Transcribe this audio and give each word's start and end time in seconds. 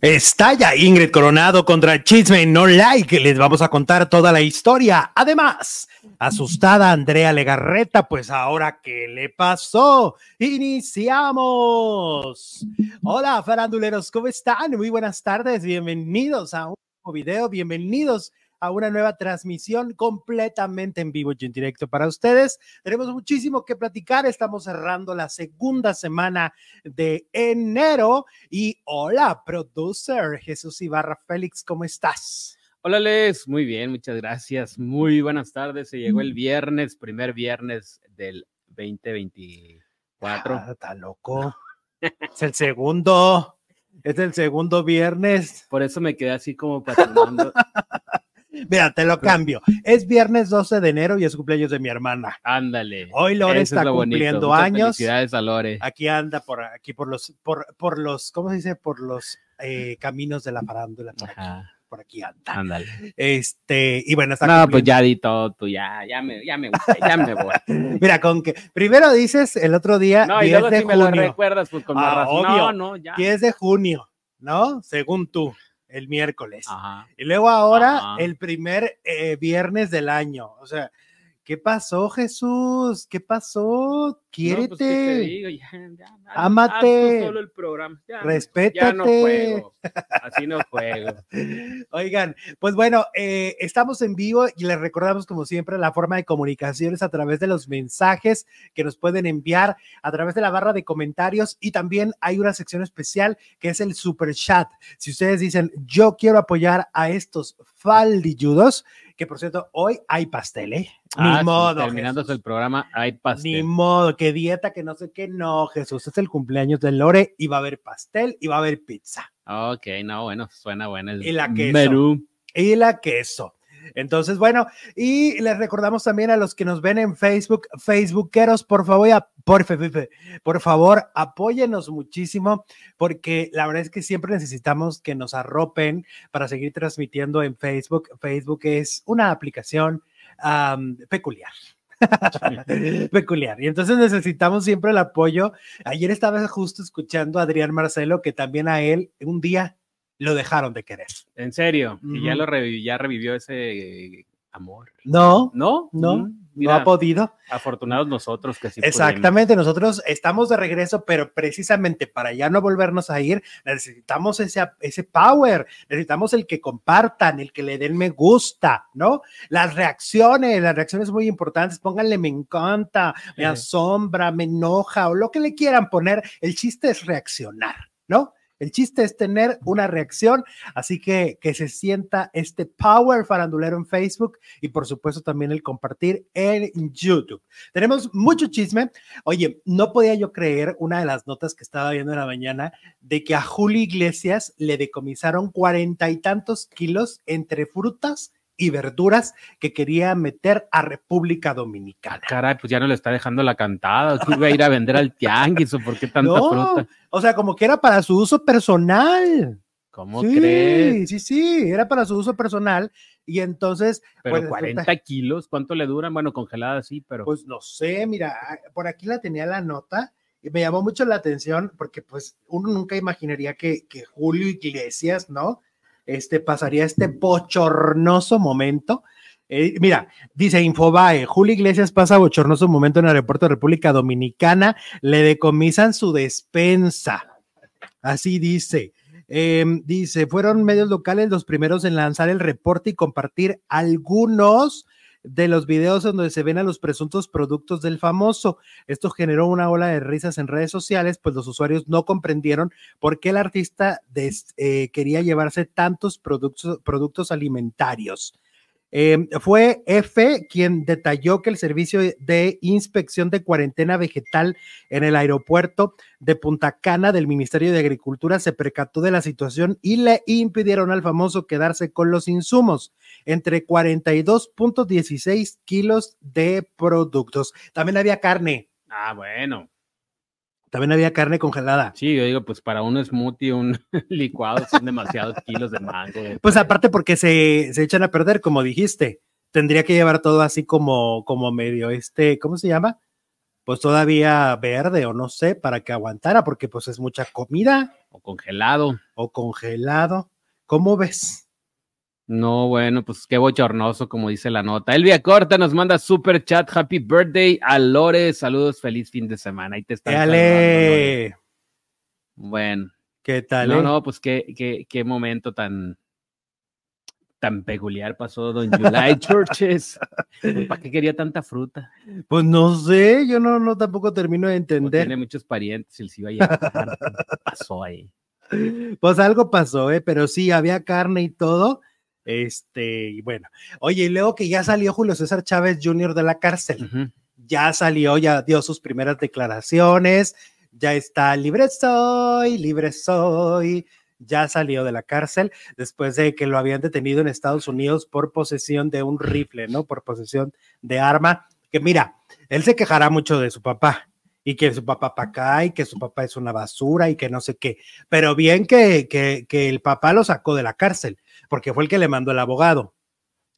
Está 0.00 0.54
ya 0.54 0.74
Ingrid 0.76 1.10
Coronado 1.10 1.64
contra 1.64 2.02
Chisme 2.02 2.44
No 2.46 2.66
Like. 2.66 3.20
Les 3.20 3.38
vamos 3.38 3.62
a 3.62 3.68
contar 3.68 4.08
toda 4.08 4.32
la 4.32 4.40
historia. 4.40 5.12
Además, 5.14 5.88
asustada 6.18 6.90
Andrea 6.90 7.32
Legarreta, 7.32 8.06
pues 8.08 8.28
ahora, 8.30 8.80
¿qué 8.82 9.06
le 9.08 9.30
pasó? 9.30 10.16
Iniciamos. 10.38 11.46
Hola, 13.02 13.42
faranduleros, 13.42 14.10
¿cómo 14.10 14.26
están? 14.26 14.72
Muy 14.72 14.90
buenas 14.90 15.22
tardes. 15.22 15.62
Bienvenidos 15.62 16.52
a 16.54 16.66
un 16.66 16.74
nuevo 17.02 17.14
video. 17.14 17.48
Bienvenidos 17.48 18.32
una 18.70 18.90
nueva 18.90 19.16
transmisión 19.16 19.92
completamente 19.94 21.00
en 21.00 21.12
vivo 21.12 21.32
y 21.38 21.44
en 21.44 21.52
directo 21.52 21.88
para 21.88 22.06
ustedes. 22.06 22.58
Tenemos 22.82 23.12
muchísimo 23.12 23.64
que 23.64 23.76
platicar. 23.76 24.26
Estamos 24.26 24.64
cerrando 24.64 25.14
la 25.14 25.28
segunda 25.28 25.94
semana 25.94 26.54
de 26.84 27.26
enero. 27.32 28.26
Y 28.50 28.80
hola, 28.84 29.42
producer 29.44 30.38
Jesús 30.40 30.80
Ibarra 30.82 31.16
Félix, 31.26 31.62
¿cómo 31.64 31.84
estás? 31.84 32.58
Hola 32.82 33.00
Les, 33.00 33.48
muy 33.48 33.64
bien, 33.64 33.90
muchas 33.90 34.16
gracias. 34.16 34.78
Muy 34.78 35.22
buenas 35.22 35.52
tardes. 35.52 35.88
Se 35.88 35.98
llegó 35.98 36.20
el 36.20 36.34
viernes, 36.34 36.96
primer 36.96 37.32
viernes 37.32 38.00
del 38.10 38.46
2024. 38.68 40.54
Ah, 40.54 40.68
está 40.72 40.94
loco. 40.94 41.56
es 42.00 42.42
el 42.42 42.52
segundo. 42.52 43.58
Es 44.02 44.18
el 44.18 44.34
segundo 44.34 44.84
viernes. 44.84 45.66
Por 45.70 45.82
eso 45.82 46.00
me 46.00 46.16
quedé 46.16 46.32
así 46.32 46.54
como 46.54 46.82
patinando. 46.84 47.52
Mira, 48.68 48.92
te 48.92 49.04
lo 49.04 49.20
cambio. 49.20 49.60
Es 49.82 50.06
viernes 50.06 50.48
12 50.50 50.80
de 50.80 50.88
enero 50.88 51.18
y 51.18 51.24
es 51.24 51.36
cumpleaños 51.36 51.70
de 51.70 51.78
mi 51.78 51.88
hermana. 51.88 52.38
Ándale. 52.42 53.08
Hoy 53.12 53.34
Lore 53.34 53.54
Eso 53.60 53.62
es 53.62 53.72
está 53.72 53.84
lo 53.84 53.94
cumpliendo 53.96 54.48
Muchas 54.48 54.62
años. 54.62 54.96
Felicidades 54.96 55.34
a 55.34 55.42
Lore. 55.42 55.78
Aquí 55.80 56.08
anda 56.08 56.40
por 56.40 56.62
aquí 56.62 56.92
por 56.92 57.08
los 57.08 57.32
por, 57.42 57.66
por 57.76 57.98
los 57.98 58.30
¿cómo 58.32 58.50
se 58.50 58.56
dice? 58.56 58.76
Por 58.76 59.00
los 59.00 59.38
eh, 59.58 59.96
caminos 60.00 60.44
de 60.44 60.52
la 60.52 60.62
farándula 60.62 61.12
por 61.12 61.30
aquí, 61.30 61.40
por 61.88 62.00
aquí 62.00 62.22
anda. 62.22 62.52
Ándale. 62.54 62.86
Este, 63.16 64.02
y 64.04 64.14
bueno, 64.14 64.34
está 64.34 64.46
No, 64.46 64.68
pues 64.68 64.82
ya 64.84 65.00
di 65.00 65.16
todo 65.16 65.52
tú, 65.52 65.68
ya, 65.68 66.00
ya 66.08 66.22
me, 66.22 66.44
ya 66.44 66.56
me, 66.58 66.70
ya 67.00 67.16
me 67.16 67.34
voy. 67.34 67.54
Mira, 68.00 68.20
con 68.20 68.42
que 68.42 68.54
primero 68.72 69.12
dices 69.12 69.56
el 69.56 69.74
otro 69.74 69.98
día 69.98 70.26
No, 70.26 70.42
y 70.42 70.46
10 70.46 70.52
luego 70.60 70.70
de 70.70 70.80
si 70.80 70.84
me 70.86 70.96
lo 70.96 71.04
junio. 71.06 71.22
recuerdas, 71.22 71.68
pues 71.70 71.84
con 71.84 71.96
Ah, 71.98 72.14
razón. 72.24 72.46
obvio. 72.46 72.56
No, 72.56 72.72
no, 72.72 72.96
ya. 72.96 73.14
10 73.16 73.40
de 73.40 73.52
junio, 73.52 74.08
¿no? 74.40 74.82
Según 74.82 75.26
tú, 75.28 75.54
el 75.94 76.08
miércoles. 76.08 76.66
Ajá. 76.68 77.08
Y 77.16 77.24
luego 77.24 77.48
ahora 77.48 77.96
Ajá. 77.96 78.16
el 78.18 78.36
primer 78.36 78.98
eh, 79.04 79.36
viernes 79.36 79.90
del 79.90 80.08
año. 80.08 80.52
O 80.60 80.66
sea, 80.66 80.90
¿qué 81.44 81.58
pasó, 81.58 82.08
Jesús? 82.08 83.06
¿Qué 83.08 83.20
pasó? 83.20 84.08
No, 84.08 84.18
Quiérete. 84.30 84.68
pues, 84.68 84.78
¿qué 84.78 84.84
te 84.84 85.18
digo? 85.20 85.48
Ya, 86.34 86.48
ya, 86.48 86.80
tú 86.80 86.86
solo 87.26 87.40
el 87.40 87.50
programa. 87.50 88.02
Ya, 88.08 88.22
Respétate. 88.22 88.80
Ya 88.80 88.92
no 88.92 89.04
juego. 89.04 89.74
Así 90.22 90.46
no 90.46 90.58
juego. 90.68 91.14
Oigan, 91.92 92.34
pues 92.58 92.74
bueno, 92.74 93.06
eh, 93.14 93.56
estamos 93.60 94.02
en 94.02 94.16
vivo 94.16 94.46
y 94.56 94.64
les 94.64 94.80
recordamos 94.80 95.26
como 95.26 95.44
siempre 95.44 95.78
la 95.78 95.92
forma 95.92 96.16
de 96.16 96.24
comunicación 96.24 96.94
es 96.94 97.02
a 97.02 97.10
través 97.10 97.38
de 97.38 97.46
los 97.46 97.68
mensajes 97.68 98.46
que 98.74 98.82
nos 98.82 98.96
pueden 98.96 99.26
enviar 99.26 99.76
a 100.02 100.10
través 100.10 100.34
de 100.34 100.40
la 100.40 100.50
barra 100.50 100.72
de 100.72 100.82
comentarios 100.82 101.56
y 101.60 101.70
también 101.70 102.12
hay 102.20 102.40
una 102.40 102.54
sección 102.54 102.82
especial 102.82 103.38
que 103.60 103.68
es 103.68 103.80
el 103.80 103.94
super 103.94 104.34
chat. 104.34 104.68
Si 104.98 105.12
ustedes 105.12 105.40
dicen 105.40 105.70
yo 105.86 106.16
quiero 106.16 106.38
apoyar 106.38 106.88
a 106.92 107.10
estos 107.10 107.56
faldilludos, 107.76 108.84
que 109.16 109.26
por 109.26 109.38
cierto 109.38 109.68
hoy 109.72 110.00
hay 110.08 110.26
pastel, 110.26 110.72
¿eh? 110.72 110.90
Ni 111.16 111.28
Ah, 111.28 111.42
modo. 111.44 111.76
Terminándose 111.84 112.26
Jesús. 112.26 112.36
el 112.36 112.42
programa, 112.42 112.88
hay 112.92 113.12
Ni 113.12 113.18
pastel. 113.18 113.64
modo, 113.64 114.16
que 114.16 114.32
dieta, 114.32 114.72
que 114.72 114.82
no 114.82 114.94
sé 114.94 115.12
qué, 115.12 115.28
no, 115.28 115.66
Jesús, 115.68 116.06
es 116.06 116.18
el 116.18 116.28
cumpleaños 116.28 116.80
de 116.80 116.92
Lore 116.92 117.34
y 117.38 117.46
va 117.46 117.56
a 117.56 117.60
haber 117.60 117.80
pastel 117.80 118.36
y 118.40 118.48
va 118.48 118.56
a 118.56 118.58
haber 118.58 118.82
pizza. 118.84 119.32
Ok, 119.46 119.86
no, 120.04 120.24
bueno, 120.24 120.48
suena 120.50 120.88
bueno 120.88 121.12
el 121.12 121.24
Y 121.26 121.32
la 121.32 121.52
queso. 121.52 121.72
menú. 121.72 122.26
y 122.54 122.76
la 122.76 123.00
queso. 123.00 123.54
Entonces, 123.94 124.38
bueno, 124.38 124.66
y 124.96 125.38
les 125.42 125.58
recordamos 125.58 126.04
también 126.04 126.30
a 126.30 126.38
los 126.38 126.54
que 126.54 126.64
nos 126.64 126.80
ven 126.80 126.96
en 126.96 127.16
Facebook, 127.16 127.66
Facebookeros, 127.78 128.64
por 128.64 128.86
favor, 128.86 129.08
ya- 129.08 129.28
por, 129.44 129.66
por 130.42 130.60
favor, 130.62 131.10
apóyenos 131.14 131.90
muchísimo, 131.90 132.64
porque 132.96 133.50
la 133.52 133.66
verdad 133.66 133.82
es 133.82 133.90
que 133.90 134.00
siempre 134.02 134.32
necesitamos 134.32 135.02
que 135.02 135.14
nos 135.14 135.34
arropen 135.34 136.06
para 136.30 136.48
seguir 136.48 136.72
transmitiendo 136.72 137.42
en 137.42 137.56
Facebook. 137.58 138.08
Facebook 138.22 138.60
es 138.62 139.02
una 139.04 139.30
aplicación 139.30 140.02
peculiar. 141.08 141.52
peculiar 143.12 143.62
y 143.62 143.68
entonces 143.68 143.96
necesitamos 143.96 144.64
siempre 144.64 144.90
el 144.90 144.98
apoyo. 144.98 145.52
Ayer 145.84 146.10
estaba 146.10 146.46
justo 146.48 146.82
escuchando 146.82 147.38
a 147.38 147.42
Adrián 147.42 147.72
Marcelo 147.72 148.20
que 148.20 148.32
también 148.32 148.68
a 148.68 148.82
él 148.82 149.10
un 149.20 149.40
día 149.40 149.76
lo 150.18 150.34
dejaron 150.34 150.72
de 150.74 150.84
querer. 150.84 151.06
En 151.36 151.52
serio. 151.52 152.00
Y 152.02 152.24
ya 152.24 152.34
lo 152.34 152.46
revivió, 152.46 152.84
ya 152.84 152.98
revivió 152.98 153.34
ese 153.34 154.26
amor. 154.54 154.92
No, 155.04 155.50
¿No? 155.54 155.90
no, 155.92 156.16
Mm, 156.56 156.64
no 156.64 156.72
ha 156.72 156.84
podido. 156.84 157.34
afortunados 157.50 158.06
nosotros 158.06 158.58
que 158.60 158.70
sí 158.70 158.80
pudimos. 158.80 158.94
Exactamente, 158.94 159.56
nosotros 159.56 160.02
estamos 160.06 160.48
de 160.48 160.56
regreso, 160.56 161.04
pero 161.04 161.34
precisamente 161.34 162.06
para 162.06 162.32
ya 162.32 162.48
no 162.48 162.60
volvernos 162.60 163.10
a 163.10 163.20
ir, 163.20 163.42
necesitamos 163.64 164.38
ese, 164.38 164.70
ese 164.80 165.02
power, 165.02 165.66
necesitamos 165.88 166.32
el 166.32 166.46
que 166.46 166.60
compartan, 166.60 167.40
el 167.40 167.52
que 167.52 167.64
le 167.64 167.76
den 167.76 167.96
me 167.96 168.10
gusta, 168.10 168.86
¿no? 168.94 169.22
Las 169.48 169.74
reacciones, 169.74 170.62
las 170.62 170.76
reacciones 170.76 171.10
muy 171.10 171.26
importantes, 171.26 171.80
pónganle 171.80 172.16
me 172.18 172.28
encanta, 172.28 173.14
me 173.36 173.46
asombra, 173.46 174.30
me 174.30 174.44
enoja 174.44 175.08
o 175.08 175.14
lo 175.14 175.30
que 175.32 175.40
le 175.40 175.54
quieran 175.56 175.90
poner, 175.90 176.22
el 176.40 176.54
chiste 176.54 176.90
es 176.90 177.04
reaccionar, 177.04 177.90
¿no? 178.06 178.32
El 178.58 178.70
chiste 178.70 179.02
es 179.02 179.16
tener 179.16 179.58
una 179.64 179.86
reacción, 179.86 180.44
así 180.74 181.00
que 181.00 181.38
que 181.40 181.54
se 181.54 181.68
sienta 181.68 182.30
este 182.32 182.66
power 182.66 183.24
farandulero 183.24 183.76
en 183.76 183.86
Facebook 183.86 184.38
y 184.60 184.68
por 184.68 184.86
supuesto 184.86 185.22
también 185.22 185.52
el 185.52 185.62
compartir 185.62 186.26
en 186.34 186.70
YouTube. 186.92 187.42
Tenemos 187.72 188.12
mucho 188.14 188.46
chisme. 188.46 188.90
Oye, 189.24 189.60
no 189.64 189.92
podía 189.92 190.14
yo 190.14 190.32
creer 190.32 190.76
una 190.78 191.00
de 191.00 191.06
las 191.06 191.26
notas 191.26 191.54
que 191.54 191.64
estaba 191.64 191.90
viendo 191.90 192.12
en 192.12 192.18
la 192.18 192.26
mañana 192.26 192.72
de 193.00 193.24
que 193.24 193.34
a 193.34 193.42
Julio 193.42 193.82
Iglesias 193.82 194.54
le 194.56 194.76
decomisaron 194.76 195.50
cuarenta 195.50 196.10
y 196.10 196.18
tantos 196.18 196.66
kilos 196.66 197.20
entre 197.26 197.66
frutas 197.66 198.32
y 198.56 198.70
verduras 198.70 199.34
que 199.58 199.72
quería 199.72 200.14
meter 200.14 200.68
a 200.70 200.82
República 200.82 201.54
Dominicana. 201.54 202.20
Caray, 202.28 202.56
pues 202.58 202.70
ya 202.70 202.78
no 202.80 202.86
le 202.86 202.94
está 202.94 203.10
dejando 203.10 203.42
la 203.42 203.54
cantada. 203.54 204.18
¿Qué 204.18 204.34
iba 204.34 204.46
a 204.46 204.50
ir 204.50 204.62
a 204.62 204.68
vender 204.68 204.96
al 204.96 205.14
tianguis 205.14 205.74
o 205.74 205.80
por 205.80 205.98
qué 205.98 206.06
tanta 206.06 206.30
No, 206.30 206.48
fruta? 206.74 206.86
o 207.10 207.20
sea, 207.20 207.34
como 207.34 207.56
que 207.56 207.64
era 207.64 207.80
para 207.80 208.02
su 208.02 208.16
uso 208.18 208.44
personal. 208.44 209.60
¿Cómo 209.90 210.22
sí, 210.22 210.36
crees? 210.38 211.08
Sí, 211.08 211.20
sí, 211.20 211.70
era 211.70 211.86
para 211.86 212.04
su 212.04 212.16
uso 212.16 212.34
personal. 212.36 212.90
Y 213.26 213.40
entonces, 213.40 214.02
Pero 214.22 214.36
pues, 214.38 214.48
40 214.48 214.82
resulta- 214.82 215.02
kilos, 215.02 215.48
¿cuánto 215.48 215.74
le 215.74 215.86
duran? 215.86 216.12
Bueno, 216.12 216.32
congelada 216.32 216.82
sí, 216.82 217.00
pero 217.08 217.24
Pues 217.24 217.46
no 217.46 217.60
sé, 217.60 218.06
mira, 218.06 218.36
por 218.72 218.86
aquí 218.86 219.06
la 219.06 219.20
tenía 219.20 219.46
la 219.46 219.60
nota 219.60 220.12
y 220.42 220.50
me 220.50 220.60
llamó 220.60 220.82
mucho 220.82 221.04
la 221.04 221.14
atención 221.14 221.72
porque 221.78 222.02
pues 222.02 222.36
uno 222.48 222.70
nunca 222.72 222.96
imaginaría 222.96 223.54
que, 223.54 223.86
que 223.88 224.04
Julio 224.04 224.48
Iglesias, 224.48 225.30
¿no? 225.30 225.60
Este 226.06 226.40
pasaría 226.40 226.84
este 226.84 227.06
bochornoso 227.06 228.38
momento. 228.38 229.04
Eh, 229.48 229.74
mira, 229.80 230.08
dice 230.34 230.62
Infobae, 230.62 231.26
Julio 231.26 231.54
Iglesias 231.54 231.92
pasa 231.92 232.18
bochornoso 232.18 232.66
momento 232.68 233.00
en 233.00 233.06
el 233.06 233.10
aeropuerto 233.10 233.46
de 233.46 233.54
República 233.54 233.92
Dominicana, 233.92 234.76
le 235.00 235.22
decomisan 235.22 235.94
su 235.94 236.12
despensa. 236.12 237.24
Así 238.02 238.38
dice. 238.38 238.92
Eh, 239.28 239.64
dice, 239.84 240.26
fueron 240.26 240.64
medios 240.64 240.88
locales 240.88 241.30
los 241.30 241.44
primeros 241.44 241.84
en 241.84 241.96
lanzar 241.96 242.28
el 242.28 242.40
reporte 242.40 242.90
y 242.90 242.94
compartir 242.94 243.62
algunos 243.68 244.86
de 245.24 245.48
los 245.48 245.66
videos 245.66 246.02
donde 246.02 246.30
se 246.30 246.42
ven 246.42 246.58
a 246.58 246.62
los 246.62 246.78
presuntos 246.78 247.28
productos 247.28 247.80
del 247.80 247.98
famoso. 247.98 248.58
Esto 248.86 249.10
generó 249.10 249.46
una 249.46 249.70
ola 249.70 249.88
de 249.88 250.00
risas 250.00 250.38
en 250.38 250.46
redes 250.46 250.70
sociales, 250.70 251.18
pues 251.18 251.34
los 251.34 251.48
usuarios 251.48 251.88
no 251.88 252.04
comprendieron 252.04 252.72
por 253.00 253.18
qué 253.18 253.30
el 253.30 253.38
artista 253.38 254.02
eh, 254.14 254.90
quería 254.92 255.22
llevarse 255.22 255.64
tantos 255.64 256.18
productos, 256.18 256.78
productos 256.84 257.32
alimentarios. 257.32 258.34
Eh, 258.96 259.28
fue 259.40 259.82
F 259.86 260.46
quien 260.48 260.84
detalló 260.84 261.42
que 261.42 261.50
el 261.50 261.56
servicio 261.56 262.00
de 262.00 262.60
inspección 262.62 263.28
de 263.28 263.42
cuarentena 263.42 263.96
vegetal 263.96 264.56
en 264.88 265.02
el 265.02 265.16
aeropuerto 265.16 265.96
de 266.20 266.36
Punta 266.36 266.78
Cana 266.78 267.10
del 267.10 267.26
Ministerio 267.26 267.72
de 267.72 267.80
Agricultura 267.80 268.38
se 268.38 268.52
percató 268.52 269.00
de 269.00 269.10
la 269.10 269.20
situación 269.20 269.80
y 269.82 269.96
le 269.96 270.22
impidieron 270.28 270.92
al 270.92 271.02
famoso 271.02 271.48
quedarse 271.48 271.92
con 271.92 272.12
los 272.12 272.28
insumos, 272.28 272.94
entre 273.24 273.66
42.16 273.66 275.58
kilos 275.64 276.16
de 276.20 276.70
productos. 276.76 277.52
También 277.72 277.96
había 277.96 278.20
carne, 278.20 278.68
ah, 278.88 279.12
bueno. 279.12 279.68
También 280.74 280.90
había 280.90 281.12
carne 281.12 281.38
congelada. 281.38 281.92
Sí, 281.94 282.16
yo 282.16 282.24
digo, 282.24 282.44
pues 282.44 282.60
para 282.60 282.82
un 282.82 282.96
smoothie, 283.04 283.52
un 283.52 283.78
licuado, 284.08 284.66
son 284.68 284.84
demasiados 284.84 285.36
kilos 285.46 285.70
de 285.70 285.78
mango. 285.78 286.20
de- 286.20 286.40
Pues 286.40 286.56
aparte 286.56 286.88
porque 286.88 287.14
se, 287.16 287.70
se 287.72 287.84
echan 287.84 288.02
a 288.02 288.10
perder, 288.10 288.40
como 288.40 288.60
dijiste, 288.64 289.20
tendría 289.52 289.84
que 289.84 289.92
llevar 289.92 290.18
todo 290.18 290.42
así 290.42 290.64
como, 290.66 291.24
como 291.24 291.52
medio 291.52 291.90
este, 291.90 292.40
¿cómo 292.40 292.56
se 292.56 292.66
llama? 292.66 292.98
pues 293.62 293.78
todavía 293.80 294.54
verde 294.56 295.06
o 295.06 295.12
no 295.14 295.28
sé, 295.28 295.54
para 295.54 295.80
que 295.80 295.92
aguantara, 295.92 296.42
porque 296.42 296.68
pues 296.68 296.88
es 296.88 296.98
mucha 296.98 297.24
comida. 297.32 297.94
O 298.10 298.18
congelado. 298.20 298.98
O 299.14 299.30
congelado. 299.32 300.28
¿Cómo 300.66 300.96
ves? 300.98 301.43
No, 302.26 302.68
bueno, 302.68 303.04
pues 303.04 303.26
qué 303.26 303.36
bochornoso, 303.36 304.08
como 304.08 304.30
dice 304.30 304.50
la 304.50 304.62
nota. 304.62 304.94
Elvia 304.94 305.20
Corta 305.20 305.58
nos 305.58 305.74
manda 305.74 305.98
super 305.98 306.42
chat, 306.44 306.74
happy 306.74 306.98
birthday 306.98 307.58
a 307.60 307.78
Lore, 307.78 308.32
saludos, 308.32 308.80
feliz 308.80 309.10
fin 309.10 309.28
de 309.28 309.36
semana. 309.36 309.76
Ahí 309.76 309.82
te 309.82 309.94
están 309.94 310.14
Dale. 310.14 311.36
Bueno. 312.34 312.90
¿Qué 313.22 313.42
tal? 313.42 313.68
No, 313.68 313.80
eh? 313.80 313.82
no, 313.82 314.02
pues 314.02 314.20
qué, 314.20 314.54
qué, 314.56 314.86
qué 314.88 315.04
momento 315.04 315.52
tan, 315.52 315.98
tan 317.38 317.62
peculiar 317.62 318.16
pasó 318.16 318.54
Don 318.54 318.70
July 318.70 319.16
Churches. 319.18 319.98
¿Para 320.66 320.80
qué 320.80 320.90
quería 320.90 321.14
tanta 321.14 321.42
fruta? 321.42 321.90
Pues 322.26 322.42
no 322.42 322.74
sé, 322.74 323.26
yo 323.28 323.38
no, 323.38 323.58
no 323.58 323.76
tampoco 323.76 324.14
termino 324.14 324.48
de 324.48 324.56
entender. 324.56 325.02
tiene 325.02 325.16
muchos 325.18 325.44
parientes, 325.44 326.00
él 326.00 326.08
se 326.08 326.22
iba 326.22 326.30
a 326.30 326.32
llevar. 326.32 326.58
¿Qué 326.58 327.36
pasó 327.44 327.82
ahí? 327.82 328.10
Pues 328.98 329.18
algo 329.18 329.50
pasó, 329.50 329.90
¿eh? 329.90 330.00
pero 330.00 330.26
sí, 330.26 330.50
había 330.50 330.84
carne 330.84 331.22
y 331.22 331.28
todo. 331.28 331.82
Este, 332.24 333.10
y 333.10 333.20
bueno, 333.20 333.48
oye, 333.80 334.04
y 334.04 334.08
luego 334.08 334.34
que 334.34 334.48
ya 334.48 334.64
salió 334.64 334.92
Julio 334.92 335.14
César 335.14 335.44
Chávez 335.44 335.78
Jr. 335.82 336.14
de 336.14 336.22
la 336.22 336.38
cárcel, 336.38 337.12
ya 337.36 337.72
salió, 337.72 338.16
ya 338.18 338.42
dio 338.42 338.62
sus 338.62 338.80
primeras 338.80 339.18
declaraciones, 339.18 340.34
ya 340.72 340.94
está 340.94 341.36
libre 341.36 341.68
soy, 341.68 342.58
libre 342.58 342.92
soy, 342.92 343.86
ya 344.18 344.48
salió 344.48 344.84
de 344.84 344.92
la 344.92 345.02
cárcel 345.02 345.52
después 345.76 346.16
de 346.16 346.34
que 346.34 346.46
lo 346.46 346.58
habían 346.58 346.80
detenido 346.80 347.20
en 347.20 347.28
Estados 347.28 347.68
Unidos 347.68 348.06
por 348.06 348.32
posesión 348.32 348.90
de 348.90 349.02
un 349.02 349.18
rifle, 349.18 349.68
¿no? 349.68 349.84
Por 349.84 350.02
posesión 350.02 350.52
de 350.80 351.00
arma, 351.00 351.46
que 351.70 351.80
mira, 351.80 352.16
él 352.48 352.62
se 352.62 352.74
quejará 352.74 353.10
mucho 353.10 353.38
de 353.38 353.50
su 353.50 353.60
papá, 353.60 354.08
y 354.44 354.56
que 354.56 354.72
su 354.72 354.84
papá 354.84 355.14
para 355.14 355.30
acá 355.30 355.64
y 355.64 355.70
que 355.70 355.86
su 355.86 355.98
papá 355.98 356.24
es 356.24 356.36
una 356.36 356.52
basura 356.52 357.08
y 357.08 357.16
que 357.16 357.30
no 357.30 357.40
sé 357.40 357.56
qué. 357.56 357.78
Pero 358.10 358.34
bien 358.34 358.66
que, 358.66 359.08
que, 359.08 359.46
que, 359.48 359.70
el 359.70 359.80
papá 359.80 360.12
lo 360.12 360.22
sacó 360.22 360.54
de 360.54 360.62
la 360.62 360.74
cárcel, 360.74 361.18
porque 361.54 361.72
fue 361.72 361.84
el 361.84 361.88
que 361.88 361.98
le 361.98 362.08
mandó 362.08 362.32
el 362.32 362.40
abogado. 362.40 362.96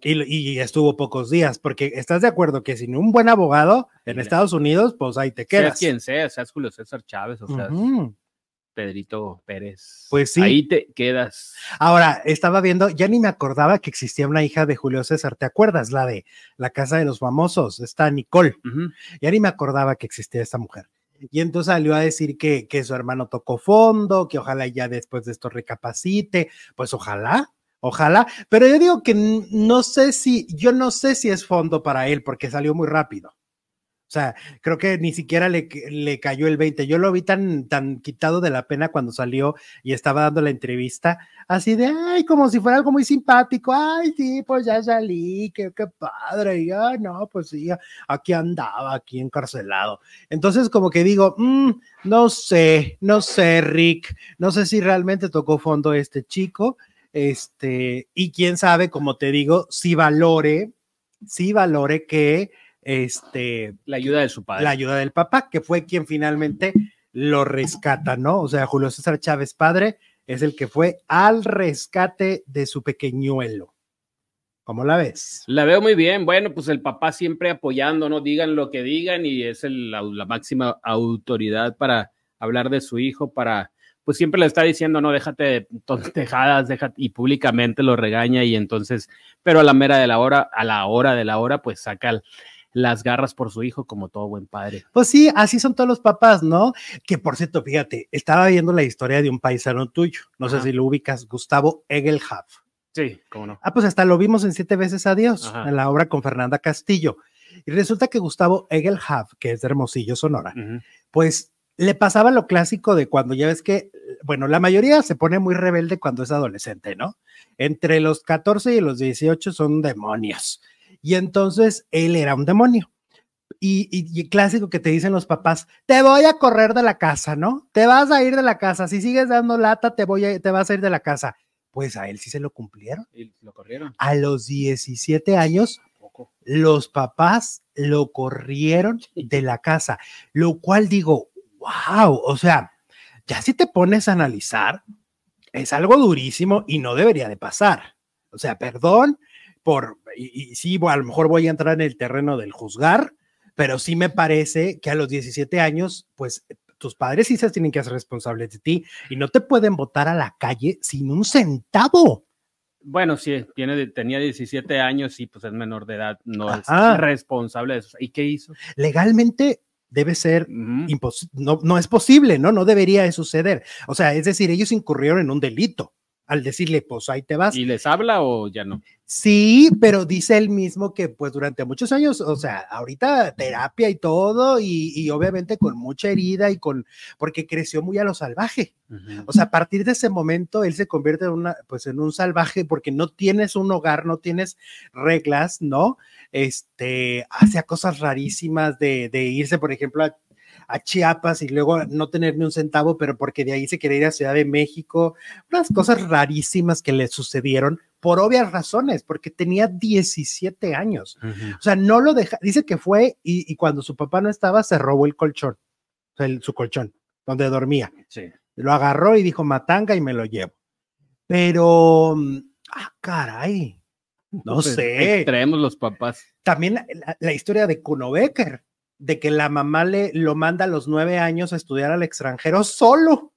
Y, 0.03 0.23
y 0.23 0.61
estuvo 0.61 0.99
pocos 0.99 1.31
días, 1.31 1.59
porque 1.59 1.93
estás 1.95 2.21
de 2.21 2.29
acuerdo 2.29 2.63
que 2.63 2.77
sin 2.77 2.95
un 2.95 3.11
buen 3.11 3.31
abogado 3.31 3.89
en 4.05 4.21
Estados 4.21 4.53
Unidos, 4.53 4.95
pues 4.99 5.17
ahí 5.17 5.31
te 5.31 5.47
quedas. 5.47 5.79
Seas 5.79 5.79
quien 5.79 6.01
sea, 6.01 6.29
seas 6.29 6.53
Julio 6.53 6.71
César 6.71 7.03
Chávez, 7.07 7.41
o 7.41 7.47
sea, 7.47 7.71
Pedrito 8.75 9.41
Pérez. 9.47 10.09
Pues 10.11 10.35
sí. 10.35 10.43
Ahí 10.43 10.69
te 10.69 10.93
quedas. 10.95 11.55
Ahora, 11.79 12.21
estaba 12.27 12.61
viendo, 12.61 12.91
ya 12.91 13.09
ni 13.09 13.19
me 13.19 13.29
acordaba 13.29 13.79
que 13.79 13.89
existía 13.89 14.29
una 14.29 14.45
hija 14.45 14.67
de 14.67 14.77
Julio 14.77 15.03
César. 15.03 15.37
¿Te 15.37 15.47
acuerdas? 15.47 15.91
La 15.91 16.05
de 16.05 16.27
la 16.59 16.69
Casa 16.69 16.99
de 16.99 17.07
los 17.07 17.21
Famosos, 17.21 17.81
está 17.81 18.11
Nicole. 18.11 18.57
Ya 19.23 19.31
ni 19.31 19.41
me 19.41 19.49
acordaba 19.49 19.97
que 19.97 20.05
existía 20.05 20.43
esta 20.43 20.59
mujer. 20.59 20.91
Y 21.31 21.41
entonces 21.41 21.73
salió 21.73 21.95
a 21.95 22.01
decir 22.01 22.37
que, 22.37 22.69
que 22.69 22.85
su 22.85 22.95
hermano 22.95 23.29
tocó 23.29 23.57
fondo, 23.57 24.29
que 24.29 24.39
ojalá 24.39 24.67
ya 24.67 24.87
después 24.87 25.25
de 25.25 25.33
esto 25.33 25.49
recapacite. 25.49 26.51
Pues 26.75 26.93
ojalá, 26.93 27.55
ojalá. 27.81 28.27
Pero 28.49 28.67
yo 28.67 28.79
digo 28.79 29.03
que 29.03 29.15
no 29.15 29.83
sé 29.83 30.13
si, 30.13 30.47
yo 30.55 30.73
no 30.73 30.91
sé 30.91 31.15
si 31.15 31.31
es 31.31 31.47
fondo 31.47 31.83
para 31.83 32.09
él, 32.09 32.23
porque 32.23 32.51
salió 32.51 32.75
muy 32.75 32.89
rápido. 32.89 33.37
O 34.09 34.13
sea, 34.13 34.37
creo 34.61 34.79
que 34.79 34.99
ni 34.99 35.13
siquiera 35.13 35.49
le, 35.49 35.69
le, 35.91 36.21
cayó 36.21 36.47
el 36.47 36.57
20. 36.57 36.87
Yo 36.87 36.97
lo 36.99 37.11
vi 37.11 37.23
tan, 37.23 37.67
tan 37.67 37.99
quitado 38.01 38.41
de 38.41 38.51
la 38.51 38.69
pena 38.69 38.91
cuando 38.91 39.11
salió 39.11 39.57
y 39.83 39.95
estaba 39.95 40.23
dando 40.23 40.43
la 40.43 40.51
entrevista, 40.51 41.19
así 41.49 41.75
de, 41.75 41.87
ay, 41.87 42.25
como 42.25 42.49
si 42.49 42.61
fuera 42.61 42.79
algo 42.79 42.93
muy 42.93 43.03
simpático. 43.05 43.73
Ay, 43.75 44.15
sí, 44.17 44.45
pues 44.47 44.65
ya 44.65 44.81
salí, 44.81 45.51
qué, 45.53 45.73
qué 45.75 45.89
padre. 45.89 46.61
Y, 46.61 46.71
ay, 46.71 47.01
no, 47.01 47.27
pues 47.27 47.49
sí, 47.49 47.69
aquí 48.07 48.33
andaba, 48.33 48.95
aquí 48.95 49.19
encarcelado. 49.19 49.99
Entonces, 50.31 50.71
como 50.71 50.89
que 50.89 51.03
digo, 51.03 51.35
mm, 51.37 51.71
no 52.05 52.29
sé, 52.29 52.99
no 53.01 53.21
sé, 53.21 53.61
Rick, 53.61 54.17
no 54.39 54.53
sé 54.53 54.67
si 54.67 54.81
realmente 54.81 55.31
tocó 55.31 55.59
fondo 55.59 55.93
este 55.95 56.23
chico. 56.23 56.79
Este, 57.19 58.11
y 58.13 58.31
quién 58.31 58.59
sabe, 58.59 58.91
como 58.91 59.17
te 59.17 59.33
digo, 59.33 59.67
si 59.71 59.95
valore, 59.95 60.73
si 61.27 61.55
valore 61.55 62.05
que 62.05 62.51
este, 62.83 63.75
la 63.87 63.97
ayuda 63.97 64.21
de 64.21 64.29
su 64.29 64.45
padre. 64.45 64.65
La 64.65 64.71
ayuda 64.71 64.97
del 64.97 65.13
papá, 65.13 65.49
que 65.49 65.63
fue 65.63 65.87
quien 65.87 66.07
finalmente 66.07 66.75
lo 67.13 67.47
rescata, 67.47 68.19
¿no? 68.19 68.43
O 68.43 68.49
sea, 68.49 68.67
Julio 68.67 68.91
César 68.91 69.19
Chávez 69.19 69.55
padre 69.55 69.97
es 70.27 70.43
el 70.43 70.55
que 70.55 70.69
fue 70.69 70.99
al 71.09 71.43
rescate 71.43 72.45
de 72.47 72.67
su 72.67 72.83
pequeñuelo. 72.83 73.73
¿Cómo 74.63 74.85
la 74.85 74.99
ves? 74.99 75.43
La 75.47 75.65
veo 75.65 75.81
muy 75.81 75.95
bien. 75.95 76.27
Bueno, 76.27 76.53
pues 76.53 76.69
el 76.69 76.83
papá 76.83 77.13
siempre 77.13 77.49
apoyando, 77.49 78.11
¿no? 78.11 78.21
Digan 78.21 78.55
lo 78.55 78.71
que 78.71 78.83
digan 78.83 79.25
y 79.25 79.43
es 79.43 79.63
la, 79.63 80.03
máxima 80.27 80.79
autoridad 80.83 81.79
para 81.79 82.13
hablar 82.39 82.69
de 82.69 82.83
su 82.83 82.99
hijo, 82.99 83.33
para, 83.33 83.73
pues 84.07 84.19
siempre 84.19 84.39
le 84.39 84.47
está 84.47 84.63
diciendo, 84.63 85.01
no, 85.01 85.11
déjate 85.11 85.43
de 85.43 85.69
tontejadas, 85.85 86.69
déjate, 86.69 86.95
y 86.97 87.09
públicamente 87.09 87.83
lo 87.83 87.97
regaña 87.97 88.45
y 88.45 88.55
entonces, 88.55 89.11
pero 89.43 89.59
a 89.59 89.65
la 89.65 89.75
mera 89.75 89.99
de 89.99 90.07
la 90.07 90.21
hora, 90.21 90.49
a 90.53 90.63
la 90.63 90.87
hora 90.87 91.17
de 91.17 91.25
la 91.25 91.39
hora, 91.39 91.61
pues 91.61 91.81
saca 91.81 92.11
el, 92.11 92.23
las 92.73 93.03
garras 93.03 93.35
por 93.35 93.51
su 93.51 93.65
hijo 93.65 93.85
como 93.85 94.09
todo 94.09 94.29
buen 94.29 94.47
padre. 94.47 94.85
Pues 94.93 95.09
sí, 95.09 95.29
así 95.35 95.59
son 95.59 95.75
todos 95.75 95.89
los 95.89 95.99
papás, 95.99 96.45
¿no? 96.45 96.73
Que 97.05 97.19
por 97.19 97.35
cierto, 97.35 97.65
fíjate, 97.65 98.09
estaba 98.13 98.47
viendo 98.47 98.73
la 98.73 98.85
historia 98.85 99.23
de 99.23 99.29
un 99.29 99.41
paisano 99.41 99.89
tuyo, 99.89 100.21
no 100.39 100.49
sé 100.49 100.61
si 100.61 100.71
lo 100.71 100.85
ubicas, 100.85 101.27
Gustavo 101.27 101.83
Egelhaf. 101.89 102.47
Sí, 102.93 103.21
cómo 103.29 103.49
no. 103.49 103.59
Ah, 103.61 103.75
pues 103.75 103.87
hasta 103.87 104.05
lo 104.05 104.19
vimos 104.19 104.45
en 104.45 104.53
Siete 104.53 104.77
veces 104.77 105.05
Adiós, 105.09 105.53
en 105.67 105.75
la 105.75 105.91
obra 105.91 106.09
con 106.09 106.23
Fernanda 106.23 106.61
Castillo. 106.61 107.17
Y 107.65 107.73
resulta 107.73 108.07
que 108.07 108.21
Gustavo 108.21 108.69
Egelhaf, 108.71 109.33
que 109.41 109.51
es 109.51 109.63
de 109.63 109.67
Hermosillo, 109.67 110.15
Sonora, 110.15 110.55
pues 111.11 111.51
le 111.77 111.95
pasaba 111.95 112.31
lo 112.31 112.47
clásico 112.47 112.95
de 112.95 113.09
cuando 113.09 113.35
ya 113.35 113.47
ves 113.47 113.63
que, 113.63 113.91
bueno, 114.23 114.49
la 114.49 114.61
mayoría 114.61 115.03
se 115.03 115.17
pone 115.17 115.39
muy 115.39 115.55
rebelde 115.55 115.99
cuando 115.99 116.23
es 116.23 116.33
adolescente, 116.33 116.97
¿no? 116.97 117.17
Entre 117.59 118.01
los 118.01 118.23
14 118.23 118.75
y 118.75 118.81
los 118.81 118.99
18 118.99 119.53
son 119.53 119.83
demonios 119.83 120.61
y 121.07 121.15
entonces 121.15 121.87
él 121.93 122.17
era 122.17 122.35
un 122.35 122.45
demonio. 122.45 122.91
Y, 123.61 124.29
clásico 124.29 124.69
que 124.69 124.81
te 124.81 124.91
dicen 124.91 125.13
los 125.13 125.25
papás, 125.25 125.69
te 125.87 126.03
voy 126.03 126.25
a 126.25 126.35
correr 126.35 126.75
de 126.75 126.83
la 126.83 126.99
casa, 126.99 127.37
¿no? 127.37 127.69
Te 127.73 127.87
vas 127.87 128.11
a 128.11 128.23
ir 128.23 128.35
de 128.35 128.43
la 128.43 128.59
casa. 128.59 128.89
Si 128.89 129.01
sigues 129.01 129.29
dando 129.29 129.57
lata, 129.57 129.95
te, 129.95 130.05
voy 130.05 130.25
a, 130.25 130.41
te 130.41 130.51
vas 130.51 130.69
a 130.69 130.75
ir 130.75 130.81
de 130.81 130.91
la 130.91 131.01
casa. 131.01 131.37
Pues 131.71 131.97
a 131.97 132.09
él 132.09 132.19
sí 132.19 132.29
se 132.29 132.41
lo 132.41 132.51
cumplieron. 132.51 133.07
Y 133.13 133.33
lo 133.41 133.53
corrieron. 133.53 133.95
A 133.99 134.17
los 134.17 134.47
17 134.47 135.37
años, 135.37 135.81
los 136.43 136.89
papás 136.89 137.63
lo 137.75 138.11
corrieron 138.11 139.01
de 139.15 139.43
la 139.43 139.59
casa, 139.59 139.99
lo 140.33 140.59
cual 140.59 140.89
digo, 140.89 141.31
wow, 141.67 142.21
o 142.25 142.37
sea, 142.37 142.71
ya 143.27 143.43
si 143.43 143.55
te 143.55 143.67
pones 143.67 144.09
a 144.09 144.13
analizar, 144.13 144.83
es 145.53 145.73
algo 145.73 145.97
durísimo 145.97 146.65
y 146.67 146.79
no 146.79 146.95
debería 146.95 147.29
de 147.29 147.37
pasar. 147.37 147.97
O 148.31 148.39
sea, 148.39 148.59
perdón, 148.59 149.19
por, 149.63 149.99
y, 150.17 150.55
sí, 150.55 150.79
a 150.87 150.97
lo 150.97 151.05
mejor 151.05 151.29
voy 151.29 151.47
a 151.47 151.51
entrar 151.51 151.75
en 151.75 151.81
el 151.81 151.97
terreno 151.97 152.37
del 152.37 152.53
juzgar, 152.53 153.13
pero 153.55 153.79
sí 153.79 153.97
me 153.97 154.11
parece 154.11 154.81
que 154.81 154.91
a 154.91 154.95
los 154.95 155.09
17 155.09 155.61
años, 155.61 156.09
pues 156.15 156.47
tus 156.79 156.95
padres 156.95 157.27
sí 157.27 157.37
se 157.37 157.51
tienen 157.51 157.73
que 157.73 157.79
hacer 157.79 157.95
responsables 157.95 158.51
de 158.51 158.59
ti 158.59 158.85
y 159.09 159.17
no 159.17 159.29
te 159.29 159.41
pueden 159.41 159.77
votar 159.77 160.09
a 160.09 160.15
la 160.15 160.37
calle 160.39 160.79
sin 160.83 161.11
un 161.11 161.25
centavo. 161.25 162.27
Bueno, 162.81 163.17
sí, 163.17 163.45
tiene, 163.57 163.89
tenía 163.89 164.21
17 164.21 164.79
años 164.79 165.19
y 165.19 165.27
pues 165.27 165.45
es 165.45 165.53
menor 165.53 165.87
de 165.87 165.97
edad, 165.97 166.21
no 166.25 166.55
es 166.55 166.67
responsable 166.99 167.75
de 167.75 167.81
eso. 167.81 167.97
¿Y 167.99 168.11
qué 168.11 168.23
hizo? 168.23 168.53
Legalmente 168.77 169.63
debe 169.97 170.15
ser 170.15 170.47
imposible, 170.89 171.33
no, 171.33 171.59
no 171.63 171.79
es 171.79 171.89
posible, 171.89 172.39
¿no? 172.39 172.53
No 172.53 172.67
debería 172.67 173.03
de 173.03 173.13
suceder. 173.13 173.65
O 173.89 173.95
sea, 173.95 174.13
es 174.13 174.27
decir, 174.27 174.51
ellos 174.51 174.71
incurrieron 174.71 175.21
en 175.21 175.31
un 175.31 175.41
delito 175.41 175.95
al 176.27 176.43
decirle, 176.43 176.83
pues 176.83 177.09
ahí 177.09 177.23
te 177.23 177.37
vas. 177.37 177.57
¿Y 177.57 177.65
les 177.65 177.87
habla 177.87 178.23
o 178.23 178.49
ya 178.49 178.65
no? 178.65 178.83
Sí, 179.09 179.71
pero 179.81 180.05
dice 180.05 180.37
él 180.37 180.49
mismo 180.49 180.93
que 180.93 181.09
pues 181.09 181.33
durante 181.33 181.65
muchos 181.65 181.93
años, 181.93 182.21
o 182.21 182.35
sea, 182.35 182.59
ahorita 182.59 183.37
terapia 183.37 183.89
y 183.89 183.95
todo, 183.95 184.59
y, 184.59 185.09
obviamente 185.11 185.59
con 185.59 185.77
mucha 185.79 186.11
herida 186.11 186.51
y 186.51 186.59
con, 186.59 186.87
porque 187.17 187.47
creció 187.47 187.83
muy 187.83 187.99
a 187.99 188.05
lo 188.05 188.15
salvaje. 188.15 188.75
O 189.27 189.33
sea, 189.33 189.45
a 189.45 189.51
partir 189.51 189.85
de 189.85 189.93
ese 189.93 190.09
momento 190.09 190.65
él 190.65 190.75
se 190.75 190.89
convierte 190.89 191.27
en 191.27 191.31
una, 191.33 191.57
pues 191.69 191.87
en 191.87 192.01
un 192.01 192.13
salvaje 192.13 192.65
porque 192.65 192.91
no 192.91 193.07
tienes 193.07 193.55
un 193.55 193.71
hogar, 193.71 194.07
no 194.07 194.17
tienes 194.17 194.57
reglas, 194.93 195.63
¿no? 195.63 195.99
Este, 196.33 197.27
hacía 197.31 197.63
cosas 197.63 198.01
rarísimas 198.01 198.77
de, 198.81 199.09
de 199.09 199.25
irse, 199.25 199.59
por 199.59 199.73
ejemplo, 199.73 200.03
a 200.03 200.17
a 200.69 200.81
Chiapas 200.81 201.43
y 201.43 201.49
luego 201.49 201.85
no 201.85 202.09
tener 202.11 202.37
ni 202.37 202.45
un 202.45 202.53
centavo, 202.53 202.97
pero 202.97 203.17
porque 203.17 203.45
de 203.45 203.53
ahí 203.53 203.69
se 203.69 203.79
quería 203.79 203.99
ir 203.99 204.05
a 204.07 204.13
Ciudad 204.13 204.35
de 204.35 204.45
México, 204.45 205.15
unas 205.51 205.69
cosas 205.69 206.09
rarísimas 206.09 206.83
que 206.83 206.93
le 206.93 207.09
sucedieron 207.09 207.81
por 208.01 208.21
obvias 208.21 208.53
razones, 208.53 209.03
porque 209.03 209.31
tenía 209.31 209.67
17 209.67 210.75
años. 210.75 211.19
O 211.59 211.63
sea, 211.63 211.77
no 211.77 212.01
lo 212.01 212.15
deja, 212.15 212.39
dice 212.41 212.65
que 212.65 212.79
fue 212.79 213.19
y, 213.23 213.57
cuando 213.57 213.83
su 213.83 213.97
papá 213.97 214.21
no 214.21 214.29
estaba, 214.29 214.63
se 214.63 214.79
robó 214.79 215.07
el 215.07 215.17
colchón, 215.17 215.57
su 216.41 216.55
colchón, 216.55 216.95
donde 217.27 217.49
dormía. 217.49 217.93
Sí. 218.09 218.33
Lo 218.55 218.73
agarró 218.73 219.17
y 219.17 219.23
dijo, 219.23 219.45
matanga 219.45 219.95
y 219.95 220.01
me 220.01 220.15
lo 220.15 220.25
llevo. 220.25 220.53
Pero, 221.27 222.15
mm, 222.17 222.39
ah, 222.73 222.95
caray, 223.01 223.83
no 224.45 224.55
pues, 224.55 224.75
sé. 224.75 225.23
Traemos 225.25 225.59
los 225.61 225.77
papás. 225.77 226.25
También 226.43 226.87
la, 227.21 227.33
historia 227.33 227.67
de 227.67 227.83
Kuno 227.83 228.11
Becker 228.11 228.65
de 228.99 229.19
que 229.19 229.31
la 229.31 229.49
mamá 229.49 229.85
le 229.85 230.11
lo 230.15 230.35
manda 230.35 230.65
a 230.65 230.69
los 230.69 230.89
nueve 230.89 231.19
años 231.19 231.53
a 231.53 231.57
estudiar 231.57 231.91
al 231.91 232.03
extranjero 232.03 232.65
solo. 232.65 233.33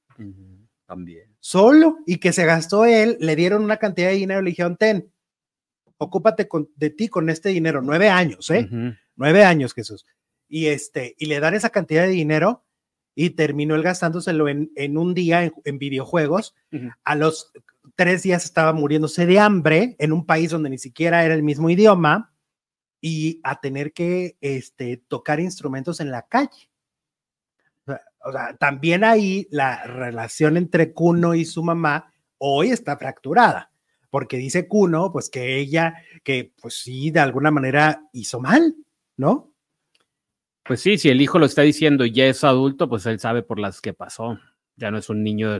También. 0.86 1.36
Solo. 1.40 1.98
Y 2.06 2.18
que 2.18 2.34
se 2.34 2.46
gastó 2.46 2.86
él, 2.86 3.18
le 3.20 3.36
dieron 3.36 3.64
una 3.64 3.78
cantidad 3.78 4.10
de 4.10 4.16
dinero, 4.16 4.42
le 4.42 4.52
dijeron, 4.52 4.78
ten, 4.78 5.12
ocúpate 5.98 6.48
de 6.76 6.90
ti 6.90 7.08
con 7.08 7.30
este 7.30 7.50
dinero. 7.50 7.82
Nueve 7.82 8.10
años, 8.10 8.50
¿eh? 8.50 8.68
Nueve 9.16 9.44
años, 9.44 9.74
Jesús. 9.74 10.06
Y 10.48 10.68
este, 10.68 11.16
y 11.18 11.28
le 11.28 11.40
dan 11.40 11.54
esa 11.54 11.70
cantidad 11.70 12.04
de 12.04 12.10
dinero 12.10 12.66
y 13.14 13.32
terminó 13.32 13.76
él 13.76 13.84
gastándoselo 13.84 14.48
en, 14.48 14.72
en 14.76 14.98
un 14.98 15.14
día 15.14 15.52
en, 15.64 15.78
videojuegos. 15.78 16.56
A 17.04 17.16
los 17.16 17.52
tres 17.96 18.24
días 18.24 18.46
estaba 18.46 18.72
muriéndose 18.72 19.26
de 19.26 19.40
hambre 19.40 19.96
en 20.00 20.14
un 20.14 20.26
país 20.26 20.52
donde 20.52 20.70
ni 20.70 20.78
siquiera 20.78 21.26
era 21.26 21.36
el 21.36 21.44
mismo 21.44 21.70
idioma 21.70 22.34
y 23.02 23.40
a 23.44 23.60
tener 23.60 23.94
que 23.94 24.38
este, 24.42 24.98
tocar 24.98 25.40
instrumentos 25.40 26.00
en 26.00 26.12
la 26.12 26.24
calle. 26.24 26.70
O 28.26 28.32
sea, 28.32 28.56
también 28.58 29.04
ahí 29.04 29.48
la 29.50 29.86
relación 29.86 30.58
entre 30.58 30.94
Kuno 30.94 31.36
y 31.36 31.46
su 31.46 31.64
mamá 31.64 32.12
hoy 32.38 32.72
está 32.72 32.98
fracturada, 32.98 33.72
porque 34.10 34.38
dice 34.38 34.68
Kuno, 34.68 35.12
pues 35.12 35.30
que 35.30 35.58
ella, 35.58 35.96
que 36.24 36.54
pues 36.62 36.82
sí, 36.82 37.12
de 37.12 37.22
alguna 37.22 37.52
manera 37.52 38.04
hizo 38.12 38.40
mal, 38.40 38.76
¿no? 39.16 39.54
Pues 40.66 40.82
sí, 40.82 40.98
si 40.98 41.10
el 41.10 41.22
hijo 41.22 41.40
lo 41.40 41.46
está 41.46 41.62
diciendo 41.62 42.06
y 42.06 42.12
ya 42.12 42.26
es 42.26 42.44
adulto, 42.44 42.90
pues 42.90 43.06
él 43.06 43.20
sabe 43.20 43.42
por 43.42 43.58
las 43.58 43.82
que 43.82 43.94
pasó. 43.94 44.38
Ya 44.76 44.92
no 44.92 44.98
es 44.98 45.10
un 45.10 45.24
niño 45.24 45.60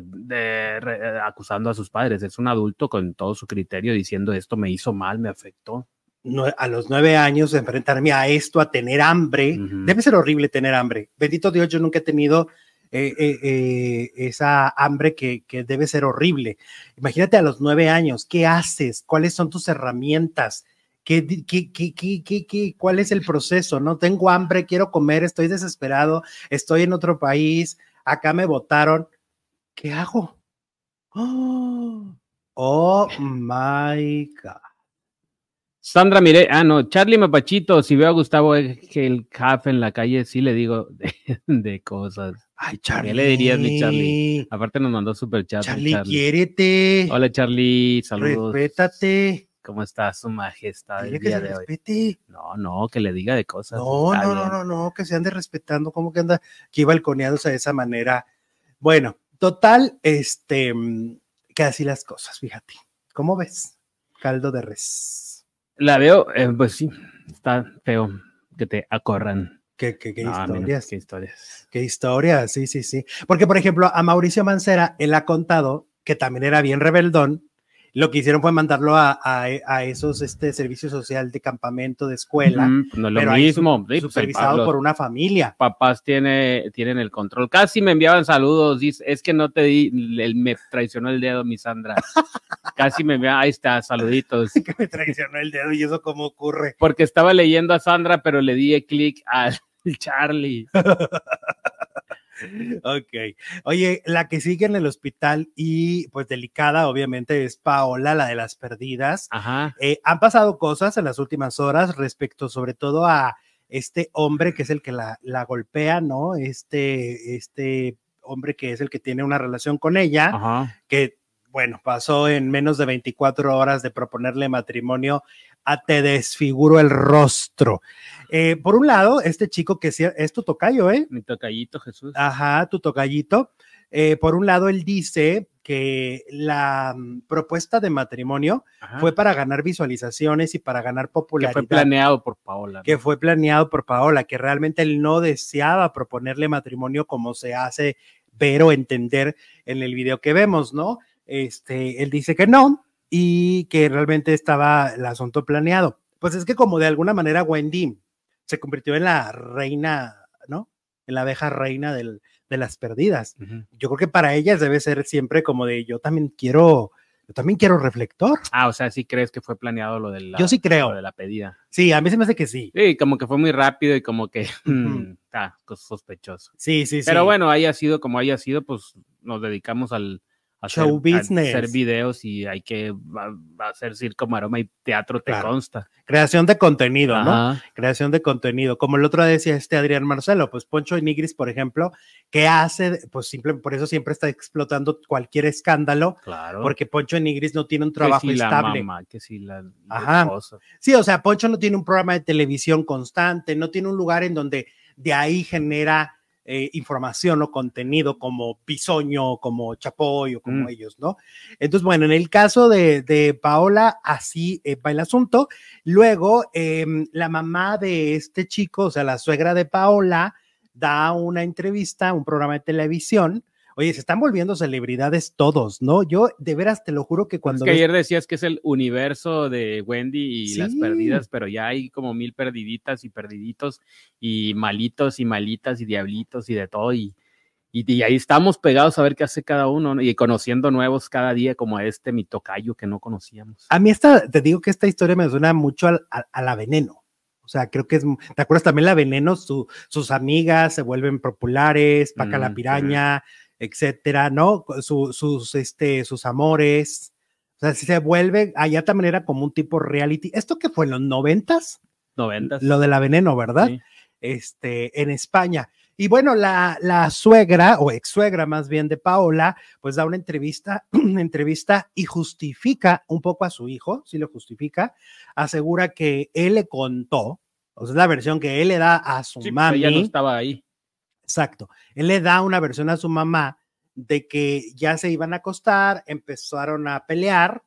acusando 1.24 1.70
a 1.70 1.74
sus 1.74 1.90
padres, 1.90 2.24
es 2.24 2.38
un 2.38 2.48
adulto 2.48 2.90
con 2.90 3.16
todo 3.16 3.36
su 3.36 3.48
criterio 3.48 3.94
diciendo 3.94 4.34
esto 4.34 4.56
me 4.56 4.70
hizo 4.70 4.94
mal, 4.94 5.20
me 5.20 5.30
afectó 5.30 5.88
a 6.58 6.68
los 6.68 6.90
nueve 6.90 7.16
años 7.16 7.54
enfrentarme 7.54 8.12
a 8.12 8.28
esto, 8.28 8.60
a 8.60 8.72
tener 8.72 9.02
hambre, 9.02 9.58
debe 9.58 10.02
ser 10.02 10.16
horrible 10.16 10.50
tener 10.50 10.74
hambre. 10.74 11.10
Bendito 11.18 11.52
Dios, 11.52 11.70
yo 11.70 11.80
nunca 11.80 12.00
he 12.00 12.02
tenido 12.02 12.50
eh, 12.92 13.14
eh, 13.18 13.40
eh, 13.44 14.12
esa 14.16 14.70
hambre 14.70 15.16
que, 15.16 15.44
debe 15.66 15.88
ser 15.88 16.04
horrible. 16.04 16.58
Imagínate 16.98 17.38
a 17.38 17.42
los 17.42 17.62
nueve 17.62 17.90
años, 17.90 18.26
¿qué 18.26 18.46
haces? 18.46 19.04
¿Cuáles 19.06 19.34
son 19.34 19.50
tus 19.50 19.68
herramientas? 19.68 20.66
¿Qué, 21.04 21.26
qué, 21.46 21.72
qué, 21.72 21.94
qué, 22.24 22.76
cuál 22.78 23.00
es 23.00 23.12
el 23.12 23.22
proceso? 23.22 23.80
No 23.80 23.98
tengo 23.98 24.30
hambre, 24.30 24.66
quiero 24.66 24.92
comer, 24.92 25.24
estoy 25.24 25.48
desesperado, 25.48 26.24
estoy 26.50 26.84
en 26.84 26.94
otro 26.94 27.18
país, 27.18 27.78
acá 28.06 28.34
me 28.34 28.46
votaron. 28.46 29.08
¿Qué 29.74 29.94
hago? 29.94 30.38
oh, 31.16 32.16
oh 32.54 33.08
my 33.20 34.30
God. 34.44 34.69
Sandra 35.82 36.20
Mire, 36.20 36.48
ah, 36.52 36.64
no, 36.64 36.84
Charlie 36.90 37.18
Mapachito, 37.18 37.82
si 37.82 37.96
veo 37.96 38.10
a 38.10 38.12
Gustavo 38.12 38.56
el 38.56 39.28
café 39.30 39.70
en 39.70 39.80
la 39.80 39.92
calle, 39.92 40.26
sí 40.26 40.42
le 40.42 40.54
digo 40.54 40.90
de, 41.48 41.82
cosas. 41.82 42.34
Ay, 42.56 42.78
Charlie. 42.80 43.10
¿Qué 43.10 43.16
le 43.16 43.26
dirías, 43.28 43.60
mi 43.60 43.80
Charlie? 43.80 44.48
Aparte 44.52 44.80
nos 44.80 44.92
mandó 44.92 45.16
super 45.16 45.46
chat. 45.46 45.64
Charlie, 45.64 45.92
Charlie. 45.92 46.12
quiérete. 46.12 47.08
Hola, 47.12 47.32
Charlie, 47.32 48.02
saludos. 48.04 48.54
Respétate. 48.54 49.50
¿Cómo 49.62 49.84
está 49.84 50.14
su 50.14 50.30
majestad 50.30 51.06
el 51.06 51.20
día 51.20 51.40
de 51.40 51.56
respete. 51.56 52.20
No, 52.28 52.58
no, 52.58 52.88
que 52.88 53.00
le 53.00 53.14
diga 53.14 53.36
de 53.36 53.46
cosas. 53.46 53.78
No, 53.80 54.14
no, 54.16 54.34
no, 54.34 54.50
no, 54.50 54.64
no, 54.64 54.94
que 54.96 55.06
se 55.06 55.16
ande 55.16 55.30
respetando, 55.30 55.92
¿cómo 55.92 56.12
que 56.12 56.22
anda 56.22 56.42
aquí 56.68 56.86
balconeándose 56.86 57.52
de 57.52 57.58
esa 57.58 57.72
manera? 57.72 58.26
Bueno, 58.80 59.18
total, 59.38 60.00
este, 60.02 60.74
mm, 60.74 61.20
que 61.54 61.64
así 61.64 61.84
las 61.84 62.04
cosas, 62.04 62.40
fíjate. 62.40 62.74
¿Cómo 63.14 63.36
ves? 63.36 63.78
Caldo 64.20 64.52
de 64.52 64.62
res. 64.62 65.29
La 65.80 65.98
veo, 65.98 66.28
eh, 66.36 66.50
pues 66.56 66.74
sí, 66.74 66.90
está 67.32 67.66
feo 67.86 68.10
que 68.58 68.66
te 68.66 68.86
acorran. 68.90 69.62
¿Qué, 69.78 69.98
qué, 69.98 70.14
qué 70.14 70.24
historias? 70.24 70.88
¿Qué 70.88 70.96
historias? 70.98 71.68
¿Qué 71.72 71.84
historias? 71.84 72.52
Sí, 72.52 72.68
sí, 72.68 72.84
sí. 72.84 73.06
Porque, 73.28 73.48
por 73.48 73.58
ejemplo, 73.58 73.90
a 73.94 74.04
Mauricio 74.04 74.44
Mancera, 74.44 74.98
él 75.00 75.14
ha 75.14 75.24
contado 75.24 75.88
que 76.04 76.16
también 76.16 76.44
era 76.44 76.62
bien 76.62 76.82
rebeldón 76.82 77.49
lo 77.94 78.12
que 78.12 78.20
hicieron 78.20 78.42
fue 78.42 78.52
mandarlo 78.52 78.96
a, 78.96 79.20
a, 79.24 79.84
esos 79.84 80.22
este, 80.22 80.54
servicios 80.54 80.92
social 80.92 81.32
de 81.32 81.40
campamento, 81.40 82.08
de 82.08 82.16
escuela. 82.16 82.68
no 82.94 83.10
lo 83.10 83.32
mismo. 83.34 83.86
Pues, 83.86 84.02
supervisado 84.02 84.66
por 84.66 84.76
una 84.76 84.94
familia. 84.94 85.56
Papás 85.58 86.04
tiene, 86.04 86.72
tienen 86.74 86.98
el 87.00 87.12
control. 87.12 87.50
Casi 87.50 87.82
me 87.82 87.92
enviaban 87.92 88.26
saludos. 88.26 88.80
Dice, 88.80 89.04
es 89.08 89.22
que 89.22 89.34
no 89.34 89.50
te 89.52 89.64
di, 89.64 89.92
me 90.36 90.56
traicionó 90.70 91.10
el 91.10 91.22
dedo, 91.22 91.44
mi 91.44 91.58
Sandra. 91.58 91.96
Casi 92.76 93.04
me 93.04 93.16
enviaban, 93.16 93.44
ahí 93.44 93.50
está, 93.50 93.82
saluditos. 93.82 94.52
que 94.66 94.76
me 94.78 94.88
traicionó 94.88 95.40
el 95.40 95.52
dedo 95.52 95.72
y 95.72 95.84
eso 95.84 96.02
cómo 96.02 96.26
ocurre. 96.26 96.76
Porque 96.80 97.04
estaba 97.04 97.34
leyendo 97.34 97.74
a 97.74 97.80
Sandra, 97.80 98.22
pero 98.22 98.42
le 98.42 98.54
di 98.54 98.80
clic 98.84 99.22
al 99.26 99.60
Charlie. 100.00 100.68
Ok. 102.84 103.36
Oye, 103.64 104.02
la 104.06 104.28
que 104.28 104.42
sigue 104.42 104.66
en 104.66 104.76
el 104.76 104.86
hospital 104.86 105.50
y 105.56 106.08
pues 106.10 106.28
delicada, 106.28 106.88
obviamente, 106.88 107.44
es 107.46 107.58
Paola, 107.58 108.16
la 108.16 108.28
de 108.28 108.36
las 108.36 108.56
perdidas. 108.56 109.28
Ajá. 109.32 109.76
Eh, 109.80 110.00
han 110.04 110.20
pasado 110.20 110.58
cosas 110.58 110.98
en 110.98 111.06
las 111.06 111.20
últimas 111.20 111.60
horas 111.60 111.96
respecto 111.96 112.50
sobre 112.50 112.74
todo 112.74 113.06
a 113.06 113.38
este 113.70 114.10
hombre 114.14 114.54
que 114.54 114.64
es 114.64 114.70
el 114.70 114.82
que 114.82 114.92
la, 114.92 115.20
la 115.22 115.46
golpea, 115.46 116.02
¿no? 116.02 116.36
Este, 116.36 117.36
este 117.36 117.98
hombre 118.22 118.56
que 118.56 118.72
es 118.72 118.82
el 118.82 118.90
que 118.90 119.00
tiene 119.00 119.24
una 119.24 119.38
relación 119.38 119.78
con 119.78 119.98
ella, 119.98 120.32
Ajá. 120.34 120.82
que 120.88 121.20
bueno, 121.52 121.82
pasó 121.84 122.28
en 122.28 122.52
menos 122.52 122.78
de 122.78 122.86
24 122.86 123.58
horas 123.58 123.82
de 123.82 123.90
proponerle 123.90 124.50
matrimonio 124.50 125.24
a 125.66 125.84
Te 125.84 126.02
desfiguro 126.02 126.80
el 126.80 126.90
rostro. 126.90 127.82
Eh, 128.30 128.58
por 128.58 128.76
un 128.76 128.88
lado, 128.88 129.22
este 129.22 129.50
chico 129.50 129.80
que 129.80 129.90
es 129.90 130.34
tu 130.34 130.44
tocayo, 130.44 130.92
¿eh? 130.92 131.08
Mi 131.10 131.22
tocayito, 131.22 131.80
Jesús. 131.80 132.14
Ajá, 132.16 132.68
tu 132.68 132.80
tocayito. 132.80 133.52
Eh, 133.92 134.18
por 134.18 134.36
un 134.36 134.46
lado, 134.46 134.70
él 134.70 134.84
dice 134.84 135.50
que 135.64 136.24
la 136.30 136.96
mm, 136.96 137.22
propuesta 137.28 137.80
de 137.80 137.90
matrimonio 137.90 138.66
fue 139.00 139.14
para 139.14 139.34
ganar 139.34 139.64
visualizaciones 139.64 140.54
y 140.56 140.60
para 140.60 140.82
ganar 140.82 141.10
popularidad. 141.10 141.54
Que 141.54 141.68
fue 141.68 141.68
planeado 141.68 142.24
por 142.24 142.38
Paola. 142.38 142.84
Que 142.84 142.98
fue 142.98 143.20
planeado 143.20 143.70
por 143.70 143.86
Paola, 143.86 144.24
que 144.26 144.38
realmente 144.38 144.84
él 144.84 145.02
no 145.02 145.22
deseaba 145.22 145.92
proponerle 145.92 146.48
matrimonio 146.48 147.06
como 147.06 147.34
se 147.34 147.56
hace 147.56 147.98
ver 148.32 148.64
o 148.64 148.72
entender 148.72 149.36
en 149.66 149.82
el 149.82 149.96
video 149.96 150.22
que 150.22 150.34
vemos, 150.34 150.74
¿no? 150.74 151.00
Este, 151.26 152.02
él 152.02 152.10
dice 152.10 152.36
que 152.36 152.48
no 152.48 152.86
y 153.10 153.66
que 153.66 153.90
realmente 153.90 154.34
estaba 154.34 154.90
el 154.90 155.06
asunto 155.06 155.46
planeado. 155.46 156.00
Pues 156.20 156.36
es 156.36 156.46
que 156.46 156.56
como 156.56 156.80
de 156.80 156.88
alguna 156.88 157.14
manera 157.14 157.44
Wendy 157.44 157.98
se 158.46 158.60
convirtió 158.60 158.96
en 158.96 159.06
la 159.06 159.32
reina, 159.32 160.26
¿no? 160.48 160.70
En 161.08 161.16
la 161.16 161.22
abeja 161.22 161.50
reina 161.50 161.94
del, 161.94 162.22
de 162.50 162.58
las 162.58 162.78
perdidas. 162.78 163.36
Yo 163.72 163.90
creo 163.90 163.98
que 163.98 164.08
para 164.08 164.34
ellas 164.36 164.60
debe 164.60 164.80
ser 164.80 165.06
siempre 165.06 165.44
como 165.44 165.66
de 165.66 165.86
yo 165.86 166.00
también 166.00 166.28
quiero, 166.30 166.92
yo 167.28 167.34
también 167.34 167.58
quiero 167.58 167.78
reflector. 167.78 168.40
Ah, 168.52 168.68
o 168.68 168.74
sea, 168.74 168.92
sí 168.92 169.06
crees 169.06 169.32
que 169.32 169.42
fue 169.42 169.58
planeado 169.58 170.00
lo 170.00 170.12
de 170.12 170.22
la, 170.22 170.38
yo 170.38 170.48
sí 170.48 170.60
creo. 170.60 170.90
Lo 170.90 170.96
de 170.98 171.02
la 171.02 171.12
pedida. 171.12 171.58
Sí, 171.70 171.92
a 171.94 172.02
mí 172.02 172.10
se 172.10 172.18
me 172.18 172.26
hace 172.26 172.36
que 172.36 172.48
sí. 172.48 172.72
Sí, 172.76 172.98
como 172.98 173.18
que 173.18 173.28
fue 173.28 173.38
muy 173.38 173.52
rápido 173.52 173.96
y 173.96 174.02
como 174.02 174.28
que 174.28 174.48
mm, 174.66 175.14
está 175.26 175.56
sospechoso. 175.76 176.52
Sí, 176.58 176.86
sí, 176.86 177.02
sí. 177.02 177.06
Pero 177.10 177.24
bueno, 177.24 177.50
haya 177.50 177.74
sido 177.74 178.00
como 178.00 178.20
haya 178.20 178.38
sido, 178.38 178.64
pues 178.64 178.96
nos 179.22 179.42
dedicamos 179.42 179.92
al, 179.92 180.22
show 180.68 181.00
business. 181.00 181.56
hacer 181.56 181.70
videos 181.70 182.26
y 182.26 182.46
hay 182.46 182.62
que 182.62 182.94
hacer 183.60 183.96
circo, 183.96 184.28
maroma 184.28 184.60
y 184.60 184.70
teatro, 184.84 185.22
te 185.22 185.32
consta. 185.42 185.90
Creación 186.06 186.46
de 186.46 186.58
contenido, 186.58 187.24
¿no? 187.24 187.60
Creación 187.74 188.12
de 188.12 188.22
contenido. 188.22 188.78
Como 188.78 188.98
el 188.98 189.06
otro 189.06 189.24
decía 189.24 189.56
este 189.56 189.78
Adrián 189.78 190.04
Marcelo, 190.04 190.50
pues 190.50 190.66
Poncho 190.66 191.00
Nigris, 191.00 191.34
por 191.34 191.50
ejemplo, 191.50 191.92
¿qué 192.30 192.48
hace? 192.48 193.00
Pues 193.12 193.28
simple, 193.28 193.54
por 193.56 193.74
eso 193.74 193.88
siempre 193.88 194.14
está 194.14 194.28
explotando 194.28 195.00
cualquier 195.08 195.46
escándalo. 195.46 196.18
Claro. 196.24 196.62
Porque 196.62 196.86
Poncho 196.86 197.20
Nigris 197.20 197.56
no 197.56 197.66
tiene 197.68 197.86
un 197.86 197.94
trabajo 197.94 198.28
que 198.28 198.34
si 198.34 198.42
estable. 198.42 198.80
La 198.80 198.86
mamá, 198.86 199.04
que 199.06 199.20
si 199.20 199.40
la, 199.40 199.64
Ajá. 199.88 200.30
Sí, 200.80 200.94
o 200.94 201.04
sea, 201.04 201.22
Poncho 201.22 201.48
no 201.48 201.60
tiene 201.60 201.78
un 201.78 201.86
programa 201.86 202.14
de 202.14 202.22
televisión 202.22 202.84
constante, 202.84 203.56
no 203.56 203.70
tiene 203.70 203.88
un 203.88 203.96
lugar 203.96 204.24
en 204.24 204.34
donde 204.34 204.68
de 204.96 205.14
ahí 205.14 205.44
genera 205.44 206.19
eh, 206.52 206.72
información 206.74 207.44
o 207.44 207.52
contenido 207.52 208.18
como 208.18 208.58
Pisoño, 208.66 209.38
como 209.38 209.76
Chapoy 209.76 210.34
o 210.34 210.42
como 210.42 210.64
mm. 210.64 210.70
ellos, 210.70 210.98
¿no? 210.98 211.16
Entonces, 211.60 211.84
bueno, 211.84 212.06
en 212.06 212.12
el 212.12 212.28
caso 212.28 212.70
de, 212.70 213.40
Paola, 213.40 214.00
así 214.04 214.60
eh, 214.64 214.76
va 214.76 214.90
el 214.90 215.00
asunto. 215.00 215.48
Luego, 215.84 216.50
em, 216.54 217.06
la 217.12 217.30
mamá 217.30 217.78
de 217.78 218.16
este 218.16 218.48
chico, 218.48 218.86
o 218.86 218.90
sea, 218.90 219.04
la 219.04 219.20
suegra 219.20 219.54
de 219.54 219.66
Paola, 219.66 220.34
da 220.74 221.12
una 221.12 221.44
entrevista, 221.44 222.14
un 222.14 222.26
programa 222.26 222.54
de 222.54 222.62
televisión, 222.62 223.44
Oye, 223.80 223.94
se 223.94 224.02
están 224.02 224.20
volviendo 224.20 224.58
celebridades 224.58 225.36
todos, 225.38 225.82
¿no? 225.82 226.04
Yo 226.04 226.28
de 226.38 226.54
veras 226.54 226.84
te 226.84 226.92
lo 226.92 227.06
juro 227.06 227.30
que 227.30 227.40
cuando... 227.40 227.64
Es 227.64 227.72
que 227.72 227.78
ayer 227.78 227.94
decías 227.94 228.28
que 228.28 228.36
es 228.36 228.44
el 228.44 228.60
universo 228.62 229.50
de 229.50 229.82
Wendy 229.82 230.20
y 230.20 230.56
las 230.56 230.76
perdidas, 230.76 231.30
pero 231.30 231.48
ya 231.48 231.68
hay 231.68 231.90
como 231.90 232.14
mil 232.14 232.34
perdiditas 232.34 233.06
y 233.06 233.10
perdiditos 233.10 233.80
y 234.20 234.54
malitos 234.54 235.22
y 235.22 235.24
malitas 235.24 235.80
y 235.80 235.86
diablitos 235.86 236.50
y 236.50 236.56
de 236.56 236.68
todo 236.68 236.92
y... 236.92 237.16
Y, 237.72 238.02
ahí 238.02 238.16
estamos 238.16 238.58
pegados 238.58 238.98
a 238.98 239.04
ver 239.04 239.16
qué 239.16 239.24
hace 239.24 239.44
cada 239.44 239.68
uno 239.68 240.02
y 240.02 240.14
conociendo 240.16 240.72
nuevos 240.72 241.08
cada 241.08 241.34
día 241.34 241.54
como 241.56 241.80
este 241.80 242.12
mi 242.12 242.26
tocayo 242.26 242.74
que 242.74 242.88
no 242.88 243.00
conocíamos. 243.00 243.68
A 243.70 243.80
mí 243.80 243.92
esta, 243.92 244.28
te 244.28 244.42
digo 244.42 244.60
que 244.60 244.72
esta 244.72 244.88
historia 244.88 245.16
me 245.16 245.30
suena 245.30 245.54
mucho 245.54 245.88
a 245.88 246.42
la 246.42 246.56
veneno. 246.56 246.94
O 246.94 247.04
O 247.44 247.48
sea, 247.48 247.70
creo 247.70 247.88
que 247.88 247.98
es, 247.98 248.04
¿te 248.36 248.42
acuerdas 248.42 248.64
también 248.64 248.88
la 248.88 248.96
veneno? 248.96 249.36
sus 249.36 250.12
amigas 250.12 250.74
se 250.74 250.82
vuelven 250.82 251.20
populares, 251.20 252.14
Paca 252.14 252.40
la 252.40 252.56
piraña, 252.56 253.24
etcétera, 253.60 254.30
¿no? 254.30 254.66
sus, 254.82 255.56
este, 255.56 256.06
sus 256.06 256.26
amores. 256.26 257.14
O 257.58 257.60
sea, 257.60 257.74
si 257.76 257.86
se 257.86 258.00
vuelve, 258.00 258.54
allá 258.56 258.86
también 258.86 259.10
era 259.10 259.26
como 259.26 259.44
un 259.44 259.54
tipo 259.54 259.80
reality. 259.80 260.32
¿Esto 260.34 260.58
qué 260.58 260.70
fue 260.70 260.86
en 260.86 260.92
los 260.92 261.02
noventas? 261.02 261.82
Noventas. 262.16 262.64
Lo 262.64 262.80
de 262.80 262.88
la 262.88 263.00
veneno, 263.00 263.36
¿verdad? 263.36 263.70
Este, 264.22 265.02
en 265.02 265.10
España. 265.10 265.70
Y 265.98 266.08
bueno, 266.08 266.34
la, 266.34 266.78
la, 266.82 267.10
suegra 267.10 267.78
o 267.80 267.92
ex 267.92 268.08
suegra 268.08 268.46
más 268.46 268.70
bien 268.70 268.88
de 268.88 268.96
Paola, 268.96 269.58
pues 269.82 269.96
da 269.96 270.06
una 270.06 270.16
entrevista, 270.16 270.86
una 270.94 271.20
entrevista 271.20 271.92
y 271.94 272.06
justifica 272.06 273.04
un 273.10 273.22
poco 273.22 273.44
a 273.44 273.50
su 273.50 273.68
hijo, 273.68 274.04
si 274.06 274.18
lo 274.18 274.30
justifica, 274.30 274.96
asegura 275.36 275.90
que 275.90 276.32
él 276.34 276.56
le 276.56 276.68
contó, 276.70 277.42
o 277.74 277.86
sea, 277.86 277.92
es 277.92 277.98
la 277.98 278.08
versión 278.08 278.40
que 278.40 278.62
él 278.62 278.70
le 278.70 278.78
da 278.78 278.96
a 278.96 279.26
su 279.26 279.42
sí, 279.42 279.52
mami. 279.52 279.80
Ella 279.80 279.92
no 279.92 280.00
estaba 280.00 280.38
ahí. 280.38 280.64
Exacto. 281.30 281.70
Él 281.94 282.08
le 282.08 282.22
da 282.22 282.42
una 282.42 282.60
versión 282.60 282.90
a 282.90 282.98
su 282.98 283.08
mamá 283.08 283.60
de 283.94 284.28
que 284.28 284.72
ya 284.74 284.98
se 284.98 285.12
iban 285.12 285.32
a 285.34 285.38
acostar, 285.38 286.04
empezaron 286.08 286.88
a 286.88 287.06
pelear 287.06 287.64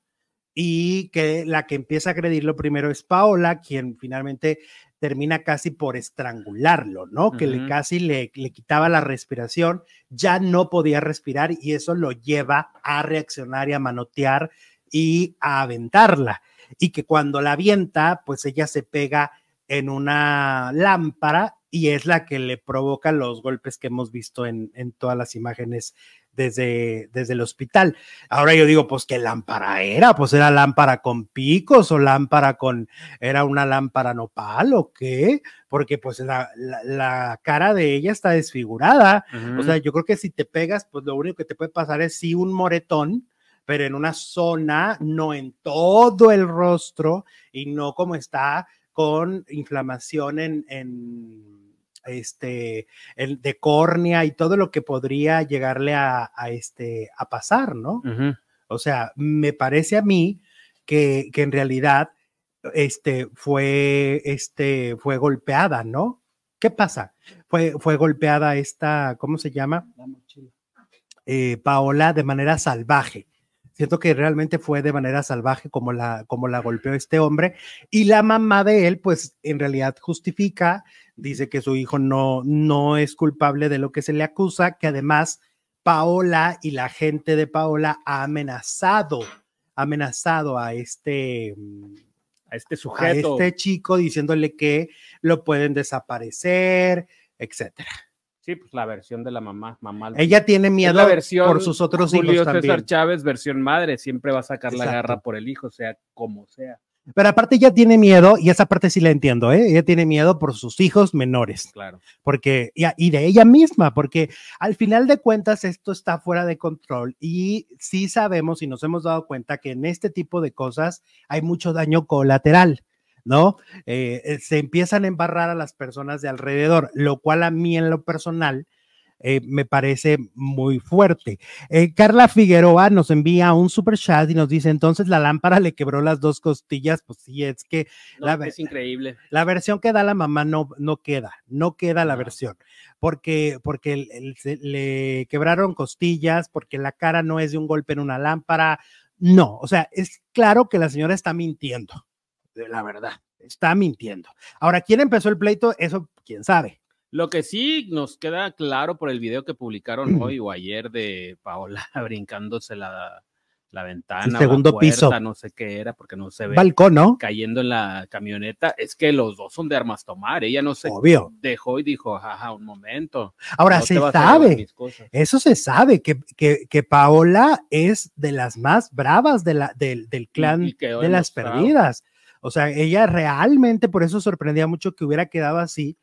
y 0.53 1.11
que 1.11 1.45
la 1.47 1.65
que 1.69 1.77
empieza 1.77 2.11
a 2.11 2.13
agredirlo 2.13 2.57
primero 2.57 2.91
es 2.91 3.05
Paola, 3.05 3.61
quien 3.61 3.97
finalmente 3.97 4.59
termina 4.99 5.45
casi 5.45 5.71
por 5.71 5.97
estrangularlo, 5.97 7.07
¿no? 7.07 7.31
Que 7.31 7.47
le 7.47 7.69
casi 7.69 8.01
le, 8.01 8.33
le, 8.35 8.51
quitaba 8.51 8.89
la 8.89 9.01
respiración, 9.01 9.85
ya 10.11 10.41
no 10.41 10.69
podía 10.69 10.99
respirar 10.99 11.53
y 11.61 11.75
eso 11.75 11.95
lo 11.95 12.11
lleva 12.11 12.73
a 12.83 13.03
reaccionar 13.03 13.69
y 13.69 13.75
a 13.75 13.79
manotear 13.79 14.51
y 14.91 15.37
a 15.39 15.63
aventarla. 15.63 16.43
Y 16.81 16.91
que 16.91 17.05
cuando 17.05 17.41
la 17.41 17.53
avienta, 17.53 18.23
pues 18.27 18.45
ella 18.45 18.67
se 18.67 18.83
pega 18.83 19.31
en 19.69 19.89
una 19.89 20.73
lámpara 20.75 21.57
y 21.75 21.89
es 21.89 22.05
la 22.05 22.27
que 22.27 22.39
le 22.39 22.59
provoca 22.59 23.13
los 23.13 23.41
golpes 23.41 23.79
que 23.79 23.87
hemos 23.87 24.13
visto 24.13 24.45
en, 24.45 24.71
en 24.75 24.93
todas 24.93 25.17
las 25.17 25.35
imágenes 25.35 25.95
desde, 26.35 27.09
desde 27.15 27.33
el 27.33 27.41
hospital. 27.41 27.97
Ahora 28.29 28.55
yo 28.55 28.67
digo, 28.67 28.87
pues 28.87 29.07
qué 29.07 29.19
lámpara 29.19 29.83
era, 29.83 30.15
pues 30.15 30.35
era 30.35 30.51
lámpara 30.51 31.01
con 31.01 31.25
picos 31.25 31.91
o 31.91 31.99
lámpara 31.99 32.59
con, 32.59 32.91
era 33.21 33.45
una 33.45 33.65
lámpara 33.65 34.13
nopal 34.13 34.75
o 34.75 34.93
qué, 34.93 35.41
porque 35.71 35.97
pues 35.97 36.21
la, 36.21 36.51
la, 36.57 37.41
cara 37.43 37.73
de 37.73 37.95
ella 37.95 38.13
está 38.13 38.31
desfigurada. 38.31 39.25
O 39.59 39.63
sea, 39.63 39.79
yo 39.79 39.93
creo 39.93 40.05
que 40.05 40.19
si 40.19 40.29
te 40.29 40.45
pegas, 40.45 40.87
pues 40.91 41.07
lo 41.07 41.15
único 41.15 41.37
que 41.37 41.47
te 41.47 41.55
puede 41.55 41.71
pasar 41.71 42.03
es 42.03 42.19
sí 42.19 42.35
un 42.35 42.53
moretón, 42.53 43.29
pero 43.65 43.85
en 43.85 43.95
una 43.95 44.13
zona, 44.13 44.99
no 45.01 45.33
en 45.33 45.55
todo 45.63 46.33
el 46.33 46.47
rostro 46.47 47.25
y 47.51 47.65
no 47.73 47.95
como 47.95 48.15
está 48.15 48.67
con 48.93 49.47
inflamación 49.49 50.39
en, 50.39 50.67
en 50.69 51.62
este, 52.07 52.87
el 53.17 53.41
de 53.41 53.59
córnea 53.59 54.25
y 54.25 54.33
todo 54.33 54.57
lo 54.57 54.71
que 54.71 54.83
podría 54.83 55.43
llegarle 55.43 55.95
a, 55.95 56.31
este, 56.49 57.11
a 57.17 57.29
pasar, 57.29 57.75
¿no? 57.75 58.03
O 58.69 58.79
sea, 58.79 59.13
me 59.17 59.53
parece 59.53 59.97
a 59.97 60.03
mí 60.03 60.41
que, 60.85 61.31
que, 61.33 61.43
en 61.43 61.53
realidad 61.53 62.11
este, 62.75 63.29
fue, 63.35 64.23
este, 64.25 64.97
fue 64.99 65.17
golpeada, 65.17 65.85
¿no? 65.85 66.23
¿Qué 66.59 66.71
pasa? 66.71 67.15
Fue, 67.49 67.75
fue 67.79 67.97
golpeada 67.97 68.57
esta, 68.57 69.17
¿cómo 69.19 69.37
se 69.37 69.51
llama? 69.51 69.89
Eh, 71.27 71.57
Paola 71.59 72.13
de 72.13 72.25
manera 72.25 72.59
salvaje. 72.59 73.27
Siento 73.75 73.99
que 73.99 74.15
realmente 74.15 74.59
fue 74.59 74.83
de 74.83 74.93
manera 74.93 75.23
salvaje 75.23 75.71
como 75.71 75.93
la, 75.93 76.25
como 76.27 76.49
la 76.49 76.61
golpeó 76.61 76.93
este 76.95 77.19
hombre. 77.19 77.55
Y 77.91 78.05
la 78.05 78.23
mamá 78.23 78.65
de 78.65 78.87
él, 78.87 78.99
pues 78.99 79.37
en 79.43 79.59
realidad 79.59 79.97
justifica 80.01 80.85
dice 81.17 81.49
que 81.49 81.63
su 81.63 81.77
hijo 81.77 81.99
no, 81.99 82.43
no 82.45 82.97
es 82.97 83.15
culpable 83.15 83.69
de 83.69 83.79
lo 83.79 83.93
que 83.93 84.03
se 84.03 84.13
le 84.13 84.25
acusa, 84.25 84.79
que 84.79 84.89
además 84.89 85.41
Paola 85.83 86.59
y 86.63 86.73
la 86.73 86.89
gente 86.89 87.37
de 87.37 87.47
Paola 87.47 88.01
ha 88.05 88.23
amenazado, 88.23 89.21
amenazado 89.75 90.59
a 90.59 90.75
este, 90.75 91.55
a 92.47 92.57
este 92.57 92.77
sujeto, 92.77 93.39
a 93.39 93.45
este 93.45 93.57
chico, 93.57 93.97
diciéndole 93.97 94.57
que 94.57 94.91
lo 95.21 95.45
pueden 95.45 95.75
desaparecer, 95.75 97.07
etcétera. 97.39 97.91
Sí, 98.43 98.57
pues 98.57 98.75
la 98.75 98.85
versión 98.87 99.23
de 99.23 99.31
la 99.31 99.41
mamá, 99.41 99.79
mamá. 99.81 100.13
Ella 100.17 100.45
tiene 100.45 100.69
miedo 100.69 100.99
por 101.47 101.63
sus 101.63 101.81
otros 101.81 102.13
hijos 102.13 102.45
también. 102.45 102.63
César 102.63 102.85
Chávez, 102.85 103.23
versión 103.23 103.63
madre, 103.63 103.99
siempre 103.99 104.33
va 104.33 104.41
a 104.41 104.43
sacar 104.43 104.75
la 104.75 104.85
garra 104.85 105.21
por 105.21 105.37
el 105.37 105.49
hijo, 105.49 105.71
sea 105.71 105.97
como 106.13 106.49
sea. 106.49 106.81
Pero 107.15 107.29
aparte 107.29 107.55
ella 107.55 107.73
tiene 107.73 107.99
miedo, 107.99 108.37
y 108.39 108.51
esa 108.51 108.67
parte 108.67 108.91
sí 108.91 109.01
la 109.01 109.11
entiendo, 109.11 109.53
¿eh? 109.53 109.71
ella 109.71 109.85
tiene 109.85 110.07
miedo 110.07 110.41
por 110.41 110.55
sus 110.55 110.81
hijos 110.81 111.15
menores. 111.15 111.71
Claro. 111.73 112.01
Porque, 112.23 112.73
y 112.75 113.11
de 113.11 113.27
ella 113.27 113.45
misma, 113.45 113.95
porque 113.95 114.31
al 114.59 114.75
final 114.75 115.07
de 115.07 115.19
cuentas 115.19 115.63
esto 115.63 115.93
está 115.93 116.19
fuera 116.19 116.45
de 116.45 116.59
control 116.59 117.17
y 117.21 117.69
sí 117.79 118.09
sabemos 118.09 118.63
y 118.63 118.67
nos 118.67 118.83
hemos 118.83 119.05
dado 119.05 119.27
cuenta 119.27 119.59
que 119.59 119.71
en 119.71 119.85
este 119.85 120.11
tipo 120.11 120.41
de 120.41 120.53
cosas 120.53 121.03
hay 121.29 121.43
mucho 121.43 121.73
daño 121.73 122.07
colateral. 122.07 122.83
¿No? 123.25 123.59
Eh, 123.87 124.21
eh, 124.25 124.39
se 124.41 124.59
empiezan 124.59 125.05
a 125.05 125.09
embarrar 125.09 125.49
a 125.49 125.55
las 125.55 125.73
personas 125.73 126.23
de 126.23 126.29
alrededor, 126.29 126.91
lo 126.95 127.21
cual 127.21 127.45
a 127.45 127.51
mí 127.51 127.77
en 127.77 127.89
lo 127.89 128.03
personal 128.03 128.67
eh, 129.23 129.41
me 129.45 129.65
parece 129.65 130.19
muy 130.35 130.81
fuerte. 130.81 131.39
Eh, 131.71 131.95
Carla 131.95 132.27
Figueroa 132.27 132.91
nos 132.91 133.11
envía 133.13 133.53
un 133.53 133.71
super 133.71 133.97
chat 133.97 134.29
y 134.29 134.35
nos 134.35 134.49
dice, 134.49 134.69
entonces 134.69 135.07
la 135.07 135.21
lámpara 135.21 135.61
le 135.61 135.75
quebró 135.75 136.03
las 136.03 136.21
dos 136.21 136.41
costillas, 136.41 137.03
pues 137.07 137.21
sí, 137.21 137.45
es 137.45 137.63
que 137.63 137.87
la, 138.19 138.35
es 138.45 138.59
increíble. 138.59 139.17
La 139.31 139.45
versión 139.45 139.79
que 139.79 139.93
da 139.93 140.03
la 140.03 140.15
mamá 140.15 140.45
no, 140.45 140.71
no 140.77 140.97
queda, 140.97 141.35
no 141.47 141.77
queda 141.77 142.05
la 142.05 142.17
versión, 142.17 142.57
porque, 142.99 143.61
porque 143.63 144.35
le 144.61 145.27
quebraron 145.31 145.75
costillas, 145.75 146.49
porque 146.49 146.79
la 146.79 146.91
cara 146.91 147.23
no 147.23 147.39
es 147.39 147.53
de 147.53 147.59
un 147.59 147.69
golpe 147.69 147.93
en 147.93 148.01
una 148.01 148.19
lámpara, 148.19 148.81
no, 149.19 149.57
o 149.59 149.69
sea, 149.69 149.89
es 149.93 150.21
claro 150.33 150.69
que 150.69 150.81
la 150.81 150.89
señora 150.89 151.15
está 151.15 151.33
mintiendo, 151.33 152.07
la 152.55 152.83
verdad, 152.83 153.13
está 153.39 153.75
mintiendo. 153.75 154.29
Ahora, 154.61 154.81
¿quién 154.81 155.01
empezó 155.01 155.29
el 155.29 155.39
pleito? 155.39 155.75
Eso, 155.79 156.09
quién 156.25 156.45
sabe. 156.45 156.81
Lo 157.11 157.29
que 157.29 157.43
sí 157.43 157.89
nos 157.91 158.17
queda 158.17 158.53
claro 158.53 158.97
por 158.97 159.11
el 159.11 159.21
video 159.21 159.45
que 159.45 159.55
publicaron 159.55 160.21
hoy 160.23 160.39
o 160.39 160.51
ayer 160.51 160.91
de 160.91 161.37
Paola 161.43 161.87
brincándose 162.05 162.75
la, 162.75 163.23
la 163.73 163.83
ventana, 163.85 164.25
el 164.25 164.39
segundo 164.39 164.79
piso, 164.79 165.19
no 165.19 165.35
sé 165.35 165.51
qué 165.51 165.81
era, 165.81 165.95
porque 165.95 166.17
no 166.17 166.31
se 166.31 166.47
ve. 166.47 166.55
Balcón, 166.55 166.95
¿no? 166.95 167.19
Cayendo 167.19 167.63
en 167.63 167.71
la 167.71 168.07
camioneta, 168.09 168.75
es 168.79 168.95
que 168.95 169.13
los 169.13 169.37
dos 169.37 169.53
son 169.53 169.69
de 169.69 169.77
armas 169.77 170.05
tomar. 170.05 170.45
Ella 170.45 170.63
no 170.63 170.75
se 170.75 170.89
Obvio. 170.89 171.33
dejó 171.41 171.79
y 171.79 171.83
dijo, 171.83 172.19
jaja, 172.19 172.53
un 172.53 172.65
momento. 172.65 173.35
Ahora 173.59 173.81
se 173.81 173.99
sabe, 174.11 174.67
eso 175.11 175.39
se 175.39 175.57
sabe, 175.57 176.03
que, 176.03 176.21
que, 176.37 176.67
que, 176.69 176.83
Paola 176.83 177.65
es 177.71 178.13
de 178.15 178.33
las 178.33 178.57
más 178.57 178.91
bravas 178.91 179.43
de 179.43 179.55
la, 179.55 179.73
del, 179.77 180.09
del 180.09 180.29
clan 180.29 180.75
de 180.79 181.09
las 181.09 181.31
perdidas. 181.31 182.05
O 182.45 182.51
sea, 182.51 182.71
ella 182.71 183.07
realmente, 183.07 183.89
por 183.89 184.03
eso 184.03 184.21
sorprendía 184.21 184.67
mucho 184.67 184.97
que 184.97 185.05
hubiera 185.05 185.27
quedado 185.27 185.59
así, 185.59 185.97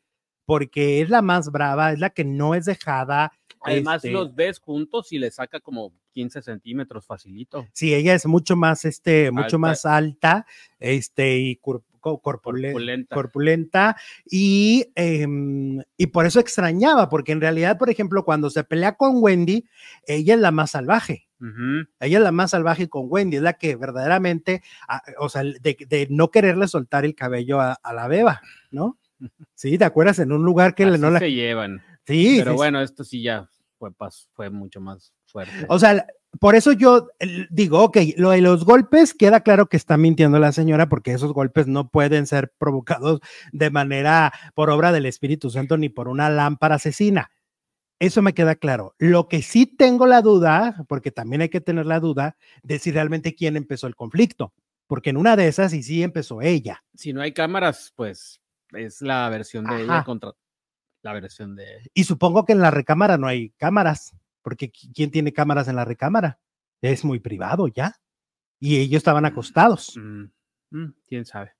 porque 0.46 1.02
es 1.02 1.10
la 1.10 1.20
más 1.20 1.52
brava, 1.52 1.92
es 1.92 1.98
la 1.98 2.08
que 2.10 2.24
no 2.24 2.54
es 2.54 2.64
dejada. 2.64 3.30
Además, 3.60 3.96
este 3.96 4.10
los 4.10 4.34
ves 4.34 4.58
juntos 4.58 5.12
y 5.12 5.18
le 5.18 5.30
saca 5.30 5.60
como 5.60 5.92
15 6.12 6.40
centímetros 6.40 7.06
facilito. 7.06 7.66
Sí, 7.74 7.94
ella 7.94 8.14
es 8.14 8.24
mucho 8.24 8.56
más, 8.56 8.86
este, 8.86 9.30
mucho 9.30 9.58
más 9.58 9.84
alta, 9.84 10.46
este, 10.78 11.36
y 11.36 11.56
corpulenta. 12.00 13.14
corpulenta. 13.14 13.96
y, 14.30 14.86
em, 14.94 15.82
y 15.96 16.06
por 16.08 16.26
eso 16.26 16.40
extrañaba, 16.40 17.08
porque 17.08 17.32
en 17.32 17.40
realidad, 17.40 17.78
por 17.78 17.90
ejemplo, 17.90 18.24
cuando 18.24 18.50
se 18.50 18.64
pelea 18.64 18.96
con 18.96 19.22
Wendy, 19.22 19.66
ella 20.06 20.34
es 20.34 20.40
la 20.40 20.50
más 20.50 20.72
salvaje. 20.72 21.28
Ella 22.00 22.18
es 22.18 22.22
la 22.22 22.32
más 22.32 22.50
salvaje 22.50 22.90
con 22.90 23.06
Wendy, 23.08 23.38
es 23.38 23.42
la 23.42 23.54
que 23.54 23.74
verdaderamente, 23.74 24.62
ah, 24.86 25.02
o 25.18 25.30
sea, 25.30 25.42
de, 25.42 26.06
no 26.10 26.30
quererle 26.30 26.68
soltar 26.68 27.06
el 27.06 27.14
cabello 27.14 27.60
a, 27.60 27.72
a 27.82 27.94
la 27.94 28.08
beba, 28.08 28.42
¿no? 28.70 28.98
Sí, 29.54 29.78
¿te 29.78 29.84
acuerdas? 29.84 30.18
En 30.18 30.32
un 30.32 30.44
lugar 30.44 30.74
que 30.74 30.86
no 30.86 31.10
la... 31.10 31.18
se 31.18 31.32
llevan. 31.32 31.82
Sí. 32.06 32.36
Pero 32.38 32.54
bueno, 32.54 32.80
esto 32.80 33.04
sí 33.04 33.22
ya 33.22 33.48
fue, 33.78 33.90
fue 34.34 34.50
mucho 34.50 34.80
más 34.80 35.12
fuerte. 35.26 35.66
O 35.68 35.78
sea, 35.78 36.06
por 36.38 36.54
eso 36.54 36.72
yo 36.72 37.08
digo, 37.50 37.82
ok, 37.82 37.98
lo 38.16 38.30
de 38.30 38.40
los 38.40 38.64
golpes 38.64 39.14
queda 39.14 39.40
claro 39.40 39.66
que 39.66 39.76
está 39.76 39.96
mintiendo 39.96 40.38
la 40.38 40.52
señora 40.52 40.88
porque 40.88 41.12
esos 41.12 41.32
golpes 41.32 41.66
no 41.66 41.90
pueden 41.90 42.26
ser 42.26 42.52
provocados 42.56 43.20
de 43.52 43.70
manera 43.70 44.32
por 44.54 44.70
obra 44.70 44.92
del 44.92 45.06
Espíritu 45.06 45.50
Santo 45.50 45.76
ni 45.76 45.88
por 45.88 46.08
una 46.08 46.30
lámpara 46.30 46.76
asesina. 46.76 47.30
Eso 47.98 48.22
me 48.22 48.32
queda 48.32 48.54
claro. 48.54 48.94
Lo 48.98 49.28
que 49.28 49.42
sí 49.42 49.66
tengo 49.66 50.06
la 50.06 50.22
duda, 50.22 50.84
porque 50.88 51.10
también 51.10 51.42
hay 51.42 51.48
que 51.48 51.60
tener 51.60 51.84
la 51.84 52.00
duda 52.00 52.36
de 52.62 52.78
si 52.78 52.92
realmente 52.92 53.34
quién 53.34 53.56
empezó 53.56 53.86
el 53.86 53.96
conflicto, 53.96 54.54
porque 54.86 55.10
en 55.10 55.16
una 55.16 55.36
de 55.36 55.48
esas 55.48 55.74
y 55.74 55.82
sí 55.82 56.02
empezó 56.02 56.40
ella. 56.40 56.82
Si 56.94 57.12
no 57.12 57.20
hay 57.20 57.32
cámaras, 57.32 57.92
pues 57.96 58.40
es 58.72 59.02
la 59.02 59.28
versión 59.28 59.66
de 59.66 59.82
ella 59.82 60.04
contra 60.04 60.32
la 61.02 61.12
versión 61.12 61.56
de... 61.56 61.90
Y 61.92 62.04
supongo 62.04 62.44
que 62.44 62.52
en 62.52 62.60
la 62.60 62.70
recámara 62.70 63.18
no 63.18 63.26
hay 63.26 63.50
cámaras, 63.50 64.14
porque 64.42 64.70
¿quién 64.70 65.10
tiene 65.10 65.32
cámaras 65.32 65.68
en 65.68 65.76
la 65.76 65.84
recámara? 65.84 66.38
Es 66.80 67.04
muy 67.04 67.20
privado 67.20 67.68
ya. 67.68 67.96
Y 68.58 68.78
ellos 68.78 68.98
estaban 68.98 69.24
mm, 69.24 69.26
acostados. 69.26 69.96
Mm, 69.96 70.24
mm, 70.70 70.94
¿Quién 71.06 71.24
sabe? 71.24 71.52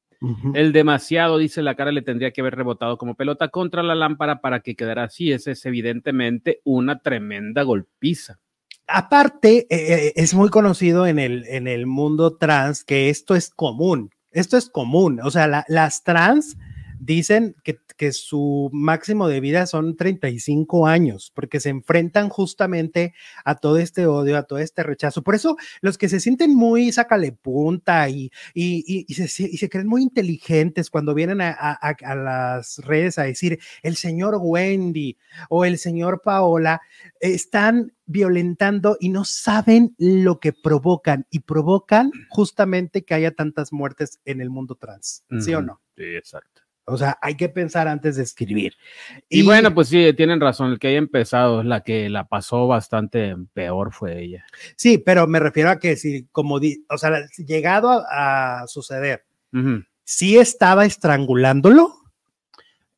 El 0.53 0.73
demasiado, 0.73 1.39
dice 1.39 1.63
la 1.63 1.75
cara, 1.75 1.93
le 1.93 2.03
tendría 2.03 2.31
que 2.31 2.43
haber 2.43 2.55
rebotado 2.55 2.99
como 2.99 3.15
pelota 3.15 3.49
contra 3.49 3.83
la 3.83 3.95
lámpara 3.95 4.43
para 4.43 4.61
que 4.61 4.77
quedara 4.77 5.05
así. 5.05 5.33
Esa 5.33 5.53
es 5.53 5.65
evidentemente 5.65 6.61
una 6.65 6.99
tremenda 6.99 7.63
golpiza. 7.63 8.39
Aparte, 8.87 9.67
eh, 9.71 10.09
eh, 10.09 10.13
es 10.17 10.35
muy 10.35 10.51
conocido 10.51 11.07
en 11.07 11.19
el, 11.19 11.47
en 11.47 11.69
el 11.69 11.87
mundo 11.87 12.37
trans 12.37 12.85
que 12.85 13.09
esto 13.09 13.35
es 13.35 13.49
común. 13.49 14.11
Esto 14.31 14.59
es 14.59 14.69
común. 14.69 15.21
O 15.23 15.31
sea, 15.31 15.65
las 15.67 16.05
trans 16.05 16.59
dicen 17.01 17.57
que, 17.65 17.79
que, 17.97 18.13
su 18.13 18.71
máximo 18.73 19.27
de 19.29 19.41
vida 19.41 19.67
son 19.67 19.97
35 19.97 20.87
años, 20.87 21.33
porque 21.35 21.61
se 21.61 21.71
enfrentan 21.71 22.29
justamente 22.29 23.15
a 23.45 23.57
todo 23.57 23.79
este 23.79 24.07
odio, 24.07 24.37
a 24.37 24.43
todo 24.45 24.59
este 24.59 24.83
rechazo. 24.83 25.23
Por 25.23 25.35
eso 25.35 25.57
los 25.81 25.97
que 25.99 26.09
se 26.09 26.21
sienten 26.21 26.55
muy 26.55 26.93
sacale 26.93 27.33
punta 27.33 28.09
y, 28.09 28.31
y, 28.55 29.05
y, 29.09 29.15
se, 29.15 29.45
y 29.45 29.57
se, 29.57 29.69
creen 29.69 29.87
muy 29.87 30.03
inteligentes 30.03 30.91
cuando 30.91 31.15
vienen 31.15 31.41
a, 31.41 31.57
a, 31.59 31.97
a, 32.03 32.15
las 32.15 32.79
redes 32.79 33.19
a 33.19 33.25
decir 33.25 33.59
el 33.83 33.97
señor 33.97 34.39
Wendy 34.41 35.17
o 35.49 35.65
el 35.65 35.79
señor 35.79 36.21
Paola, 36.23 36.83
están 37.21 37.93
violentando 38.07 38.97
y 39.01 39.09
no 39.09 39.25
saben 39.25 39.95
lo 39.99 40.41
que 40.41 40.53
provocan 40.53 41.27
y 41.31 41.41
provocan 41.41 42.11
justamente 42.29 43.05
que 43.05 43.15
haya 43.15 43.31
tantas 43.31 43.73
muertes 43.73 44.21
en 44.25 44.41
el 44.41 44.51
mundo 44.51 44.75
trans, 44.75 45.25
¿sí 45.41 45.55
o 45.55 45.63
no? 45.63 45.81
Sí, 45.97 46.05
exacto. 46.05 46.60
O 46.91 46.97
sea, 46.97 47.19
hay 47.23 47.37
que 47.37 47.49
pensar 47.49 47.89
antes 47.89 48.17
de 48.17 48.23
escribir. 48.23 48.75
Y, 49.29 49.41
y, 49.41 49.43
bueno, 49.43 49.73
pues 49.73 49.89
sí, 49.89 50.13
tienen 50.15 50.41
razón. 50.41 50.73
El 50.73 50.79
que 50.79 50.89
haya 50.89 50.99
empezado, 50.99 51.63
la 51.63 51.83
que 51.83 52.09
la 52.09 52.27
pasó 52.29 52.67
bastante 52.67 53.37
peor 53.53 53.93
fue 53.93 54.21
ella. 54.21 54.45
Sí, 54.77 54.99
pero 54.99 55.27
me 55.27 55.41
refiero 55.41 55.71
a 55.71 55.79
que 55.79 55.97
si, 55.97 56.27
como, 56.33 56.61
di, 56.61 56.85
o 56.89 56.99
sea, 56.99 57.27
llegado 57.47 57.91
a, 57.91 58.63
a 58.63 58.67
suceder, 58.67 59.25
uh 59.53 59.59
-huh. 59.59 59.87
sí 60.05 60.39
estaba 60.39 60.85
estrangulándolo. 60.85 61.95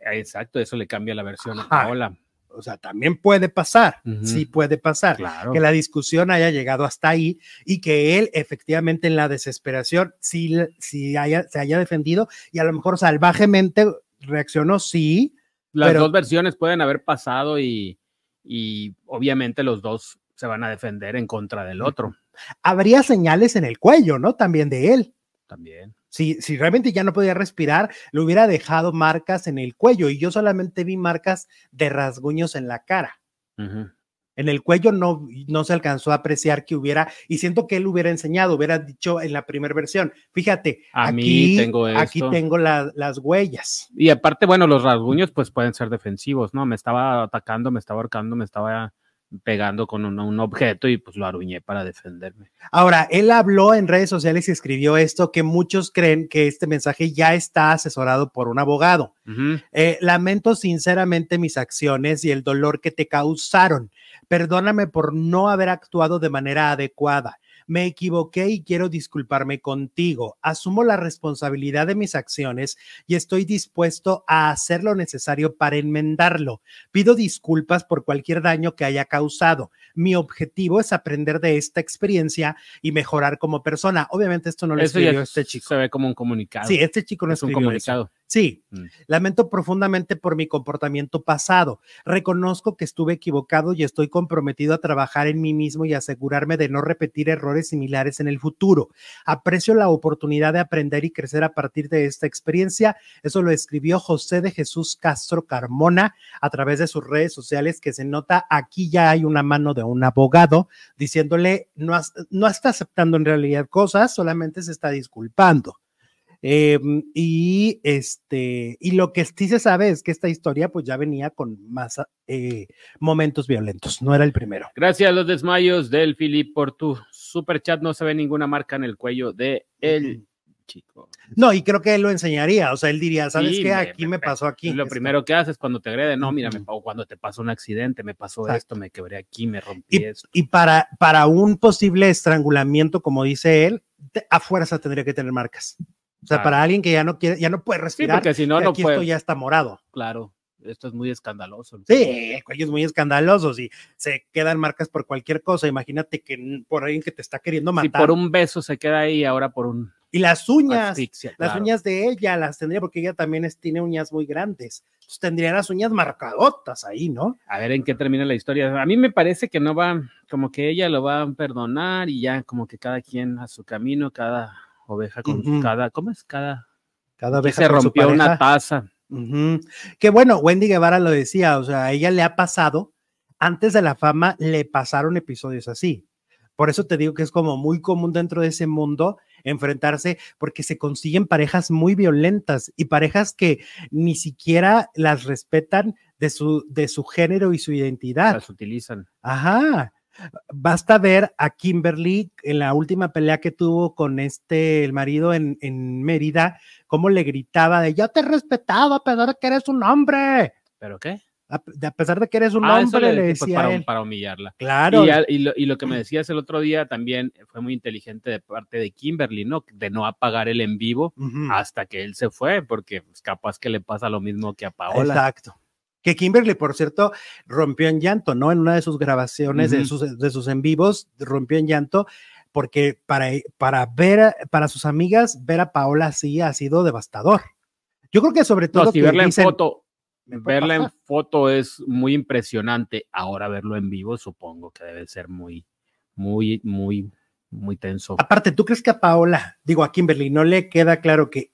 Exacto, 0.00 0.58
eso 0.58 0.76
le 0.76 0.86
cambia 0.86 1.14
la 1.14 1.22
versión 1.22 1.60
a 1.60 1.68
Paola. 1.68 2.16
O 2.54 2.62
sea, 2.62 2.76
también 2.76 3.16
puede 3.16 3.48
pasar, 3.48 3.96
uh 4.04 4.10
-huh. 4.10 4.24
sí 4.24 4.46
puede 4.46 4.78
pasar, 4.78 5.16
claro. 5.16 5.52
que 5.52 5.60
la 5.60 5.70
discusión 5.70 6.30
haya 6.30 6.50
llegado 6.50 6.84
hasta 6.84 7.08
ahí 7.08 7.38
y 7.64 7.80
que 7.80 8.18
él 8.18 8.30
efectivamente 8.32 9.06
en 9.06 9.16
la 9.16 9.28
desesperación 9.28 10.14
sí, 10.20 10.56
sí 10.78 11.16
haya, 11.16 11.44
se 11.48 11.58
haya 11.58 11.78
defendido 11.78 12.28
y 12.50 12.58
a 12.58 12.64
lo 12.64 12.72
mejor 12.72 12.98
salvajemente 12.98 13.86
reaccionó, 14.20 14.78
sí. 14.78 15.34
Las 15.72 15.88
pero... 15.88 16.00
dos 16.00 16.12
versiones 16.12 16.56
pueden 16.56 16.80
haber 16.80 17.02
pasado 17.04 17.58
y, 17.58 17.98
y 18.44 18.94
obviamente 19.06 19.62
los 19.62 19.82
dos 19.82 20.18
se 20.34 20.46
van 20.46 20.64
a 20.64 20.70
defender 20.70 21.16
en 21.16 21.26
contra 21.26 21.64
del 21.64 21.82
otro. 21.82 22.14
Habría 22.62 23.02
señales 23.02 23.56
en 23.56 23.64
el 23.64 23.78
cuello, 23.78 24.18
¿no? 24.18 24.34
También 24.34 24.68
de 24.68 24.92
él. 24.94 25.14
También. 25.46 25.94
Si, 26.12 26.34
si, 26.42 26.58
realmente 26.58 26.92
ya 26.92 27.04
no 27.04 27.14
podía 27.14 27.32
respirar, 27.32 27.90
le 28.12 28.20
hubiera 28.20 28.46
dejado 28.46 28.92
marcas 28.92 29.46
en 29.46 29.58
el 29.58 29.74
cuello 29.74 30.10
y 30.10 30.18
yo 30.18 30.30
solamente 30.30 30.84
vi 30.84 30.98
marcas 30.98 31.48
de 31.70 31.88
rasguños 31.88 32.54
en 32.54 32.68
la 32.68 32.84
cara. 32.84 33.18
Uh 33.56 33.62
-huh. 33.62 33.92
En 34.36 34.50
el 34.50 34.62
cuello 34.62 34.92
no, 34.92 35.26
no 35.48 35.64
se 35.64 35.72
alcanzó 35.72 36.12
a 36.12 36.16
apreciar 36.16 36.66
que 36.66 36.76
hubiera, 36.76 37.10
y 37.28 37.38
siento 37.38 37.66
que 37.66 37.76
él 37.76 37.86
hubiera 37.86 38.10
enseñado, 38.10 38.54
hubiera 38.54 38.78
dicho 38.78 39.22
en 39.22 39.32
la 39.32 39.46
primera 39.46 39.72
versión, 39.72 40.12
fíjate, 40.32 40.84
a 40.92 41.08
aquí 41.08 41.16
mí 41.16 41.56
tengo, 41.56 41.88
esto. 41.88 42.00
aquí 42.00 42.20
tengo 42.30 42.58
la, 42.58 42.90
las 42.94 43.18
huellas. 43.18 43.88
Y 43.94 44.10
aparte, 44.10 44.44
bueno, 44.44 44.66
los 44.66 44.82
rasguños 44.82 45.30
pues 45.30 45.50
pueden 45.50 45.72
ser 45.72 45.88
defensivos, 45.88 46.52
¿no? 46.52 46.66
Me 46.66 46.76
estaba 46.76 47.22
atacando, 47.22 47.70
me 47.70 47.78
estaba 47.78 48.00
ahorcando, 48.00 48.36
me 48.36 48.44
estaba 48.44 48.92
pegando 49.44 49.86
con 49.86 50.04
un, 50.04 50.18
un, 50.18 50.40
objeto 50.40 50.88
y 50.88 50.98
pues 50.98 51.16
lo 51.16 51.26
aruñé 51.26 51.60
para 51.60 51.84
defenderme. 51.84 52.50
Ahora, 52.70 53.08
él 53.10 53.30
habló 53.30 53.74
en 53.74 53.88
redes 53.88 54.10
sociales 54.10 54.48
y 54.48 54.52
escribió 54.52 54.96
esto 54.96 55.32
que 55.32 55.42
muchos 55.42 55.90
creen 55.90 56.28
que 56.28 56.46
este 56.46 56.66
mensaje 56.66 57.12
ya 57.12 57.34
está 57.34 57.72
asesorado 57.72 58.30
por 58.30 58.48
un 58.48 58.58
abogado. 58.58 59.14
Uh 59.26 59.30
-huh. 59.30 59.64
eh, 59.72 59.98
lamento 60.00 60.54
sinceramente 60.54 61.38
mis 61.38 61.56
acciones 61.56 62.24
y 62.24 62.30
el 62.30 62.42
dolor 62.42 62.80
que 62.80 62.90
te 62.90 63.08
causaron. 63.08 63.90
Perdóname 64.28 64.86
por 64.86 65.14
no 65.14 65.50
haber 65.50 65.68
actuado 65.68 66.18
de 66.18 66.30
manera 66.30 66.72
adecuada. 66.72 67.38
Me 67.66 67.86
equivoqué 67.86 68.48
y 68.48 68.62
quiero 68.62 68.88
disculparme 68.88 69.60
contigo. 69.60 70.38
Asumo 70.42 70.84
la 70.84 70.96
responsabilidad 70.96 71.86
de 71.86 71.94
mis 71.94 72.14
acciones 72.14 72.76
y 73.06 73.14
estoy 73.14 73.44
dispuesto 73.44 74.24
a 74.26 74.50
hacer 74.50 74.84
lo 74.84 74.94
necesario 74.94 75.56
para 75.56 75.76
enmendarlo. 75.76 76.62
Pido 76.90 77.14
disculpas 77.14 77.84
por 77.84 78.04
cualquier 78.04 78.42
daño 78.42 78.74
que 78.76 78.84
haya 78.84 79.04
causado. 79.04 79.70
Mi 79.94 80.14
objetivo 80.14 80.80
es 80.80 80.92
aprender 80.92 81.40
de 81.40 81.56
esta 81.56 81.80
experiencia 81.80 82.56
y 82.80 82.92
mejorar 82.92 83.38
como 83.38 83.62
persona. 83.62 84.06
Obviamente 84.10 84.48
esto 84.48 84.66
no 84.66 84.76
lo 84.76 84.82
Eso 84.82 84.98
escribió 84.98 85.22
este 85.22 85.44
chico. 85.44 85.68
Se 85.68 85.76
ve 85.76 85.90
como 85.90 86.08
un 86.08 86.14
comunicado. 86.14 86.66
Sí, 86.66 86.78
este 86.78 87.04
chico 87.04 87.26
no 87.26 87.34
es 87.34 87.38
escribió 87.38 87.58
un 87.58 87.64
comunicado. 87.64 88.04
Eso. 88.04 88.21
Sí, 88.32 88.64
mm. 88.70 88.84
lamento 89.08 89.50
profundamente 89.50 90.16
por 90.16 90.36
mi 90.36 90.46
comportamiento 90.46 91.22
pasado. 91.22 91.80
Reconozco 92.06 92.78
que 92.78 92.86
estuve 92.86 93.12
equivocado 93.12 93.74
y 93.74 93.84
estoy 93.84 94.08
comprometido 94.08 94.72
a 94.72 94.78
trabajar 94.78 95.26
en 95.26 95.42
mí 95.42 95.52
mismo 95.52 95.84
y 95.84 95.92
asegurarme 95.92 96.56
de 96.56 96.70
no 96.70 96.80
repetir 96.80 97.28
errores 97.28 97.68
similares 97.68 98.20
en 98.20 98.28
el 98.28 98.40
futuro. 98.40 98.88
Aprecio 99.26 99.74
la 99.74 99.90
oportunidad 99.90 100.54
de 100.54 100.60
aprender 100.60 101.04
y 101.04 101.10
crecer 101.10 101.44
a 101.44 101.52
partir 101.52 101.90
de 101.90 102.06
esta 102.06 102.26
experiencia. 102.26 102.96
Eso 103.22 103.42
lo 103.42 103.50
escribió 103.50 104.00
José 104.00 104.40
de 104.40 104.50
Jesús 104.50 104.96
Castro 104.96 105.44
Carmona 105.44 106.14
a 106.40 106.48
través 106.48 106.78
de 106.78 106.86
sus 106.86 107.06
redes 107.06 107.34
sociales 107.34 107.82
que 107.82 107.92
se 107.92 108.06
nota 108.06 108.46
aquí 108.48 108.88
ya 108.88 109.10
hay 109.10 109.26
una 109.26 109.42
mano 109.42 109.74
de 109.74 109.82
un 109.82 110.04
abogado 110.04 110.68
diciéndole 110.96 111.68
no, 111.74 112.00
no 112.30 112.46
está 112.46 112.70
aceptando 112.70 113.18
en 113.18 113.26
realidad 113.26 113.68
cosas, 113.68 114.14
solamente 114.14 114.62
se 114.62 114.72
está 114.72 114.88
disculpando. 114.88 115.81
Eh, 116.44 116.80
y 117.14 117.80
este, 117.84 118.76
y 118.80 118.90
lo 118.92 119.12
que 119.12 119.24
sí 119.24 119.46
se 119.46 119.60
sabe 119.60 119.90
es 119.90 120.02
que 120.02 120.10
esta 120.10 120.28
historia 120.28 120.68
pues 120.68 120.84
ya 120.84 120.96
venía 120.96 121.30
con 121.30 121.56
más 121.70 122.00
eh, 122.26 122.66
momentos 122.98 123.46
violentos, 123.46 124.02
no 124.02 124.12
era 124.14 124.24
el 124.24 124.32
primero. 124.32 124.68
Gracias 124.74 125.08
a 125.08 125.12
los 125.12 125.26
desmayos 125.26 125.88
del 125.88 126.16
Filip 126.16 126.52
por 126.52 126.72
tu 126.72 126.98
super 127.12 127.62
chat, 127.62 127.80
no 127.80 127.94
se 127.94 128.04
ve 128.04 128.14
ninguna 128.14 128.48
marca 128.48 128.74
en 128.74 128.82
el 128.82 128.96
cuello 128.96 129.32
de 129.32 129.66
el 129.80 130.26
chico. 130.66 131.08
No, 131.36 131.52
y 131.52 131.62
creo 131.62 131.80
que 131.80 131.94
él 131.94 132.02
lo 132.02 132.10
enseñaría, 132.10 132.72
o 132.72 132.76
sea, 132.76 132.90
él 132.90 132.98
diría, 132.98 133.30
¿sabes 133.30 133.56
sí, 133.56 133.62
qué? 133.62 133.72
Aquí 133.72 134.02
me, 134.04 134.16
me, 134.16 134.18
pasó 134.18 134.46
aquí. 134.46 134.72
Lo 134.72 134.86
primero 134.86 135.24
que 135.24 135.34
haces 135.34 135.58
cuando 135.58 135.80
te 135.80 135.90
agreden, 135.90 136.18
no, 136.18 136.32
mira, 136.32 136.50
me, 136.50 136.62
o 136.66 136.82
cuando 136.82 137.06
te 137.06 137.16
pasó 137.16 137.42
un 137.42 137.50
accidente, 137.50 138.02
me 138.02 138.14
pasó 138.14 138.42
Exacto. 138.42 138.58
esto, 138.58 138.76
me 138.76 138.90
quebré 138.90 139.16
aquí, 139.16 139.46
me 139.46 139.60
rompí 139.60 139.98
y, 139.98 140.04
esto. 140.04 140.28
Y 140.32 140.44
para, 140.44 140.88
para 140.98 141.26
un 141.26 141.56
posible 141.56 142.10
estrangulamiento, 142.10 143.00
como 143.00 143.22
dice 143.22 143.66
él, 143.66 143.82
a 144.30 144.40
fuerza 144.40 144.78
tendría 144.78 145.04
que 145.04 145.14
tener 145.14 145.32
marcas. 145.32 145.76
O 146.22 146.26
sea, 146.26 146.36
claro. 146.36 146.44
para 146.44 146.62
alguien 146.62 146.82
que 146.82 146.92
ya 146.92 147.02
no 147.02 147.18
quiere, 147.18 147.40
ya 147.40 147.50
no 147.50 147.64
puede 147.64 147.80
respirar, 147.80 148.16
sí, 148.16 148.20
porque 148.20 148.34
si 148.34 148.46
no, 148.46 148.60
no 148.60 148.70
aquí 148.70 148.82
puede. 148.82 148.96
esto 148.96 149.02
ya 149.04 149.16
está 149.16 149.34
morado. 149.34 149.80
Claro, 149.90 150.32
esto 150.64 150.88
es 150.88 150.94
muy 150.94 151.10
escandaloso. 151.10 151.80
Sí, 151.86 152.32
el 152.34 152.44
cuello 152.44 152.64
es 152.64 152.70
muy 152.70 152.84
escandaloso. 152.84 153.54
Si 153.54 153.70
se 153.96 154.26
quedan 154.32 154.58
marcas 154.58 154.88
por 154.88 155.06
cualquier 155.06 155.42
cosa, 155.42 155.66
imagínate 155.66 156.20
que 156.20 156.62
por 156.68 156.84
alguien 156.84 157.02
que 157.02 157.10
te 157.10 157.22
está 157.22 157.38
queriendo 157.38 157.72
matar. 157.72 157.90
Si 157.90 158.06
por 158.06 158.10
un 158.10 158.30
beso 158.30 158.62
se 158.62 158.78
queda 158.78 159.00
ahí, 159.00 159.24
ahora 159.24 159.50
por 159.50 159.66
un. 159.66 159.92
Y 160.14 160.18
las 160.18 160.46
uñas, 160.48 160.90
asfixia, 160.90 161.30
las 161.38 161.50
claro. 161.50 161.62
uñas 161.62 161.82
de 161.82 162.06
ella 162.06 162.36
las 162.36 162.58
tendría 162.58 162.80
porque 162.80 163.00
ella 163.00 163.14
también 163.14 163.46
es, 163.46 163.56
tiene 163.56 163.80
uñas 163.80 164.12
muy 164.12 164.26
grandes. 164.26 164.84
Entonces 164.94 165.18
tendría 165.18 165.52
las 165.54 165.70
uñas 165.70 165.90
marcadotas 165.90 166.84
ahí, 166.84 167.08
¿no? 167.08 167.38
A 167.46 167.58
ver 167.58 167.72
en 167.72 167.82
qué 167.82 167.94
termina 167.94 168.26
la 168.26 168.34
historia. 168.34 168.80
A 168.80 168.84
mí 168.84 168.98
me 168.98 169.10
parece 169.10 169.48
que 169.48 169.58
no 169.58 169.74
va, 169.74 170.02
como 170.30 170.52
que 170.52 170.68
ella 170.68 170.90
lo 170.90 171.02
va 171.02 171.22
a 171.22 171.32
perdonar 171.32 172.10
y 172.10 172.20
ya 172.20 172.42
como 172.42 172.66
que 172.66 172.76
cada 172.76 173.00
quien 173.00 173.38
a 173.38 173.48
su 173.48 173.64
camino, 173.64 174.10
cada 174.10 174.54
oveja 174.86 175.22
con 175.22 175.38
uh 175.38 175.42
-huh. 175.42 175.62
cada, 175.62 175.90
¿cómo 175.90 176.10
es? 176.10 176.24
Cada 176.24 176.66
cada 177.22 177.40
vez 177.40 177.54
se 177.54 177.68
rompió 177.68 178.08
una 178.08 178.36
taza. 178.36 178.90
Uh 179.08 179.16
-huh. 179.16 179.60
Que 180.00 180.10
bueno, 180.10 180.38
Wendy 180.38 180.66
Guevara 180.66 180.98
lo 180.98 181.10
decía, 181.10 181.58
o 181.58 181.62
sea, 181.62 181.84
a 181.84 181.92
ella 181.92 182.10
le 182.10 182.20
ha 182.22 182.34
pasado, 182.34 182.94
antes 183.38 183.72
de 183.72 183.80
la 183.80 183.94
fama 183.94 184.34
le 184.40 184.64
pasaron 184.64 185.16
episodios 185.16 185.68
así. 185.68 186.08
Por 186.56 186.68
eso 186.68 186.84
te 186.84 186.96
digo 186.96 187.14
que 187.14 187.22
es 187.22 187.30
como 187.30 187.56
muy 187.56 187.80
común 187.80 188.12
dentro 188.12 188.42
de 188.42 188.48
ese 188.48 188.66
mundo 188.66 189.18
enfrentarse 189.44 190.18
porque 190.36 190.64
se 190.64 190.78
consiguen 190.78 191.26
parejas 191.28 191.70
muy 191.70 191.94
violentas 191.94 192.72
y 192.76 192.86
parejas 192.86 193.32
que 193.32 193.60
ni 193.92 194.16
siquiera 194.16 194.90
las 194.96 195.22
respetan 195.22 195.94
de 196.18 196.28
su, 196.28 196.64
de 196.68 196.88
su 196.88 197.04
género 197.04 197.52
y 197.52 197.58
su 197.58 197.72
identidad. 197.72 198.34
Las 198.34 198.50
utilizan. 198.50 199.06
Ajá. 199.22 199.92
Basta 200.52 200.98
ver 200.98 201.34
a 201.38 201.50
Kimberly 201.50 202.30
en 202.42 202.58
la 202.58 202.74
última 202.74 203.12
pelea 203.12 203.38
que 203.38 203.50
tuvo 203.50 203.94
con 203.94 204.18
este, 204.18 204.84
el 204.84 204.92
marido 204.92 205.32
en, 205.34 205.58
en 205.60 206.02
Mérida, 206.02 206.60
cómo 206.86 207.08
le 207.08 207.22
gritaba 207.22 207.80
de 207.80 207.94
yo 207.94 208.08
te 208.08 208.20
he 208.20 208.22
respetado 208.22 208.94
a 208.94 209.04
pesar 209.04 209.28
de 209.28 209.34
que 209.40 209.46
eres 209.46 209.68
un 209.68 209.82
hombre. 209.82 210.54
¿Pero 210.78 210.98
qué? 210.98 211.20
A, 211.48 211.56
a 211.56 211.90
pesar 211.90 212.18
de 212.18 212.28
que 212.28 212.38
eres 212.38 212.54
un 212.54 212.64
ah, 212.64 212.78
hombre, 212.78 213.00
le, 213.00 213.12
le 213.12 213.22
decía 213.22 213.56
para, 213.56 213.74
él. 213.74 213.84
para, 213.84 214.00
humillarla. 214.00 214.54
Claro. 214.56 215.04
Y, 215.04 215.10
y, 215.34 215.38
lo, 215.38 215.52
y, 215.54 215.66
lo, 215.66 215.76
que 215.76 215.86
me 215.86 215.96
decías 215.96 216.30
el 216.30 216.38
otro 216.38 216.60
día 216.60 216.86
también 216.86 217.32
fue 217.48 217.60
muy 217.60 217.74
inteligente 217.74 218.30
de 218.30 218.40
parte 218.40 218.78
de 218.78 218.90
Kimberly, 218.90 219.44
¿no? 219.44 219.64
De 219.72 219.90
no 219.90 220.06
apagar 220.06 220.48
el 220.48 220.62
en 220.62 220.78
vivo 220.78 221.12
uh 221.16 221.22
-huh. 221.22 221.48
hasta 221.52 221.84
que 221.84 222.04
él 222.04 222.14
se 222.14 222.30
fue, 222.30 222.62
porque 222.62 223.02
pues, 223.02 223.20
capaz 223.20 223.58
que 223.58 223.68
le 223.68 223.80
pasa 223.80 224.08
lo 224.08 224.20
mismo 224.20 224.54
que 224.54 224.64
a 224.64 224.70
Paola. 224.70 225.14
Exacto 225.14 225.61
que 226.02 226.16
Kimberly, 226.16 226.54
por 226.54 226.74
cierto, 226.74 227.12
rompió 227.46 227.88
en 227.88 228.00
llanto, 228.00 228.34
¿no? 228.34 228.52
En 228.52 228.58
una 228.58 228.74
de 228.74 228.82
sus 228.82 228.98
grabaciones, 228.98 229.72
uh 229.72 229.74
-huh. 229.74 229.78
de, 229.78 229.84
sus, 229.84 230.18
de 230.18 230.30
sus 230.30 230.48
en 230.48 230.62
vivos, 230.62 231.08
rompió 231.18 231.58
en 231.58 231.66
llanto, 231.66 232.06
porque 232.50 233.00
para, 233.06 233.30
para 233.56 233.86
ver, 233.86 234.34
para 234.50 234.68
sus 234.68 234.84
amigas, 234.84 235.44
ver 235.44 235.60
a 235.60 235.72
Paola 235.72 236.06
así 236.06 236.40
ha 236.40 236.52
sido 236.52 236.84
devastador. 236.84 237.40
Yo 238.10 238.20
creo 238.20 238.32
que 238.32 238.44
sobre 238.44 238.68
todo... 238.68 238.92
si 238.92 239.00
verla 239.00 239.24
en 239.24 239.32
foto, 239.32 239.84
verla 240.26 240.74
en 240.74 240.90
foto 241.04 241.48
es 241.48 241.80
muy 241.86 242.14
impresionante. 242.14 243.06
Ahora 243.10 243.48
verlo 243.48 243.76
en 243.76 243.88
vivo 243.88 244.18
supongo 244.18 244.70
que 244.70 244.84
debe 244.84 245.06
ser 245.06 245.28
muy, 245.28 245.64
muy, 246.14 246.60
muy, 246.62 247.10
muy 247.50 247.76
tenso. 247.76 248.16
Aparte, 248.18 248.52
¿tú 248.52 248.64
crees 248.64 248.82
que 248.82 248.90
a 248.90 249.00
Paola, 249.00 249.58
digo 249.64 249.82
a 249.82 249.92
Kimberly, 249.92 250.28
no 250.28 250.44
le 250.44 250.68
queda 250.68 251.00
claro 251.00 251.30
que 251.30 251.51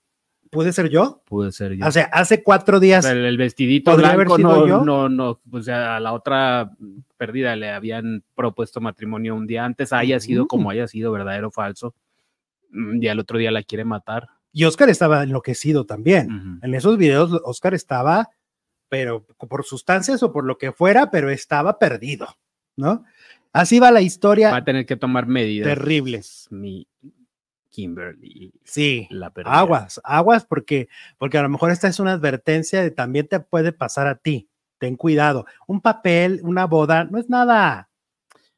puede 0.50 0.72
ser 0.72 0.88
yo? 0.88 1.22
Puede 1.26 1.52
ser 1.52 1.74
yo. 1.74 1.86
O 1.86 1.90
sea, 1.90 2.04
hace 2.12 2.42
cuatro 2.42 2.80
días. 2.80 3.04
El, 3.04 3.36
vestidito 3.36 3.96
blanco 3.96 4.38
no, 4.38 4.84
no, 4.84 5.08
no, 5.08 5.40
pues 5.50 5.68
a 5.68 6.00
la 6.00 6.12
otra 6.12 6.72
perdida 7.16 7.56
le 7.56 7.70
habían 7.70 8.22
propuesto 8.34 8.80
matrimonio 8.80 9.34
un 9.34 9.46
día 9.46 9.64
antes, 9.64 9.92
haya 9.92 10.20
sido 10.20 10.46
como 10.46 10.70
haya 10.70 10.86
sido, 10.86 11.12
verdadero 11.12 11.48
o 11.48 11.50
falso. 11.50 11.94
Mm, 12.70 13.02
y 13.02 13.08
al 13.08 13.18
otro 13.18 13.38
día 13.38 13.50
la 13.50 13.62
quiere 13.62 13.84
matar. 13.84 14.28
Y 14.52 14.64
Oscar 14.64 14.88
estaba 14.88 15.22
enloquecido 15.22 15.84
también. 15.84 16.58
En 16.62 16.74
esos 16.74 16.96
videos, 16.96 17.38
Oscar 17.44 17.74
estaba, 17.74 18.30
pero 18.88 19.24
por 19.24 19.64
sustancias 19.64 20.22
o 20.22 20.32
por 20.32 20.44
lo 20.44 20.58
que 20.58 20.72
fuera, 20.72 21.10
pero 21.10 21.30
estaba 21.30 21.78
perdido, 21.78 22.26
¿no? 22.74 23.04
Así 23.52 23.78
va 23.78 23.90
la 23.90 24.00
historia. 24.00 24.50
Va 24.50 24.58
a 24.58 24.64
tener 24.64 24.86
que 24.86 24.96
tomar 24.96 25.26
medidas. 25.26 25.68
Terribles. 25.68 26.48
Mi 26.50 26.86
Kimberly. 27.78 28.52
Sí. 28.64 29.08
aguas, 29.44 30.00
aguas, 30.02 30.44
porque, 30.44 30.88
porque 31.16 31.38
a 31.38 31.42
lo 31.42 31.48
mejor 31.48 31.70
esta 31.70 31.86
es 31.86 32.00
una 32.00 32.14
advertencia 32.14 32.82
de 32.82 32.90
también 32.90 33.28
te 33.28 33.38
puede 33.38 33.70
pasar 33.70 34.08
a 34.08 34.16
ti. 34.16 34.48
Ten 34.78 34.96
cuidado. 34.96 35.46
Un 35.68 35.80
papel, 35.80 36.40
una 36.42 36.66
boda, 36.66 37.04
no 37.04 37.18
es 37.18 37.30
nada. 37.30 37.88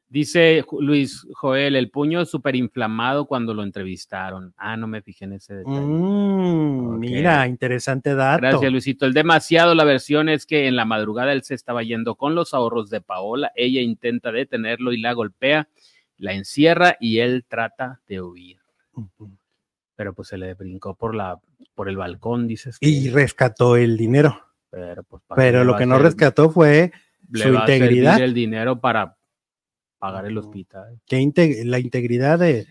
Dice 0.08 0.64
Luis 0.78 1.26
Joel, 1.34 1.76
el 1.76 1.90
puño 1.90 2.24
súper 2.24 2.56
inflamado 2.56 3.26
cuando 3.26 3.52
lo 3.52 3.62
entrevistaron. 3.62 4.54
Ah, 4.56 4.78
no 4.78 4.86
me 4.86 5.02
fijé 5.02 5.26
en 5.26 5.34
ese 5.34 5.54
detalle. 5.54 5.80
Mm, 5.82 6.98
mira, 6.98 7.46
interesante 7.46 8.14
dato. 8.14 8.40
Gracias, 8.40 8.72
Luisito. 8.72 9.04
El 9.04 9.12
demasiado, 9.12 9.74
la 9.74 9.84
versión 9.84 10.30
es 10.30 10.46
que 10.46 10.66
en 10.66 10.76
la 10.76 10.86
madrugada 10.86 11.34
él 11.34 11.42
se 11.42 11.52
estaba 11.52 11.82
yendo 11.82 12.14
con 12.14 12.34
los 12.34 12.54
ahorros 12.54 12.88
de 12.88 13.02
Paola. 13.02 13.52
Ella 13.54 13.82
intenta 13.82 14.32
detenerlo 14.32 14.94
y 14.94 14.98
la 14.98 15.12
golpea, 15.12 15.68
la 16.16 16.32
encierra 16.32 16.96
y 16.98 17.18
él 17.18 17.44
trata 17.46 18.00
de 18.08 18.22
huir. 18.22 18.59
Pero 19.96 20.14
pues 20.14 20.28
se 20.28 20.38
le 20.38 20.54
brincó 20.54 20.94
por, 20.94 21.14
la, 21.14 21.38
por 21.74 21.88
el 21.88 21.96
balcón, 21.96 22.46
dices. 22.46 22.78
Y 22.80 23.10
rescató 23.10 23.76
el 23.76 23.96
dinero. 23.96 24.40
Pero, 24.70 25.02
pues, 25.02 25.22
Pero 25.34 25.64
lo 25.64 25.76
que 25.76 25.86
no 25.86 25.98
rescató 25.98 26.50
fue 26.50 26.92
su 27.32 27.48
integridad. 27.48 28.20
el 28.20 28.34
dinero 28.34 28.80
para 28.80 29.16
pagar 29.98 30.26
el 30.26 30.38
hospital. 30.38 31.00
Que 31.06 31.62
la 31.64 31.78
integridad 31.78 32.38
de, 32.38 32.66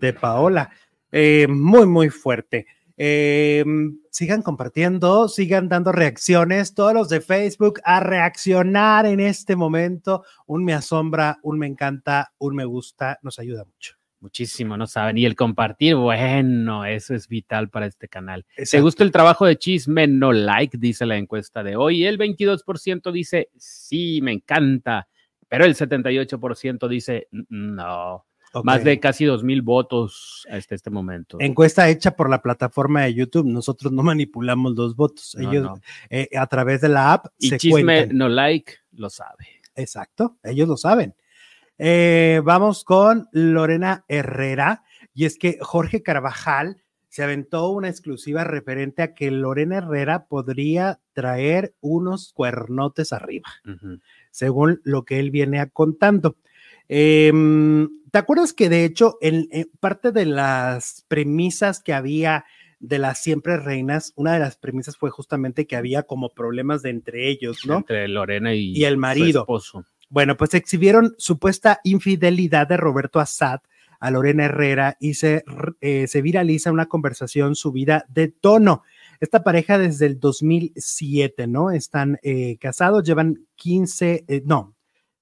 de 0.00 0.12
Paola. 0.12 0.70
Eh, 1.10 1.46
muy, 1.48 1.86
muy 1.86 2.08
fuerte. 2.08 2.66
Eh, 2.96 3.64
sigan 4.10 4.42
compartiendo, 4.42 5.28
sigan 5.28 5.68
dando 5.68 5.92
reacciones, 5.92 6.74
todos 6.74 6.94
los 6.94 7.08
de 7.08 7.20
Facebook 7.20 7.80
a 7.84 8.00
reaccionar 8.00 9.06
en 9.06 9.20
este 9.20 9.56
momento. 9.56 10.24
Un 10.46 10.64
me 10.64 10.74
asombra, 10.74 11.38
un 11.42 11.58
me 11.58 11.66
encanta, 11.66 12.32
un 12.38 12.54
me 12.54 12.64
gusta, 12.64 13.18
nos 13.22 13.38
ayuda 13.38 13.64
mucho. 13.64 13.96
Muchísimo, 14.22 14.78
no 14.78 14.86
saben. 14.86 15.18
Y 15.18 15.26
el 15.26 15.36
compartir, 15.36 15.96
bueno, 15.96 16.86
eso 16.86 17.14
es 17.14 17.28
vital 17.28 17.68
para 17.68 17.86
este 17.86 18.08
canal. 18.08 18.46
¿Te 18.56 18.80
gusta 18.80 19.04
el 19.04 19.12
trabajo 19.12 19.44
de 19.44 19.58
Chisme? 19.58 20.06
No 20.06 20.32
like, 20.32 20.78
dice 20.78 21.04
la 21.04 21.18
encuesta 21.18 21.62
de 21.62 21.76
hoy. 21.76 22.06
El 22.06 22.18
22% 22.18 23.12
dice, 23.12 23.50
sí, 23.58 24.20
me 24.22 24.32
encanta 24.32 25.08
pero 25.52 25.66
el 25.66 25.74
78% 25.74 26.88
dice 26.88 27.28
no. 27.30 28.24
Más 28.64 28.84
de 28.84 28.98
casi 28.98 29.26
dos 29.26 29.44
mil 29.44 29.60
votos 29.60 30.46
hasta 30.50 30.74
este 30.74 30.88
momento. 30.88 31.36
Encuesta 31.40 31.90
hecha 31.90 32.16
por 32.16 32.30
la 32.30 32.40
plataforma 32.40 33.02
de 33.02 33.12
YouTube. 33.12 33.46
Nosotros 33.46 33.92
no 33.92 34.02
manipulamos 34.02 34.74
los 34.74 34.96
votos. 34.96 35.36
Ellos 35.38 35.78
eh, 36.08 36.30
a 36.38 36.46
través 36.46 36.80
de 36.80 36.88
la 36.88 37.12
app 37.12 37.26
y 37.38 37.54
chisme 37.58 38.06
no 38.06 38.30
like 38.30 38.76
lo 38.92 39.10
sabe. 39.10 39.46
Exacto, 39.74 40.38
ellos 40.42 40.66
lo 40.66 40.78
saben. 40.78 41.14
Eh, 41.78 42.40
vamos 42.44 42.84
con 42.84 43.28
Lorena 43.32 44.04
Herrera 44.08 44.84
y 45.14 45.24
es 45.24 45.38
que 45.38 45.58
Jorge 45.60 46.02
Carvajal 46.02 46.82
se 47.08 47.22
aventó 47.22 47.68
una 47.68 47.88
exclusiva 47.88 48.44
referente 48.44 49.02
a 49.02 49.14
que 49.14 49.30
Lorena 49.30 49.78
Herrera 49.78 50.26
podría 50.26 51.00
traer 51.12 51.74
unos 51.80 52.32
cuernotes 52.32 53.12
arriba 53.12 53.50
según 54.30 54.80
lo 54.84 55.04
que 55.04 55.18
él 55.18 55.30
viene 55.30 55.68
contando. 55.70 56.36
Em, 56.88 57.88
¿Te 58.10 58.18
acuerdas 58.18 58.52
que 58.52 58.68
de 58.68 58.84
hecho 58.84 59.18
en, 59.20 59.48
parte 59.80 60.12
de 60.12 60.26
las 60.26 61.04
premisas 61.08 61.82
que 61.82 61.92
había 61.92 62.44
de 62.80 62.98
las 62.98 63.22
siempre 63.22 63.58
reinas, 63.58 64.12
una 64.16 64.32
de 64.32 64.40
las 64.40 64.56
premisas 64.56 64.96
fue 64.96 65.10
justamente 65.10 65.66
que 65.66 65.76
había 65.76 66.02
como 66.02 66.30
problemas 66.30 66.82
de 66.82 66.90
entre 66.90 67.28
ellos, 67.28 67.64
¿no? 67.64 67.78
Entre 67.78 68.08
Lorena 68.08 68.54
y, 68.54 68.72
y 68.72 68.84
el 68.84 68.96
marido. 68.96 69.42
esposo. 69.42 69.84
Bueno, 70.12 70.36
pues 70.36 70.52
exhibieron 70.52 71.14
supuesta 71.16 71.80
infidelidad 71.84 72.68
de 72.68 72.76
Roberto 72.76 73.18
Assad 73.18 73.60
a 73.98 74.10
Lorena 74.10 74.44
Herrera 74.44 74.98
y 75.00 75.14
se, 75.14 75.42
eh, 75.80 76.06
se 76.06 76.20
viraliza 76.20 76.70
una 76.70 76.84
conversación 76.84 77.54
subida 77.54 78.04
de 78.10 78.28
tono. 78.28 78.82
Esta 79.20 79.42
pareja 79.42 79.78
desde 79.78 80.04
el 80.04 80.20
2007, 80.20 81.46
¿no? 81.46 81.70
Están 81.70 82.18
eh, 82.22 82.58
casados, 82.60 83.04
llevan 83.04 83.46
15, 83.56 84.26
eh, 84.28 84.42
no, 84.44 84.74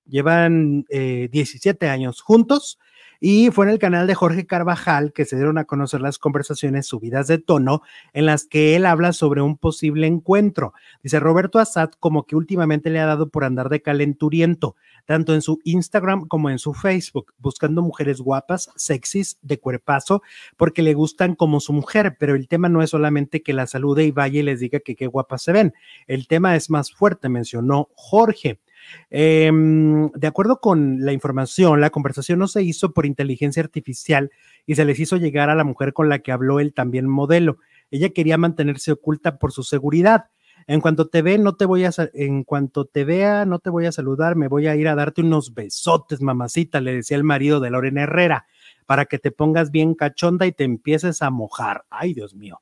llevan 0.06 0.84
17 0.88 1.86
eh, 1.86 1.88
años 1.88 2.20
juntos 2.20 2.80
y 3.20 3.50
fue 3.50 3.66
en 3.66 3.72
el 3.72 3.78
canal 3.78 4.06
de 4.06 4.14
Jorge 4.14 4.46
Carvajal 4.46 5.12
que 5.12 5.26
se 5.26 5.36
dieron 5.36 5.58
a 5.58 5.66
conocer 5.66 6.00
las 6.00 6.18
conversaciones 6.18 6.86
subidas 6.86 7.26
de 7.26 7.36
tono 7.38 7.82
en 8.14 8.24
las 8.24 8.46
que 8.46 8.74
él 8.74 8.86
habla 8.86 9.12
sobre 9.12 9.42
un 9.42 9.58
posible 9.58 10.06
encuentro. 10.06 10.72
Dice 11.02 11.20
Roberto 11.20 11.58
Assad 11.58 11.90
como 12.00 12.24
que 12.24 12.34
últimamente 12.34 12.88
le 12.88 12.98
ha 12.98 13.06
dado 13.06 13.28
por 13.28 13.44
andar 13.44 13.68
de 13.68 13.82
calenturiento, 13.82 14.74
tanto 15.04 15.34
en 15.34 15.42
su 15.42 15.60
Instagram 15.64 16.26
como 16.26 16.48
en 16.48 16.58
su 16.58 16.72
Facebook, 16.72 17.34
buscando 17.38 17.82
mujeres 17.82 18.22
guapas, 18.22 18.70
sexys, 18.74 19.38
de 19.42 19.58
cuerpazo, 19.58 20.22
porque 20.56 20.82
le 20.82 20.94
gustan 20.94 21.34
como 21.34 21.60
su 21.60 21.74
mujer, 21.74 22.16
pero 22.18 22.34
el 22.34 22.48
tema 22.48 22.70
no 22.70 22.82
es 22.82 22.90
solamente 22.90 23.42
que 23.42 23.52
la 23.52 23.66
salude 23.66 24.04
y 24.04 24.12
vaya 24.12 24.40
y 24.40 24.44
les 24.44 24.60
diga 24.60 24.80
que 24.80 24.96
qué 24.96 25.06
guapas 25.06 25.42
se 25.42 25.52
ven. 25.52 25.74
El 26.06 26.26
tema 26.26 26.56
es 26.56 26.70
más 26.70 26.90
fuerte, 26.90 27.28
mencionó 27.28 27.90
Jorge. 27.94 28.60
Em, 29.10 30.10
de 30.12 30.26
acuerdo 30.26 30.60
con 30.60 31.04
la 31.04 31.12
información, 31.12 31.80
la 31.80 31.90
conversación 31.90 32.38
no 32.38 32.48
se 32.48 32.62
hizo 32.62 32.92
por 32.92 33.06
inteligencia 33.06 33.62
artificial 33.62 34.30
y 34.66 34.74
se 34.74 34.84
les 34.84 34.98
hizo 35.00 35.16
llegar 35.16 35.50
a 35.50 35.54
la 35.54 35.64
mujer 35.64 35.92
con 35.92 36.08
la 36.08 36.20
que 36.20 36.32
habló 36.32 36.60
él 36.60 36.72
también 36.74 37.08
modelo. 37.08 37.58
Ella 37.90 38.10
quería 38.10 38.38
mantenerse 38.38 38.92
oculta 38.92 39.38
por 39.38 39.52
su 39.52 39.62
seguridad. 39.62 40.26
En 40.66 40.80
cuanto 40.80 41.08
te 41.08 41.22
ve, 41.22 41.38
no 41.38 41.56
te 41.56 41.64
voy 41.64 41.84
a 41.84 41.90
en 42.14 42.44
cuanto 42.44 42.84
te 42.84 43.04
vea, 43.04 43.44
no 43.46 43.58
te 43.58 43.70
voy 43.70 43.86
a 43.86 43.92
saludar, 43.92 44.36
me 44.36 44.48
voy 44.48 44.66
a 44.66 44.76
ir 44.76 44.88
a 44.88 44.94
darte 44.94 45.22
unos 45.22 45.54
besotes, 45.54 46.20
mamacita, 46.20 46.80
le 46.80 46.94
decía 46.94 47.16
el 47.16 47.24
marido 47.24 47.60
de 47.60 47.70
Lorena 47.70 48.02
Herrera, 48.02 48.46
para 48.86 49.06
que 49.06 49.18
te 49.18 49.30
pongas 49.30 49.70
bien 49.70 49.94
cachonda 49.94 50.46
y 50.46 50.52
te 50.52 50.64
empieces 50.64 51.22
a 51.22 51.30
mojar. 51.30 51.84
Ay, 51.90 52.14
Dios 52.14 52.34
mío. 52.34 52.60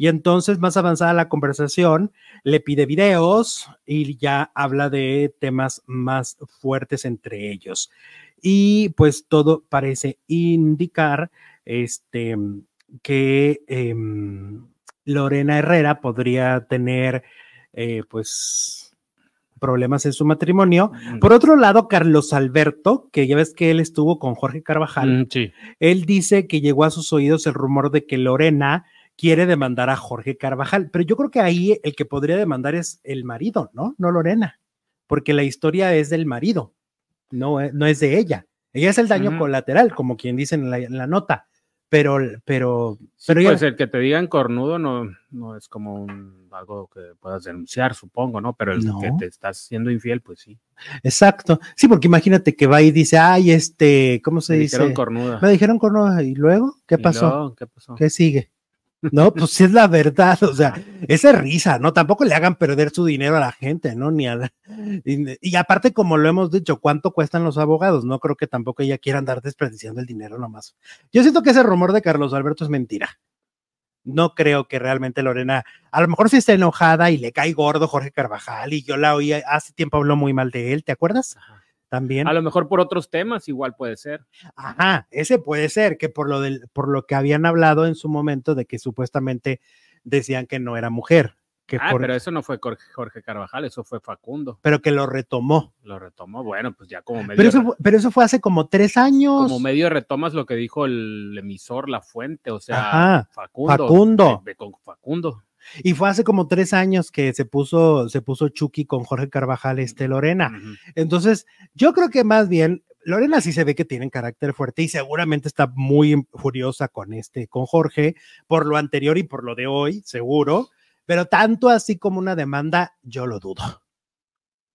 Y 0.00 0.08
entonces, 0.08 0.58
más 0.60 0.78
avanzada 0.78 1.12
la 1.12 1.28
conversación, 1.28 2.10
le 2.42 2.60
pide 2.60 2.86
videos 2.86 3.68
y 3.84 4.16
ya 4.16 4.50
habla 4.54 4.88
de 4.88 5.34
temas 5.38 5.82
más 5.84 6.38
fuertes 6.48 7.04
entre 7.04 7.52
ellos. 7.52 7.90
Y 8.40 8.94
pues 8.96 9.26
todo 9.28 9.62
parece 9.68 10.18
indicar 10.26 11.30
este, 11.66 12.34
que 13.02 13.60
em, 13.66 14.68
Lorena 15.04 15.58
Herrera 15.58 16.00
podría 16.00 16.64
tener, 16.66 17.22
eh, 17.74 18.02
pues, 18.08 18.96
problemas 19.60 20.06
en 20.06 20.14
su 20.14 20.24
matrimonio. 20.24 20.92
Por 21.20 21.34
otro 21.34 21.56
lado, 21.56 21.88
Carlos 21.88 22.32
Alberto, 22.32 23.10
que 23.12 23.26
ya 23.26 23.36
ves 23.36 23.52
que 23.52 23.70
él 23.70 23.80
estuvo 23.80 24.18
con 24.18 24.34
Jorge 24.34 24.62
Carvajal, 24.62 25.28
mm, 25.30 25.52
él 25.78 26.06
dice 26.06 26.46
que 26.46 26.62
llegó 26.62 26.84
a 26.84 26.90
sus 26.90 27.12
oídos 27.12 27.46
el 27.46 27.52
rumor 27.52 27.90
de 27.90 28.06
que 28.06 28.16
Lorena 28.16 28.86
quiere 29.20 29.44
demandar 29.44 29.90
a 29.90 29.96
Jorge 29.96 30.38
Carvajal, 30.38 30.88
pero 30.90 31.04
yo 31.04 31.14
creo 31.14 31.30
que 31.30 31.40
ahí 31.40 31.78
el 31.82 31.94
que 31.94 32.06
podría 32.06 32.38
demandar 32.38 32.74
es 32.74 33.00
el 33.04 33.24
marido, 33.24 33.70
¿no? 33.74 33.94
No 33.98 34.10
Lorena, 34.10 34.58
porque 35.06 35.34
la 35.34 35.42
historia 35.42 35.94
es 35.94 36.08
del 36.08 36.24
marido, 36.24 36.72
no, 37.30 37.60
eh, 37.60 37.70
no 37.74 37.84
es 37.84 38.00
de 38.00 38.18
ella. 38.18 38.46
Ella 38.72 38.88
es 38.88 38.98
el 38.98 39.08
daño 39.08 39.36
colateral, 39.36 39.94
como 39.94 40.16
quien 40.16 40.36
dice 40.36 40.54
en 40.54 40.70
la, 40.70 41.06
nota, 41.06 41.48
pero, 41.90 42.18
pero, 42.46 42.98
pero 43.26 43.42
pues 43.42 43.60
el 43.62 43.76
que 43.76 43.88
te 43.88 43.98
digan 43.98 44.26
cornudo 44.28 44.78
no, 44.78 45.10
no 45.32 45.56
es 45.56 45.68
como 45.68 46.06
algo 46.52 46.88
que 46.88 47.00
puedas 47.20 47.44
denunciar, 47.44 47.94
supongo, 47.94 48.40
¿no? 48.40 48.54
Pero 48.54 48.72
el 48.72 48.80
que 48.80 49.10
te 49.18 49.26
estás 49.26 49.58
siendo 49.58 49.90
infiel, 49.90 50.22
pues 50.22 50.40
sí. 50.40 50.58
Exacto. 51.02 51.60
Sí, 51.76 51.88
porque 51.88 52.06
imagínate 52.06 52.56
que 52.56 52.66
va 52.66 52.80
y 52.80 52.90
dice, 52.90 53.18
ay, 53.18 53.50
este, 53.50 54.22
¿cómo 54.24 54.40
se 54.40 54.54
dice? 54.54 54.78
Me 54.78 54.84
dijeron 54.84 54.94
cornuda. 54.94 55.40
Me 55.42 55.50
dijeron 55.50 55.78
cornuda. 55.78 56.22
¿Y 56.22 56.34
luego? 56.34 56.76
¿Qué 56.86 56.96
pasó? 56.96 57.54
¿Qué 57.58 57.66
pasó? 57.66 57.96
¿Qué 57.96 58.08
sigue? 58.08 58.50
No, 59.02 59.32
pues 59.32 59.50
sí 59.52 59.64
es 59.64 59.72
la 59.72 59.86
verdad, 59.88 60.42
o 60.42 60.52
sea, 60.54 60.74
esa 61.08 61.30
es 61.30 61.38
risa, 61.40 61.78
¿no? 61.78 61.92
Tampoco 61.94 62.24
le 62.26 62.34
hagan 62.34 62.56
perder 62.56 62.90
su 62.90 63.06
dinero 63.06 63.36
a 63.36 63.40
la 63.40 63.52
gente, 63.52 63.94
¿no? 63.96 64.10
Ni 64.10 64.28
a 64.28 64.36
la- 64.36 64.52
y, 65.40 65.56
aparte, 65.56 65.92
como 65.94 66.18
lo 66.18 66.28
hemos 66.28 66.50
dicho, 66.50 66.80
¿cuánto 66.80 67.12
cuestan 67.12 67.42
los 67.44 67.56
abogados? 67.56 68.04
No 68.04 68.18
creo 68.18 68.36
que 68.36 68.46
tampoco 68.46 68.82
ella 68.82 68.98
quiera 68.98 69.18
andar 69.18 69.40
desperdiciando 69.40 70.00
el 70.00 70.06
dinero 70.06 70.38
nomás. 70.38 70.76
Yo 71.12 71.22
siento 71.22 71.42
que 71.42 71.50
ese 71.50 71.62
rumor 71.62 71.92
de 71.92 72.02
Carlos 72.02 72.34
Alberto 72.34 72.64
es 72.64 72.70
mentira. 72.70 73.18
No 74.04 74.34
creo 74.34 74.68
que 74.68 74.78
realmente 74.78 75.22
Lorena, 75.22 75.64
a 75.92 76.00
lo 76.02 76.08
mejor 76.08 76.30
sí 76.30 76.38
está 76.38 76.54
enojada 76.54 77.10
y 77.10 77.18
le 77.18 77.32
cae 77.32 77.52
gordo 77.52 77.88
Jorge 77.88 78.12
Carvajal 78.12 78.72
y 78.72 78.82
yo 78.82 78.96
la 78.96 79.14
oí, 79.14 79.32
hace 79.32 79.72
tiempo 79.74 79.98
habló 79.98 80.16
muy 80.16 80.32
mal 80.32 80.50
de 80.50 80.72
él, 80.72 80.84
¿te 80.84 80.92
acuerdas? 80.92 81.36
También. 81.90 82.26
A 82.28 82.32
lo 82.32 82.40
mejor 82.40 82.68
por 82.68 82.80
otros 82.80 83.10
temas 83.10 83.48
igual 83.48 83.74
puede 83.74 83.96
ser. 83.98 84.24
Ajá, 84.56 85.06
ese 85.10 85.38
puede 85.38 85.68
ser 85.68 85.98
que 85.98 86.08
por 86.08 86.28
lo 86.28 86.40
del, 86.40 86.68
por 86.72 86.88
lo 86.88 87.04
que 87.04 87.14
habían 87.16 87.44
hablado 87.44 87.84
en 87.84 87.96
su 87.96 88.08
momento 88.08 88.54
de 88.54 88.64
que 88.64 88.78
supuestamente 88.78 89.60
decían 90.04 90.46
que 90.46 90.58
no 90.60 90.76
era 90.76 90.88
mujer, 90.88 91.34
que 91.66 91.78
Ah, 91.80 91.88
por- 91.90 92.00
pero 92.00 92.14
eso 92.14 92.30
no 92.30 92.42
fue 92.42 92.58
Jorge, 92.94 93.22
Carvajal, 93.22 93.64
eso 93.64 93.82
fue 93.84 93.98
Facundo. 94.00 94.58
pero 94.62 94.80
que 94.80 94.92
lo 94.92 95.06
retomó. 95.06 95.74
Lo 95.82 95.98
retomó, 95.98 96.42
bueno, 96.44 96.72
pues 96.72 96.88
ya 96.88 97.02
como 97.02 97.22
medio, 97.22 97.36
Pero 97.36 97.48
eso, 97.48 97.62
fue- 97.62 97.76
pero 97.82 97.96
eso 97.96 98.10
fue 98.12 98.24
hace 98.24 98.40
como 98.40 98.68
tres 98.68 98.96
años. 98.96 99.42
como 99.42 99.58
medio 99.60 99.90
retomas 99.90 100.32
lo 100.32 100.46
que 100.46 100.54
dijo 100.54 100.84
el 100.86 101.36
emisor, 101.38 101.88
la 101.88 102.00
fuente, 102.00 102.50
o 102.52 102.60
sea, 102.60 102.78
Ajá, 102.88 103.28
Facundo. 103.32 103.72
Facundo. 103.76 104.42
con 104.56 104.72
Facundo. 104.84 105.42
Y 105.82 105.94
fue 105.94 106.08
hace 106.08 106.24
como 106.24 106.48
tres 106.48 106.72
años 106.72 107.10
que 107.10 107.32
se 107.32 107.44
puso, 107.44 108.08
se 108.08 108.22
puso 108.22 108.48
Chucky 108.48 108.84
con 108.84 109.04
Jorge 109.04 109.28
Carvajal, 109.28 109.78
este 109.78 110.08
Lorena. 110.08 110.52
Entonces, 110.94 111.46
yo 111.74 111.92
creo 111.92 112.08
que 112.08 112.24
más 112.24 112.48
bien 112.48 112.84
Lorena 113.02 113.40
sí 113.40 113.52
se 113.52 113.64
ve 113.64 113.74
que 113.74 113.84
tiene 113.84 114.10
carácter 114.10 114.52
fuerte 114.52 114.82
y 114.82 114.88
seguramente 114.88 115.48
está 115.48 115.66
muy 115.74 116.26
furiosa 116.34 116.88
con 116.88 117.12
este, 117.12 117.48
con 117.48 117.66
Jorge, 117.66 118.14
por 118.46 118.66
lo 118.66 118.76
anterior 118.76 119.16
y 119.18 119.22
por 119.22 119.44
lo 119.44 119.54
de 119.54 119.66
hoy, 119.66 120.02
seguro. 120.04 120.68
Pero 121.06 121.26
tanto 121.26 121.68
así 121.68 121.98
como 121.98 122.18
una 122.18 122.36
demanda, 122.36 122.96
yo 123.02 123.26
lo 123.26 123.40
dudo. 123.40 123.82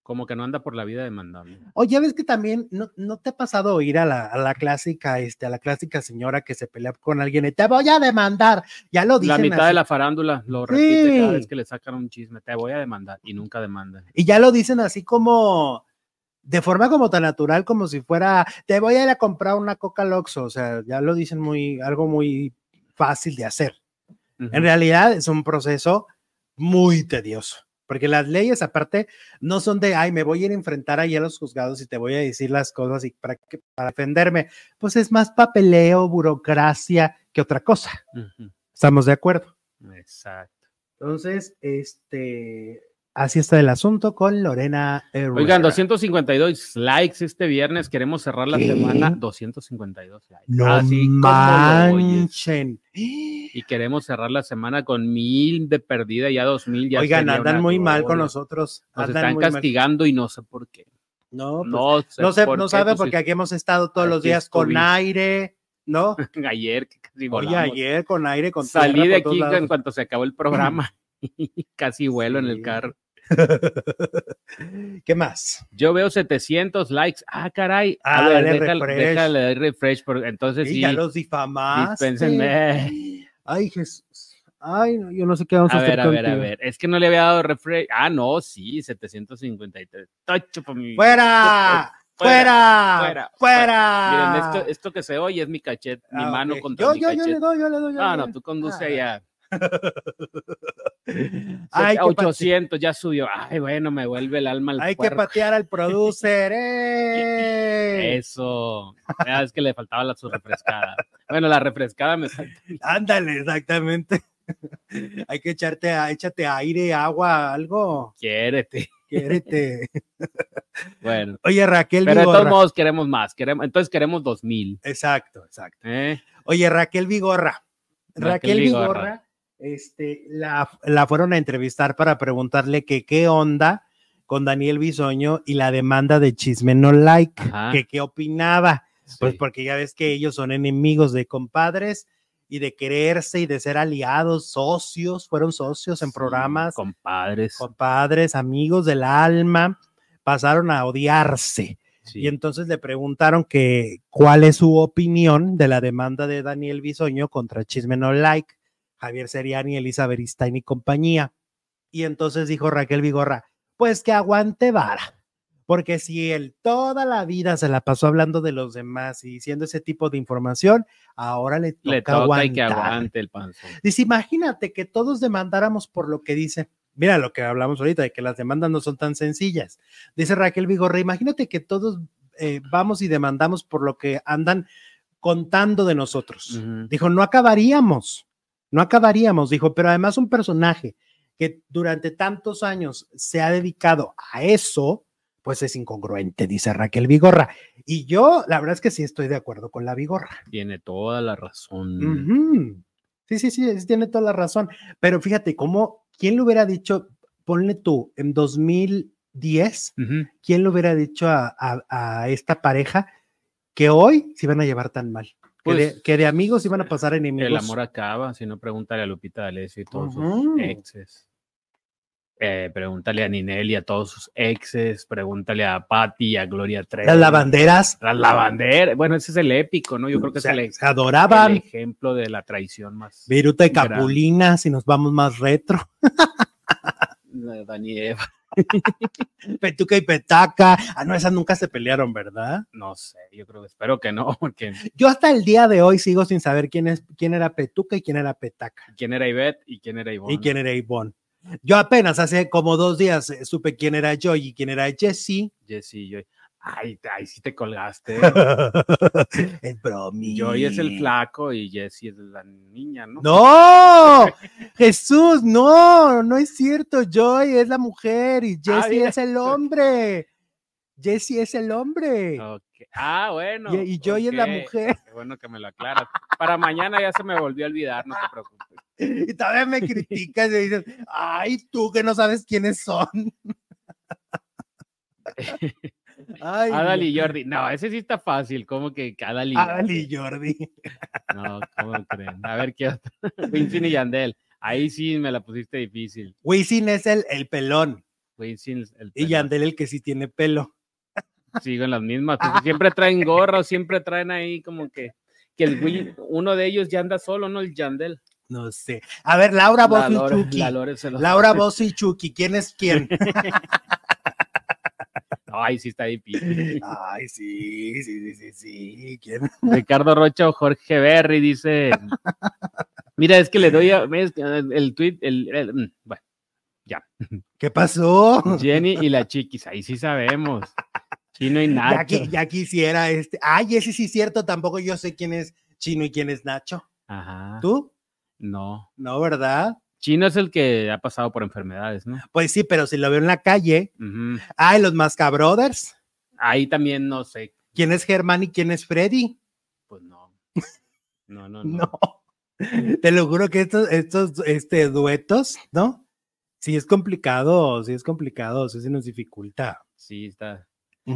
Como 0.06 0.24
que 0.24 0.36
no 0.36 0.44
anda 0.44 0.60
por 0.60 0.76
la 0.76 0.84
vida 0.84 1.02
demandando. 1.02 1.58
Oye, 1.74 1.98
ves 1.98 2.14
que 2.14 2.22
también 2.22 2.68
no, 2.70 2.92
no 2.94 3.16
te 3.16 3.30
ha 3.30 3.36
pasado 3.36 3.74
oír 3.74 3.98
a 3.98 4.06
la, 4.06 4.26
a 4.26 4.38
la 4.38 4.54
clásica, 4.54 5.18
este, 5.18 5.46
a 5.46 5.50
la 5.50 5.58
clásica 5.58 6.00
señora 6.00 6.42
que 6.42 6.54
se 6.54 6.68
pelea 6.68 6.92
con 6.92 7.20
alguien 7.20 7.44
y 7.44 7.50
te 7.50 7.66
voy 7.66 7.88
a 7.88 7.98
demandar. 7.98 8.62
Ya 8.92 9.04
lo 9.04 9.18
dicen 9.18 9.36
La 9.36 9.42
mitad 9.42 9.60
así. 9.62 9.66
de 9.66 9.74
la 9.74 9.84
farándula 9.84 10.44
lo 10.46 10.64
repite 10.64 11.18
cada 11.18 11.32
vez 11.32 11.48
que 11.48 11.56
le 11.56 11.64
sacan 11.64 11.96
un 11.96 12.08
chisme. 12.08 12.40
Te 12.40 12.54
voy 12.54 12.70
a 12.70 12.78
demandar 12.78 13.18
y 13.24 13.34
nunca 13.34 13.60
demandan. 13.60 14.04
Y 14.14 14.24
ya 14.24 14.38
lo 14.38 14.52
dicen 14.52 14.78
así 14.78 15.02
como 15.02 15.84
de 16.44 16.62
forma 16.62 16.88
como 16.88 17.10
tan 17.10 17.22
natural 17.24 17.64
como 17.64 17.88
si 17.88 18.00
fuera, 18.00 18.46
te 18.64 18.78
voy 18.78 18.94
a 18.94 19.02
ir 19.02 19.10
a 19.10 19.16
comprar 19.16 19.56
una 19.56 19.74
Coca 19.74 20.04
Loxo, 20.04 20.44
o 20.44 20.50
sea, 20.50 20.84
ya 20.86 21.00
lo 21.00 21.16
dicen 21.16 21.40
muy, 21.40 21.80
algo 21.80 22.06
muy 22.06 22.54
fácil 22.94 23.34
de 23.34 23.44
hacer. 23.44 23.82
En 24.38 24.62
realidad 24.62 25.12
es 25.12 25.26
un 25.26 25.42
proceso 25.42 26.06
muy 26.54 27.02
tedioso, 27.02 27.65
porque 27.86 28.08
las 28.08 28.26
leyes 28.28 28.62
aparte 28.62 29.06
no 29.40 29.60
son 29.60 29.80
de, 29.80 29.94
ay, 29.94 30.12
me 30.12 30.22
voy 30.22 30.42
a 30.42 30.46
ir 30.46 30.50
a 30.52 30.54
enfrentar 30.54 31.00
ahí 31.00 31.16
a 31.16 31.20
los 31.20 31.38
juzgados 31.38 31.80
y 31.80 31.86
te 31.86 31.96
voy 31.96 32.14
a 32.14 32.18
decir 32.18 32.50
las 32.50 32.72
cosas 32.72 33.04
y 33.04 33.10
para, 33.10 33.36
que- 33.36 33.60
para 33.74 33.90
defenderme, 33.90 34.48
pues 34.78 34.96
es 34.96 35.10
más 35.12 35.30
papeleo, 35.30 36.08
burocracia 36.08 37.16
que 37.32 37.40
otra 37.40 37.60
cosa. 37.60 37.90
¿Estamos 38.72 39.06
de 39.06 39.12
acuerdo? 39.12 39.56
Exacto. 39.94 40.68
Entonces, 40.98 41.56
este, 41.60 42.82
así 43.16 43.38
está 43.38 43.58
el 43.58 43.68
asunto 43.68 44.14
con 44.14 44.42
Lorena. 44.42 45.04
Herrera. 45.12 45.34
Oigan, 45.34 45.62
252 45.62 46.76
likes 46.76 47.24
este 47.24 47.46
viernes. 47.46 47.88
Queremos 47.88 48.22
cerrar 48.22 48.46
la 48.46 48.58
¿Qué? 48.58 48.68
semana. 48.68 49.10
252 49.10 50.30
likes. 50.30 50.44
No 50.48 50.66
Así 50.72 51.00
oyes. 51.00 51.08
manchen. 51.10 52.80
Y 52.92 53.62
queremos 53.62 54.04
cerrar 54.04 54.30
la 54.30 54.42
semana 54.42 54.84
con 54.84 55.12
mil 55.12 55.68
de 55.68 55.78
perdida, 55.78 56.30
ya 56.30 56.44
dos 56.44 56.68
mil. 56.68 56.88
Ya 56.88 57.00
Oigan, 57.00 57.28
andan 57.28 57.60
muy 57.60 57.78
mal 57.78 58.04
con 58.04 58.18
nosotros. 58.18 58.84
Nos 58.94 59.08
andan 59.08 59.16
están 59.16 59.34
muy 59.34 59.42
mal. 59.42 59.52
castigando 59.52 60.06
y 60.06 60.12
no 60.12 60.28
sé 60.28 60.42
por 60.42 60.68
qué. 60.68 60.86
No, 61.30 61.62
pues, 61.62 61.68
No 61.70 62.02
sé, 62.02 62.22
no, 62.22 62.32
sé, 62.32 62.44
por 62.46 62.58
no 62.58 62.68
sabe 62.68 62.92
pues, 62.92 62.98
porque 62.98 63.16
aquí 63.16 63.32
hemos 63.32 63.52
estado 63.52 63.90
todos 63.90 64.08
los 64.08 64.22
días 64.22 64.48
con 64.48 64.76
aire, 64.76 65.56
¿no? 65.84 66.16
ayer 66.48 66.88
casi 66.88 67.28
Oye, 67.30 67.56
ayer 67.56 68.04
con 68.04 68.26
aire, 68.26 68.50
con 68.50 68.64
Salí 68.64 68.94
tierra 68.94 69.08
de 69.08 69.16
aquí 69.16 69.56
en 69.56 69.68
cuanto 69.68 69.90
se 69.90 70.02
acabó 70.02 70.24
el 70.24 70.34
programa. 70.34 70.94
casi 71.76 72.08
vuelo 72.08 72.38
en 72.38 72.46
el 72.46 72.62
carro. 72.62 72.94
¿Qué 75.04 75.14
más? 75.14 75.64
Yo 75.70 75.92
veo 75.92 76.10
700 76.10 76.90
likes. 76.90 77.22
Ah, 77.26 77.50
caray. 77.50 77.98
A 78.04 78.18
Ah, 78.24 78.28
ver, 78.28 78.44
dale 78.44 78.60
déjale, 78.60 78.86
refresh. 78.86 79.08
déjale 79.08 79.54
refresh. 79.54 80.04
Porque 80.04 80.28
entonces 80.28 80.68
Sí, 80.68 80.74
sí. 80.74 80.80
ya 80.80 80.92
los 80.92 81.14
difamaste. 81.14 82.14
Ay, 83.44 83.70
Jesús. 83.70 84.32
Ay, 84.58 84.98
no, 84.98 85.12
yo 85.12 85.26
no 85.26 85.36
sé 85.36 85.46
qué 85.46 85.56
vamos 85.56 85.72
a, 85.72 85.76
A 85.76 85.78
hacer 85.78 85.90
ver, 85.90 86.00
a 86.00 86.06
ver, 86.08 86.26
a 86.26 86.34
ver. 86.36 86.58
Es 86.62 86.78
que 86.78 86.88
no 86.88 86.98
le 86.98 87.06
había 87.06 87.22
dado 87.22 87.42
refresh. 87.42 87.86
Ah, 87.90 88.10
no, 88.10 88.40
sí, 88.40 88.82
753. 88.82 90.08
Tocho 90.24 90.62
pa' 90.62 90.74
mi- 90.74 90.96
¡Fuera! 90.96 91.92
Fuera, 92.18 92.96
¡Fuera! 92.96 92.96
fuera, 92.98 93.30
¡Fuera! 93.36 94.08
Miren, 94.10 94.34
esto, 94.36 94.66
esto 94.66 94.90
que 94.92 95.02
se 95.02 95.18
oye 95.18 95.42
es 95.42 95.48
mi 95.50 95.60
cachet, 95.60 96.00
mi 96.10 96.24
Ah, 96.24 96.30
mano 96.30 96.54
ok. 96.54 96.60
contra 96.60 96.86
yo, 96.86 96.94
mi 96.94 97.00
yo, 97.00 97.10
yo 97.12 97.16
cachet. 97.18 97.32
le 97.34 97.38
doy, 97.38 97.58
yo 97.60 97.68
le 97.68 97.76
doy. 97.78 97.94
yo 97.94 98.00
no, 98.00 98.10
le 98.12 98.16
no, 98.16 98.22
doy. 98.24 98.32
tú 98.32 98.40
conduce 98.40 98.84
Ah. 98.84 98.86
allá. 98.88 99.22
Hay 101.72 101.96
A 101.96 102.00
que, 102.00 102.14
pate- 102.14 102.26
800 102.26 102.80
ya 102.80 102.92
subió. 102.92 103.28
Ay, 103.32 103.58
bueno, 103.60 103.90
me 103.90 104.06
vuelve 104.06 104.38
el 104.38 104.46
alma 104.46 104.72
al 104.72 104.80
hay 104.80 104.96
que 104.96 105.10
patear 105.10 105.54
al 105.54 105.66
producer. 105.66 106.52
¡eh! 106.54 108.16
Eso. 108.18 108.94
Es 109.26 109.52
que 109.52 109.60
le 109.60 109.74
faltaba 109.74 110.04
la 110.04 110.14
su 110.16 110.28
refrescada. 110.28 110.96
Bueno, 111.28 111.48
la 111.48 111.60
refrescada 111.60 112.16
me 112.16 112.28
falta. 112.28 112.52
Ándale, 112.82 113.38
exactamente. 113.40 114.22
Hay 115.28 115.40
que 115.40 115.50
echarte, 115.50 115.92
échate 116.10 116.46
aire, 116.46 116.94
agua, 116.94 117.52
algo. 117.52 118.14
Quiérete. 118.18 118.88
Quiérete. 119.08 119.88
Bueno. 121.00 121.36
Oye, 121.44 121.64
Raquel 121.66 122.04
Pero 122.04 122.20
de 122.20 122.24
todos 122.24 122.36
Vigorra. 122.38 122.50
modos 122.50 122.72
queremos 122.72 123.08
más. 123.08 123.34
Queremos, 123.34 123.64
entonces 123.64 123.88
queremos 123.88 124.22
2000. 124.22 124.80
Exacto, 124.82 125.44
exacto. 125.44 125.78
¿eh? 125.84 126.20
Oye, 126.44 126.68
Raquel 126.70 127.06
Vigorra. 127.06 127.64
Raquel 128.14 128.30
Raquel 128.32 128.60
Vigorra. 128.60 129.24
Este, 129.58 130.22
la, 130.28 130.68
la 130.84 131.06
fueron 131.06 131.32
a 131.32 131.38
entrevistar 131.38 131.96
para 131.96 132.18
preguntarle 132.18 132.84
que 132.84 133.04
qué 133.06 133.28
onda 133.28 133.84
con 134.26 134.44
Daniel 134.44 134.78
Bisoño 134.78 135.42
y 135.46 135.54
la 135.54 135.70
demanda 135.70 136.20
de 136.20 136.34
Chisme 136.34 136.74
No 136.74 136.92
Like, 136.92 137.42
Ajá. 137.42 137.72
que 137.72 137.86
qué 137.86 138.00
opinaba. 138.00 138.84
Pues 139.20 139.34
porque 139.36 139.62
ya 139.62 139.76
ves 139.76 139.94
que 139.94 140.12
ellos 140.12 140.34
son 140.34 140.50
enemigos 140.50 141.12
de 141.12 141.26
compadres 141.26 142.08
y 142.48 142.58
de 142.58 142.74
quererse 142.74 143.38
y 143.40 143.46
de 143.46 143.60
ser 143.60 143.78
aliados, 143.78 144.50
socios, 144.50 145.28
fueron 145.28 145.52
socios 145.52 146.02
en 146.02 146.08
Sí, 146.08 146.14
programas, 146.14 146.74
Compadres. 146.74 147.56
compadres, 147.56 148.34
amigos 148.34 148.84
del 148.84 149.04
alma, 149.04 149.78
pasaron 150.24 150.72
a 150.72 150.84
odiarse. 150.84 151.78
Sí. 152.02 152.20
Y 152.22 152.26
entonces 152.28 152.66
le 152.68 152.78
preguntaron 152.78 153.44
que 153.44 153.98
cuál 154.10 154.42
es 154.44 154.56
su 154.56 154.76
opinión 154.76 155.56
de 155.56 155.68
la 155.68 155.80
demanda 155.80 156.26
de 156.26 156.42
Daniel 156.42 156.80
Bisoño 156.80 157.28
contra 157.28 157.64
Chisme 157.64 157.96
No 157.96 158.12
Like, 158.12 158.54
Javier 158.98 159.28
Seriani, 159.28 159.76
Elizabeth 159.76 160.20
Stein 160.26 160.56
y 160.56 160.62
compañía. 160.62 161.32
Y 161.90 162.04
entonces 162.04 162.48
dijo 162.48 162.70
Raquel 162.70 163.00
Vigorra, 163.00 163.44
pues 163.76 164.02
que 164.02 164.12
aguante 164.12 164.72
vara. 164.72 165.14
Porque 165.66 165.98
si 165.98 166.30
él 166.30 166.54
toda 166.62 167.04
la 167.04 167.24
vida 167.24 167.56
se 167.56 167.68
la 167.68 167.80
pasó 167.80 168.06
hablando 168.06 168.40
de 168.40 168.52
los 168.52 168.72
demás 168.74 169.24
y 169.24 169.30
diciendo 169.30 169.64
ese 169.64 169.80
tipo 169.80 170.10
de 170.10 170.16
información, 170.18 170.86
ahora 171.16 171.58
le 171.58 171.72
toca, 171.72 171.90
Le 171.90 172.02
toca 172.02 172.44
y 172.44 172.52
que 172.52 172.62
aguantar. 172.62 172.86
aguante 172.86 173.18
el 173.18 173.28
panzón. 173.28 173.70
Dice, 173.82 174.02
imagínate 174.02 174.72
que 174.72 174.84
todos 174.84 175.18
demandáramos 175.18 175.88
por 175.88 176.08
lo 176.08 176.22
que 176.22 176.36
dice. 176.36 176.70
Mira 176.94 177.18
lo 177.18 177.32
que 177.32 177.42
hablamos 177.42 177.80
ahorita, 177.80 178.02
de 178.02 178.12
que 178.12 178.22
las 178.22 178.36
demandas 178.36 178.70
no 178.70 178.80
son 178.80 178.96
tan 178.96 179.16
sencillas. 179.16 179.80
Dice 180.14 180.36
Raquel 180.36 180.68
Vigorra, 180.68 181.00
imagínate 181.00 181.48
que 181.48 181.58
todos 181.58 181.98
eh, 182.38 182.60
vamos 182.70 183.02
y 183.02 183.08
demandamos 183.08 183.64
por 183.64 183.82
lo 183.82 183.98
que 183.98 184.20
andan 184.24 184.68
contando 185.18 185.84
de 185.84 185.96
nosotros. 185.96 186.60
Dijo, 186.88 187.10
no 187.10 187.22
acabaríamos, 187.22 188.25
no 188.76 188.82
acabaríamos, 188.82 189.48
dijo, 189.50 189.74
pero 189.74 189.88
además 189.88 190.18
un 190.18 190.28
personaje 190.28 190.94
que 191.38 191.62
durante 191.68 192.10
tantos 192.10 192.62
años 192.62 193.08
se 193.16 193.40
ha 193.40 193.50
dedicado 193.50 194.14
a 194.32 194.42
eso, 194.44 195.04
pues 195.42 195.62
es 195.62 195.76
incongruente, 195.76 196.46
dice 196.46 196.72
Raquel 196.72 197.06
Vigorra. 197.06 197.48
Y 197.84 198.04
yo, 198.04 198.44
la 198.48 198.60
verdad 198.60 198.74
es 198.74 198.80
que 198.80 198.90
sí 198.90 199.02
estoy 199.02 199.28
de 199.28 199.36
acuerdo 199.36 199.70
con 199.70 199.84
la 199.84 199.94
Vigorra. 199.94 200.28
Tiene 200.50 200.78
toda 200.78 201.20
la 201.22 201.36
razón. 201.36 202.02
Ujú. 202.04 202.82
Sí, 203.28 203.38
sí, 203.38 203.50
sí, 203.50 203.80
sí, 203.80 203.86
tiene 203.86 204.06
toda 204.08 204.24
la 204.24 204.32
razón. 204.32 204.68
Pero 205.00 205.20
fíjate, 205.20 205.56
¿cómo, 205.56 206.04
quién 206.18 206.36
le 206.36 206.42
hubiera 206.42 206.66
dicho, 206.66 207.08
ponle 207.44 207.74
tú, 207.76 208.12
en 208.16 208.32
2010, 208.34 209.94
Ujú. 209.98 210.28
quién 210.44 210.62
le 210.62 210.68
hubiera 210.68 210.94
dicho 210.94 211.28
a, 211.28 211.54
a- 211.58 211.84
a 211.88 212.28
esta 212.28 212.60
pareja 212.62 213.06
que 213.74 213.90
hoy 213.90 214.32
se 214.36 214.46
iban 214.46 214.60
a 214.60 214.64
llevar 214.64 214.90
tan 214.90 215.12
mal? 215.12 215.28
Que, 215.66 215.74
de, 215.74 215.90
Pues, 215.90 216.02
que 216.02 216.16
de 216.16 216.26
amigos 216.26 216.64
iban 216.64 216.80
a 216.80 216.84
pasar 216.88 217.14
enemigos. 217.14 217.50
El 217.50 217.56
amor 217.56 217.80
acaba, 217.80 218.34
si 218.34 218.46
no 218.46 218.58
pregúntale 218.58 219.02
a 219.02 219.06
Lupita 219.06 219.42
D'Alessio 219.42 219.82
y 219.82 219.84
todos 219.84 220.14
sus 220.14 220.60
exes. 220.60 221.28
Eh, 222.38 222.70
pregúntale 222.72 223.24
a 223.24 223.28
Ninel 223.28 223.70
y 223.70 223.76
a 223.76 223.82
todos 223.82 224.10
sus 224.10 224.30
exes, 224.34 225.06
pregúntale 225.06 225.64
a 225.64 225.86
Patty, 225.86 226.36
a 226.36 226.44
Gloria 226.44 226.84
Trevi. 226.84 227.06
Las 227.06 227.16
lavanderas. 227.16 227.98
Las 228.02 228.16
lavanderas. 228.16 228.94
Bueno, 228.94 229.16
ese 229.16 229.32
es 229.32 229.38
el 229.38 229.50
épico, 229.52 229.98
¿no? 229.98 230.10
Yo 230.10 230.20
creo 230.20 230.34
que 230.34 230.42
se, 230.42 230.50
es 230.50 230.58
el, 230.58 230.72
se 230.74 230.84
adoraban. 230.84 231.52
el 231.52 231.58
ejemplo 231.58 232.14
de 232.14 232.28
la 232.28 232.42
traición 232.42 232.94
más. 232.94 233.24
Viruta 233.26 233.64
y. 233.64 233.70
Capulina, 233.70 234.58
si 234.58 234.68
nos 234.68 234.84
vamos 234.84 235.12
más 235.12 235.38
retro. 235.38 235.88
Dani 237.66 237.98
Eva. 237.98 238.28
Petuca 239.60 239.96
y 239.96 240.00
Petaca. 240.00 240.76
Ah, 240.96 241.04
no, 241.04 241.14
esas 241.14 241.32
nunca 241.32 241.56
se 241.56 241.68
pelearon, 241.68 242.12
¿verdad? 242.12 242.64
No 242.72 242.94
sé, 242.94 243.18
yo 243.32 243.46
creo 243.46 243.62
que 243.62 243.66
espero 243.68 244.00
que 244.00 244.12
no, 244.12 244.36
porque 244.40 244.72
Yo 244.94 245.08
hasta 245.08 245.30
el 245.30 245.44
día 245.44 245.68
de 245.68 245.82
hoy 245.82 245.98
sigo 245.98 246.24
sin 246.24 246.40
saber 246.40 246.70
quién, 246.70 246.86
es, 246.88 247.04
quién 247.16 247.34
era 247.34 247.54
Petuca 247.54 247.96
y 247.96 248.02
quién 248.02 248.16
era 248.16 248.34
Petaca. 248.34 248.82
quién 248.96 249.12
era 249.12 249.28
Ivette 249.28 249.62
y 249.66 249.80
quién 249.80 249.98
era 249.98 250.12
Ivonne. 250.12 250.34
Y 250.34 250.38
quién 250.38 250.56
era 250.56 250.72
Ivonne. 250.72 251.12
Yo 251.62 251.76
apenas 251.76 252.18
hace 252.18 252.50
como 252.50 252.76
dos 252.76 252.98
días 252.98 253.30
eh, 253.30 253.44
supe 253.44 253.76
quién 253.76 253.94
era 253.94 254.16
Joy 254.20 254.48
y 254.48 254.54
quién 254.54 254.68
era 254.68 254.86
Jessie. 254.98 255.52
Jessy 255.66 256.00
y 256.00 256.10
Joy. 256.10 256.26
Ay, 256.68 256.98
ay, 257.16 257.26
sí 257.26 257.40
te 257.40 257.54
colgaste. 257.54 258.18
es 259.62 259.80
bromi. 259.80 260.36
Joy 260.36 260.64
es 260.64 260.78
el 260.78 260.98
flaco 260.98 261.52
y 261.52 261.70
Jessie 261.70 262.08
es 262.08 262.16
la 262.16 262.42
niña, 262.42 263.06
¿no? 263.06 263.20
No, 263.22 264.26
Jesús, 264.76 265.44
no, 265.44 266.24
no 266.24 266.36
es 266.36 266.56
cierto. 266.56 267.04
Joy 267.04 267.56
es 267.56 267.68
la 267.68 267.78
mujer 267.78 268.42
y 268.42 268.58
Jesse 268.60 268.90
mira. 268.90 269.08
es 269.10 269.18
el 269.18 269.36
hombre. 269.36 270.28
Jesse 271.00 271.42
es 271.42 271.54
el 271.54 271.70
hombre. 271.70 272.40
Ah, 272.92 273.30
bueno. 273.30 273.72
y, 273.72 273.92
y 273.92 274.00
Joy 274.00 274.26
es 274.26 274.34
la 274.34 274.46
mujer. 274.48 274.98
Qué 275.06 275.12
bueno 275.12 275.38
que 275.38 275.46
me 275.48 275.60
lo 275.60 275.68
aclaras. 275.68 276.08
Para 276.36 276.56
mañana 276.58 277.00
ya 277.00 277.12
se 277.12 277.22
me 277.22 277.38
volvió 277.38 277.66
a 277.66 277.68
olvidar, 277.68 278.04
no 278.08 278.16
te 278.16 278.28
preocupes. 278.30 278.66
Y 278.98 279.34
todavía 279.34 279.66
me 279.66 279.82
criticas 279.82 280.48
y 280.48 280.54
dices, 280.54 280.84
ay, 281.06 281.58
tú 281.70 281.92
que 281.92 282.02
no 282.02 282.14
sabes 282.14 282.46
quiénes 282.46 282.80
son. 282.82 283.06
Ay, 286.40 286.70
Adal 286.72 287.02
y 287.02 287.18
Jordi. 287.18 287.44
No, 287.44 287.68
ese 287.68 287.90
sí 287.90 287.98
está 287.98 288.18
fácil. 288.18 288.66
¿Cómo 288.66 288.92
que 288.92 289.16
Adal 289.24 289.52
y 289.52 289.56
Adal 289.56 289.90
y 289.90 290.14
Jordi. 290.14 290.56
No, 291.34 291.60
¿cómo 291.78 292.04
creen? 292.06 292.40
A 292.44 292.56
ver 292.56 292.74
qué 292.74 292.88
otro. 292.88 293.12
Winston 293.52 293.84
y 293.84 293.90
Yandel. 293.90 294.36
Ahí 294.60 294.88
sí 294.88 295.18
me 295.18 295.30
la 295.30 295.40
pusiste 295.40 295.76
difícil. 295.76 296.34
Wisin 296.42 296.88
es 296.88 297.06
el, 297.06 297.24
el 297.28 297.46
pelón 297.48 298.04
Winston, 298.38 298.84
el 298.98 299.12
y 299.14 299.26
Yandel 299.26 299.62
el 299.62 299.76
que 299.76 299.86
sí 299.86 300.00
tiene 300.00 300.28
pelo. 300.28 300.74
sigo 301.62 301.84
en 301.84 301.90
las 301.90 302.02
mismas, 302.02 302.38
porque 302.40 302.60
siempre 302.62 302.90
traen 302.90 303.22
gorra, 303.24 303.60
o 303.60 303.64
siempre 303.64 304.00
traen 304.00 304.30
ahí 304.30 304.62
como 304.62 304.88
que, 304.88 305.12
que 305.56 305.64
el 305.64 306.14
uno 306.18 306.56
de 306.56 306.66
ellos 306.66 306.88
ya 306.88 307.00
anda 307.00 307.18
solo, 307.18 307.48
¿no? 307.48 307.60
El 307.60 307.74
Yandel. 307.74 308.20
No 308.48 308.70
sé. 308.70 309.02
A 309.24 309.36
ver, 309.36 309.52
Laura 309.52 309.88
La 309.88 310.08
y 310.08 310.14
Chucky. 310.14 310.58
la 310.58 310.70
Laura 311.18 311.52
Bozo 311.52 311.82
y 311.82 311.92
Chucky, 311.92 312.32
¿quién 312.32 312.54
es 312.54 312.74
quién? 312.78 313.08
Ay, 315.56 315.78
sí 315.78 315.88
está 315.90 316.04
difícil. 316.04 316.80
Ay, 316.82 317.28
sí, 317.28 318.02
sí, 318.02 318.34
sí, 318.34 318.34
sí, 318.34 318.52
sí. 318.52 319.18
¿Quién? 319.22 319.40
Ricardo 319.62 320.14
Rocha 320.14 320.48
o 320.48 320.52
Jorge 320.52 320.98
Berry 320.98 321.40
dice. 321.40 321.90
Mira, 323.16 323.38
es 323.38 323.48
que 323.48 323.58
le 323.58 323.70
doy 323.70 323.90
a, 323.90 324.04
el 324.72 324.94
tweet, 324.94 325.18
el, 325.20 325.54
el- 325.54 325.74
mm, 325.74 325.92
bueno, 326.04 326.22
¿Qué 327.58 327.70
pasó? 327.70 328.42
Jenny 328.60 328.98
y 329.00 329.08
la 329.08 329.26
Chiquis, 329.26 329.66
ahí 329.66 329.82
sí 329.82 329.96
sabemos. 329.96 330.64
Chino 331.32 331.60
y 331.62 331.68
Ya, 331.68 331.74
Nacho. 331.74 332.16
qui- 332.16 332.28
ya 332.28 332.46
quisiera 332.46 333.10
este. 333.10 333.38
Ay, 333.42 333.76
ese 333.76 333.92
sí 333.92 334.04
es 334.04 334.12
cierto, 334.12 334.44
tampoco 334.44 334.78
yo 334.78 334.96
sé 334.96 335.14
quién 335.14 335.32
es 335.32 335.54
Chino 335.78 336.04
y 336.04 336.10
quién 336.10 336.28
es 336.30 336.44
Nacho. 336.44 336.84
Ajá. 337.08 337.58
¿Tú? 337.62 337.92
No. 338.38 338.90
No, 338.96 339.18
¿verdad? 339.20 339.74
Chino 340.06 340.28
es 340.28 340.36
el 340.36 340.52
que 340.52 340.88
ha 340.92 340.98
pasado 340.98 341.32
por 341.32 341.42
enfermedades, 341.42 342.06
¿no? 342.06 342.20
Pues 342.30 342.52
sí, 342.52 342.62
pero 342.62 342.86
si 342.86 342.96
lo 342.96 343.10
veo 343.10 343.18
en 343.18 343.26
la 343.26 343.42
calle. 343.42 343.92
Ay, 344.56 344.80
los 344.80 344.94
Masca 344.94 345.28
Brothers. 345.30 345.96
Ahí 346.38 346.68
también 346.68 347.08
no 347.08 347.24
sé, 347.24 347.56
¿Quién 347.74 347.90
es 347.90 348.04
Germán 348.04 348.44
y 348.44 348.48
quién 348.52 348.70
es 348.70 348.86
Freddy? 348.86 349.40
pues 349.88 350.02
no. 350.04 350.32
No, 351.26 351.48
no, 351.48 351.64
no. 351.64 351.78
No. 351.78 352.22
Te 353.02 353.10
lo 353.10 353.26
juro 353.26 353.48
que 353.48 353.62
estos, 353.62 353.90
estos 353.90 354.38
este, 354.46 354.90
duetos, 354.90 355.56
¿no? 355.72 356.06
Sí 356.60 356.76
es 356.76 356.86
complicado, 356.86 357.82
sí 357.82 357.92
es 357.92 358.04
complicado, 358.04 358.68
sí 358.68 358.80
se 358.80 358.90
nos 358.90 359.06
dificulta. 359.06 359.82
Sí, 359.96 360.26
está. 360.26 360.68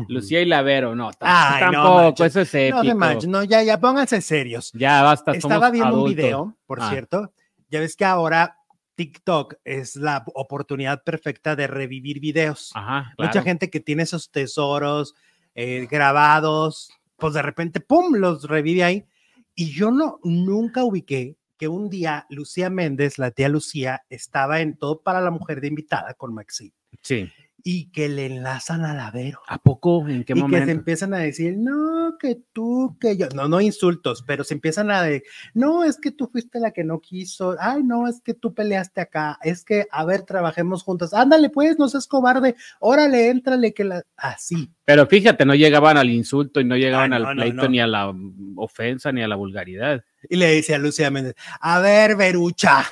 Lucía 0.08 0.42
y 0.42 0.46
Lavero, 0.46 0.96
no, 0.96 1.12
Ay, 1.20 1.60
tampoco, 1.60 2.24
eso 2.24 2.40
es 2.40 2.54
épico. 2.56 2.82
No 2.82 3.20
no, 3.28 3.44
ya, 3.44 3.62
ya, 3.62 3.78
pónganse 3.78 4.20
serios. 4.20 4.72
Ya 4.72 5.00
basta, 5.04 5.30
Estaba 5.30 5.66
somos 5.66 5.70
viendo 5.70 6.02
un 6.02 6.10
video, 6.10 6.58
por 6.66 6.80
Ah. 6.82 6.90
cierto. 6.90 7.32
Ya 7.68 7.78
ves 7.78 7.94
que 7.94 8.04
ahora 8.04 8.56
TikTok 9.00 9.54
es 9.64 9.96
la 9.96 10.22
oportunidad 10.34 11.02
perfecta 11.02 11.56
de 11.56 11.66
revivir 11.66 12.20
videos. 12.20 12.70
Ajá, 12.74 13.14
Mucha 13.16 13.40
gente 13.40 13.70
que 13.70 13.80
tiene 13.80 14.02
esos 14.02 14.30
tesoros 14.30 15.14
eh, 15.54 15.88
grabados, 15.90 16.92
pues 17.16 17.32
de 17.32 17.40
repente, 17.40 17.80
¡pum!, 17.80 18.14
los 18.16 18.42
revive 18.44 18.84
ahí. 18.84 19.06
Y 19.54 19.72
yo 19.72 19.90
no, 19.90 20.20
nunca 20.22 20.84
ubiqué 20.84 21.38
que 21.56 21.66
un 21.66 21.88
día 21.88 22.26
Lucía 22.28 22.68
Méndez, 22.68 23.16
la 23.16 23.30
tía 23.30 23.48
Lucía, 23.48 24.02
estaba 24.10 24.60
en 24.60 24.76
Todo 24.76 25.00
para 25.00 25.22
la 25.22 25.30
Mujer 25.30 25.62
de 25.62 25.68
invitada 25.68 26.12
con 26.12 26.34
Maxi 26.34 26.74
Sí. 27.00 27.26
Y 27.64 27.90
que 27.90 28.08
le 28.08 28.26
enlazan 28.26 28.84
a 28.84 28.94
Lavero. 28.94 29.40
¿A 29.48 29.58
poco? 29.58 30.06
¿En 30.08 30.24
qué 30.24 30.32
y 30.32 30.34
que 30.34 30.40
se 30.40 30.42
momento? 30.42 30.70
empiezan 30.70 31.14
a 31.14 31.18
decir, 31.18 31.56
no, 31.58 32.16
que 32.18 32.38
tú, 32.52 32.96
que 33.00 33.16
yo, 33.16 33.28
no, 33.34 33.48
no 33.48 33.60
insultos, 33.60 34.22
pero 34.26 34.44
se 34.44 34.54
empiezan 34.54 34.90
a 34.90 35.02
de, 35.02 35.22
no, 35.54 35.84
es 35.84 35.98
que 35.98 36.10
tú 36.10 36.28
fuiste 36.30 36.60
la 36.60 36.70
que 36.70 36.84
no 36.84 37.00
quiso, 37.00 37.56
ay, 37.58 37.82
no, 37.82 38.08
es 38.08 38.20
que 38.20 38.34
tú 38.34 38.54
peleaste 38.54 39.00
acá, 39.00 39.38
es 39.42 39.64
que, 39.64 39.86
a 39.90 40.04
ver, 40.04 40.22
trabajemos 40.22 40.82
juntas, 40.82 41.14
ándale, 41.14 41.50
pues, 41.50 41.78
no 41.78 41.88
seas 41.88 42.06
cobarde, 42.06 42.56
órale, 42.80 43.28
éntrale, 43.28 43.72
que 43.74 43.84
la, 43.84 44.02
así. 44.16 44.70
Pero 44.84 45.06
fíjate, 45.06 45.46
no 45.46 45.54
llegaban 45.54 45.96
al 45.96 46.10
insulto 46.10 46.60
y 46.60 46.64
no 46.64 46.76
llegaban 46.76 47.10
no, 47.10 47.16
al 47.16 47.22
no, 47.22 47.32
pleito 47.32 47.62
no. 47.62 47.68
ni 47.68 47.80
a 47.80 47.86
la 47.86 48.12
ofensa 48.56 49.12
ni 49.12 49.22
a 49.22 49.28
la 49.28 49.36
vulgaridad. 49.36 50.02
Y 50.28 50.36
le 50.36 50.54
decía 50.54 50.76
a 50.76 50.78
Lucía 50.78 51.10
Méndez, 51.10 51.34
a 51.60 51.80
ver, 51.80 52.16
Verucha, 52.16 52.84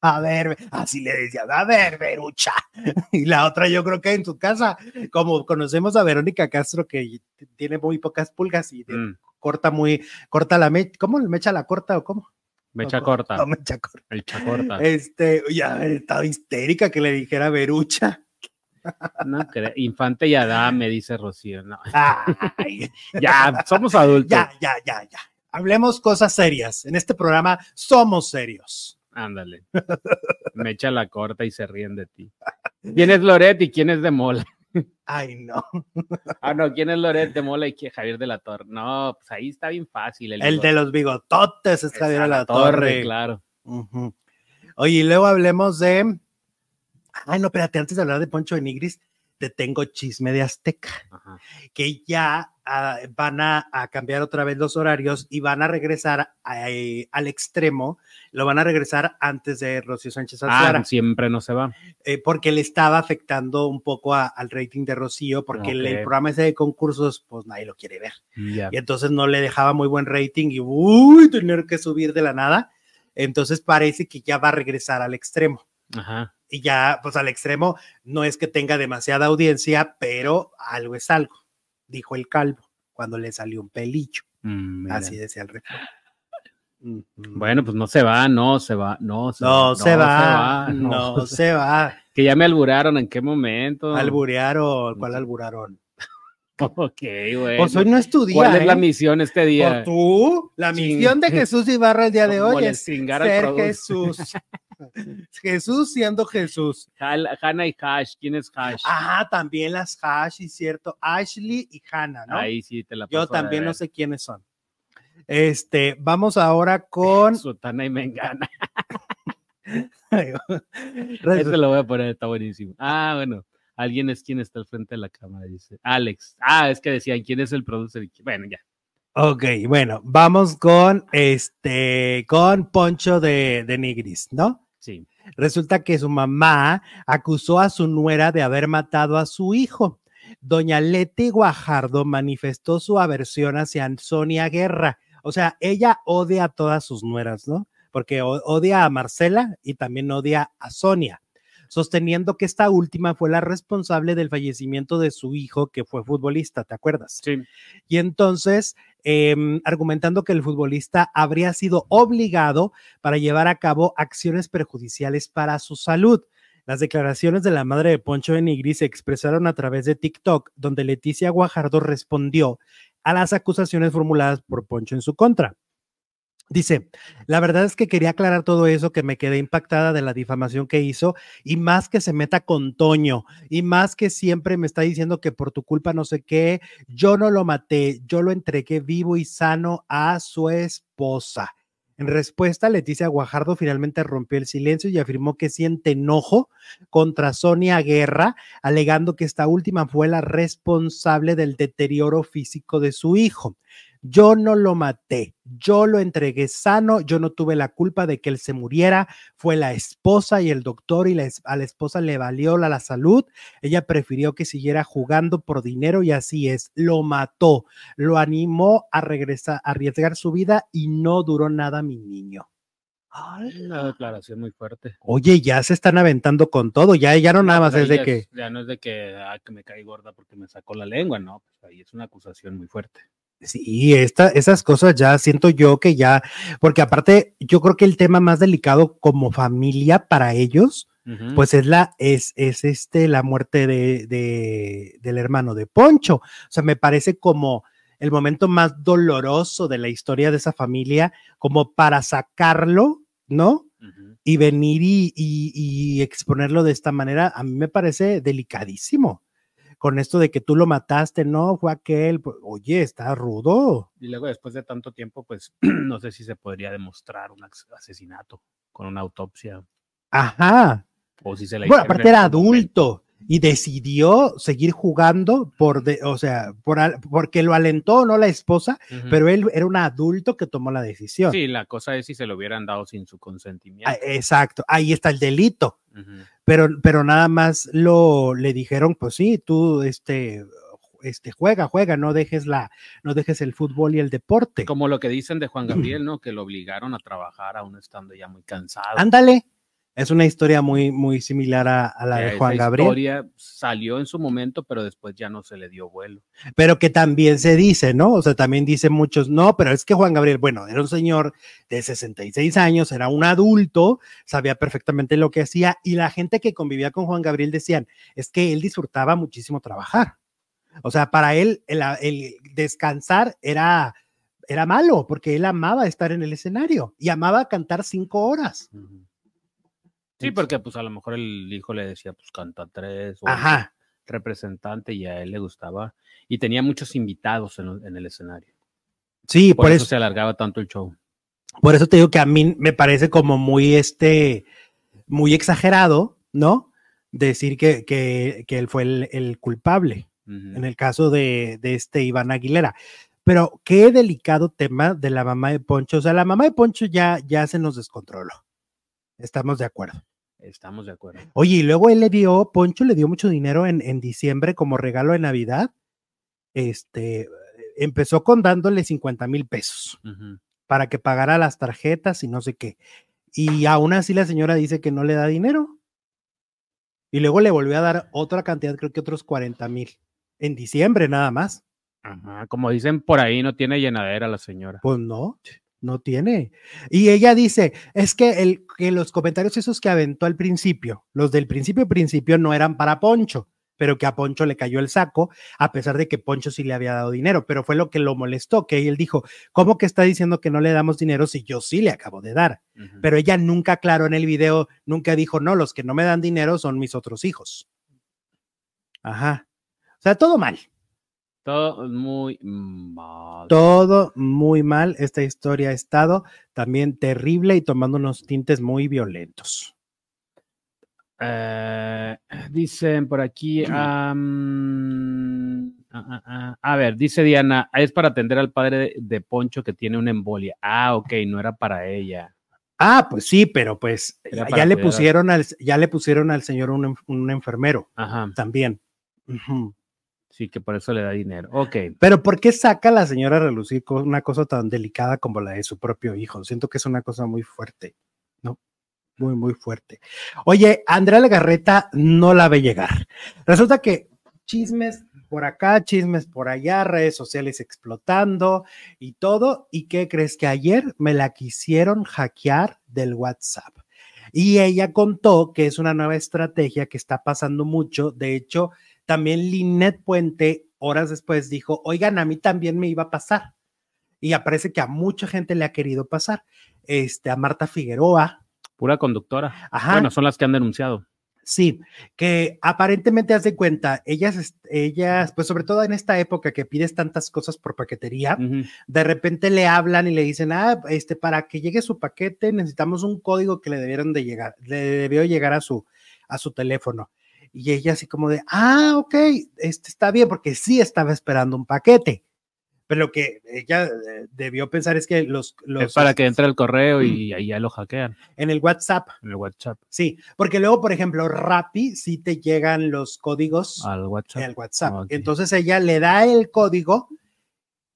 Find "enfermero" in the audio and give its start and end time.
437.30-437.88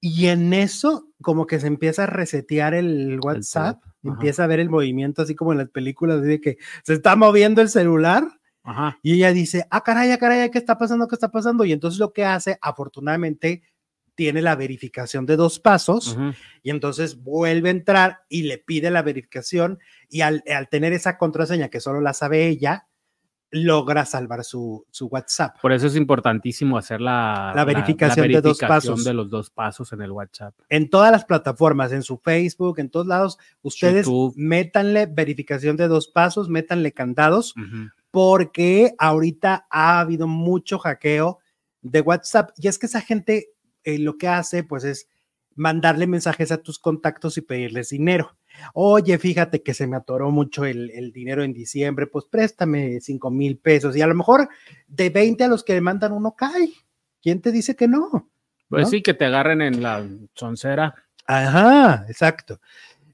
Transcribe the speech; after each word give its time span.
y 0.01 0.27
en 0.27 0.51
eso 0.51 1.07
como 1.21 1.47
que 1.47 1.61
se 1.61 1.67
empieza 1.67 2.03
a 2.03 2.07
resetear 2.07 2.73
el 2.73 3.17
WhatsApp, 3.23 3.81
el 4.03 4.09
empieza 4.11 4.43
a 4.43 4.47
ver 4.47 4.59
el 4.59 4.69
movimiento 4.69 5.21
así 5.21 5.35
como 5.35 5.53
en 5.53 5.59
las 5.59 5.69
películas 5.69 6.21
de 6.21 6.41
que 6.41 6.57
se 6.83 6.95
está 6.95 7.15
moviendo 7.15 7.61
el 7.61 7.69
celular 7.69 8.27
Ajá. 8.63 8.97
Y 9.01 9.15
ella 9.15 9.33
dice, 9.33 9.67
ah, 9.69 9.83
caray, 9.83 10.11
ah, 10.11 10.17
caray, 10.17 10.49
¿qué 10.49 10.57
está 10.57 10.77
pasando? 10.77 11.07
¿Qué 11.07 11.15
está 11.15 11.29
pasando? 11.29 11.65
Y 11.65 11.73
entonces 11.73 11.99
lo 11.99 12.13
que 12.13 12.25
hace, 12.25 12.57
afortunadamente, 12.61 13.61
tiene 14.15 14.41
la 14.41 14.55
verificación 14.55 15.25
de 15.25 15.35
dos 15.35 15.59
pasos 15.59 16.15
uh 16.15 16.19
-huh. 16.19 16.35
y 16.61 16.69
entonces 16.69 17.23
vuelve 17.23 17.69
a 17.69 17.71
entrar 17.71 18.19
y 18.29 18.43
le 18.43 18.57
pide 18.59 18.91
la 18.91 19.01
verificación 19.01 19.79
y 20.09 20.21
al, 20.21 20.43
al, 20.47 20.69
tener 20.69 20.93
esa 20.93 21.17
contraseña 21.17 21.69
que 21.69 21.79
solo 21.79 21.99
la 21.99 22.13
sabe 22.13 22.47
ella, 22.47 22.87
logra 23.49 24.05
salvar 24.05 24.43
su, 24.43 24.85
su 24.89 25.07
WhatsApp. 25.07 25.57
Por 25.61 25.73
eso 25.73 25.87
es 25.87 25.95
importantísimo 25.95 26.77
hacer 26.77 27.01
la, 27.01 27.53
la, 27.55 27.65
verificación, 27.65 28.09
la, 28.09 28.15
la 28.15 28.21
verificación, 28.21 28.27
de 28.27 28.41
dos 28.41 28.59
pasos. 28.59 29.03
De 29.03 29.13
los 29.13 29.29
dos 29.29 29.49
pasos 29.49 29.93
en 29.93 30.01
el 30.01 30.11
WhatsApp. 30.11 30.55
En 30.69 30.89
todas 30.89 31.11
las 31.11 31.25
plataformas, 31.25 31.91
en 31.91 32.01
su 32.01 32.17
Facebook, 32.17 32.79
en 32.79 32.89
todos 32.89 33.07
lados, 33.07 33.37
ustedes 33.61 34.05
YouTube. 34.05 34.33
métanle 34.37 35.05
verificación 35.05 35.75
de 35.77 35.87
dos 35.87 36.07
pasos, 36.07 36.49
métanle 36.49 36.91
candados. 36.93 37.55
Uh 37.57 37.61
-huh 37.61 37.91
porque 38.13 38.93
ahorita 38.99 39.65
ha 39.71 39.99
habido 39.99 40.27
mucho 40.27 40.77
hackeo 40.77 41.39
de 41.81 41.99
WhatsApp 41.99 42.51
y 42.57 42.67
es 42.67 42.77
que 42.77 42.85
esa 42.85 43.01
gente 43.01 43.49
eh, 43.83 43.97
lo 43.97 44.19
que 44.19 44.27
hace 44.27 44.63
pues 44.63 44.83
es 44.83 45.09
mandarle 45.55 46.05
mensajes 46.05 46.51
a 46.51 46.59
tus 46.59 46.77
contactos 46.77 47.39
y 47.39 47.41
pedirles 47.41 47.89
dinero. 47.89 48.37
Oye, 48.75 49.17
fíjate 49.17 49.63
que 49.63 49.73
se 49.73 49.87
me 49.87 49.97
atoró 49.97 50.29
mucho 50.29 50.63
el, 50.63 50.91
el 50.91 51.11
dinero 51.11 51.43
en 51.43 51.53
diciembre, 51.53 52.05
pues 52.05 52.25
préstame 52.25 53.01
5 53.01 53.31
mil 53.31 53.57
pesos 53.57 53.97
y 53.97 54.03
a 54.03 54.07
lo 54.07 54.13
mejor 54.13 54.47
de 54.87 55.09
20 55.09 55.45
a 55.45 55.47
los 55.47 55.63
que 55.63 55.73
le 55.73 55.81
mandan 55.81 56.11
uno 56.11 56.35
cae. 56.35 56.71
¿Quién 57.19 57.41
te 57.41 57.51
dice 57.51 57.75
que 57.75 57.87
no? 57.87 58.29
Pues 58.69 58.83
¿No? 58.83 58.89
sí, 58.91 59.01
que 59.01 59.15
te 59.15 59.25
agarren 59.25 59.63
en 59.63 59.81
la 59.81 60.07
soncera. 60.35 60.93
Ajá, 61.25 62.05
exacto. 62.07 62.61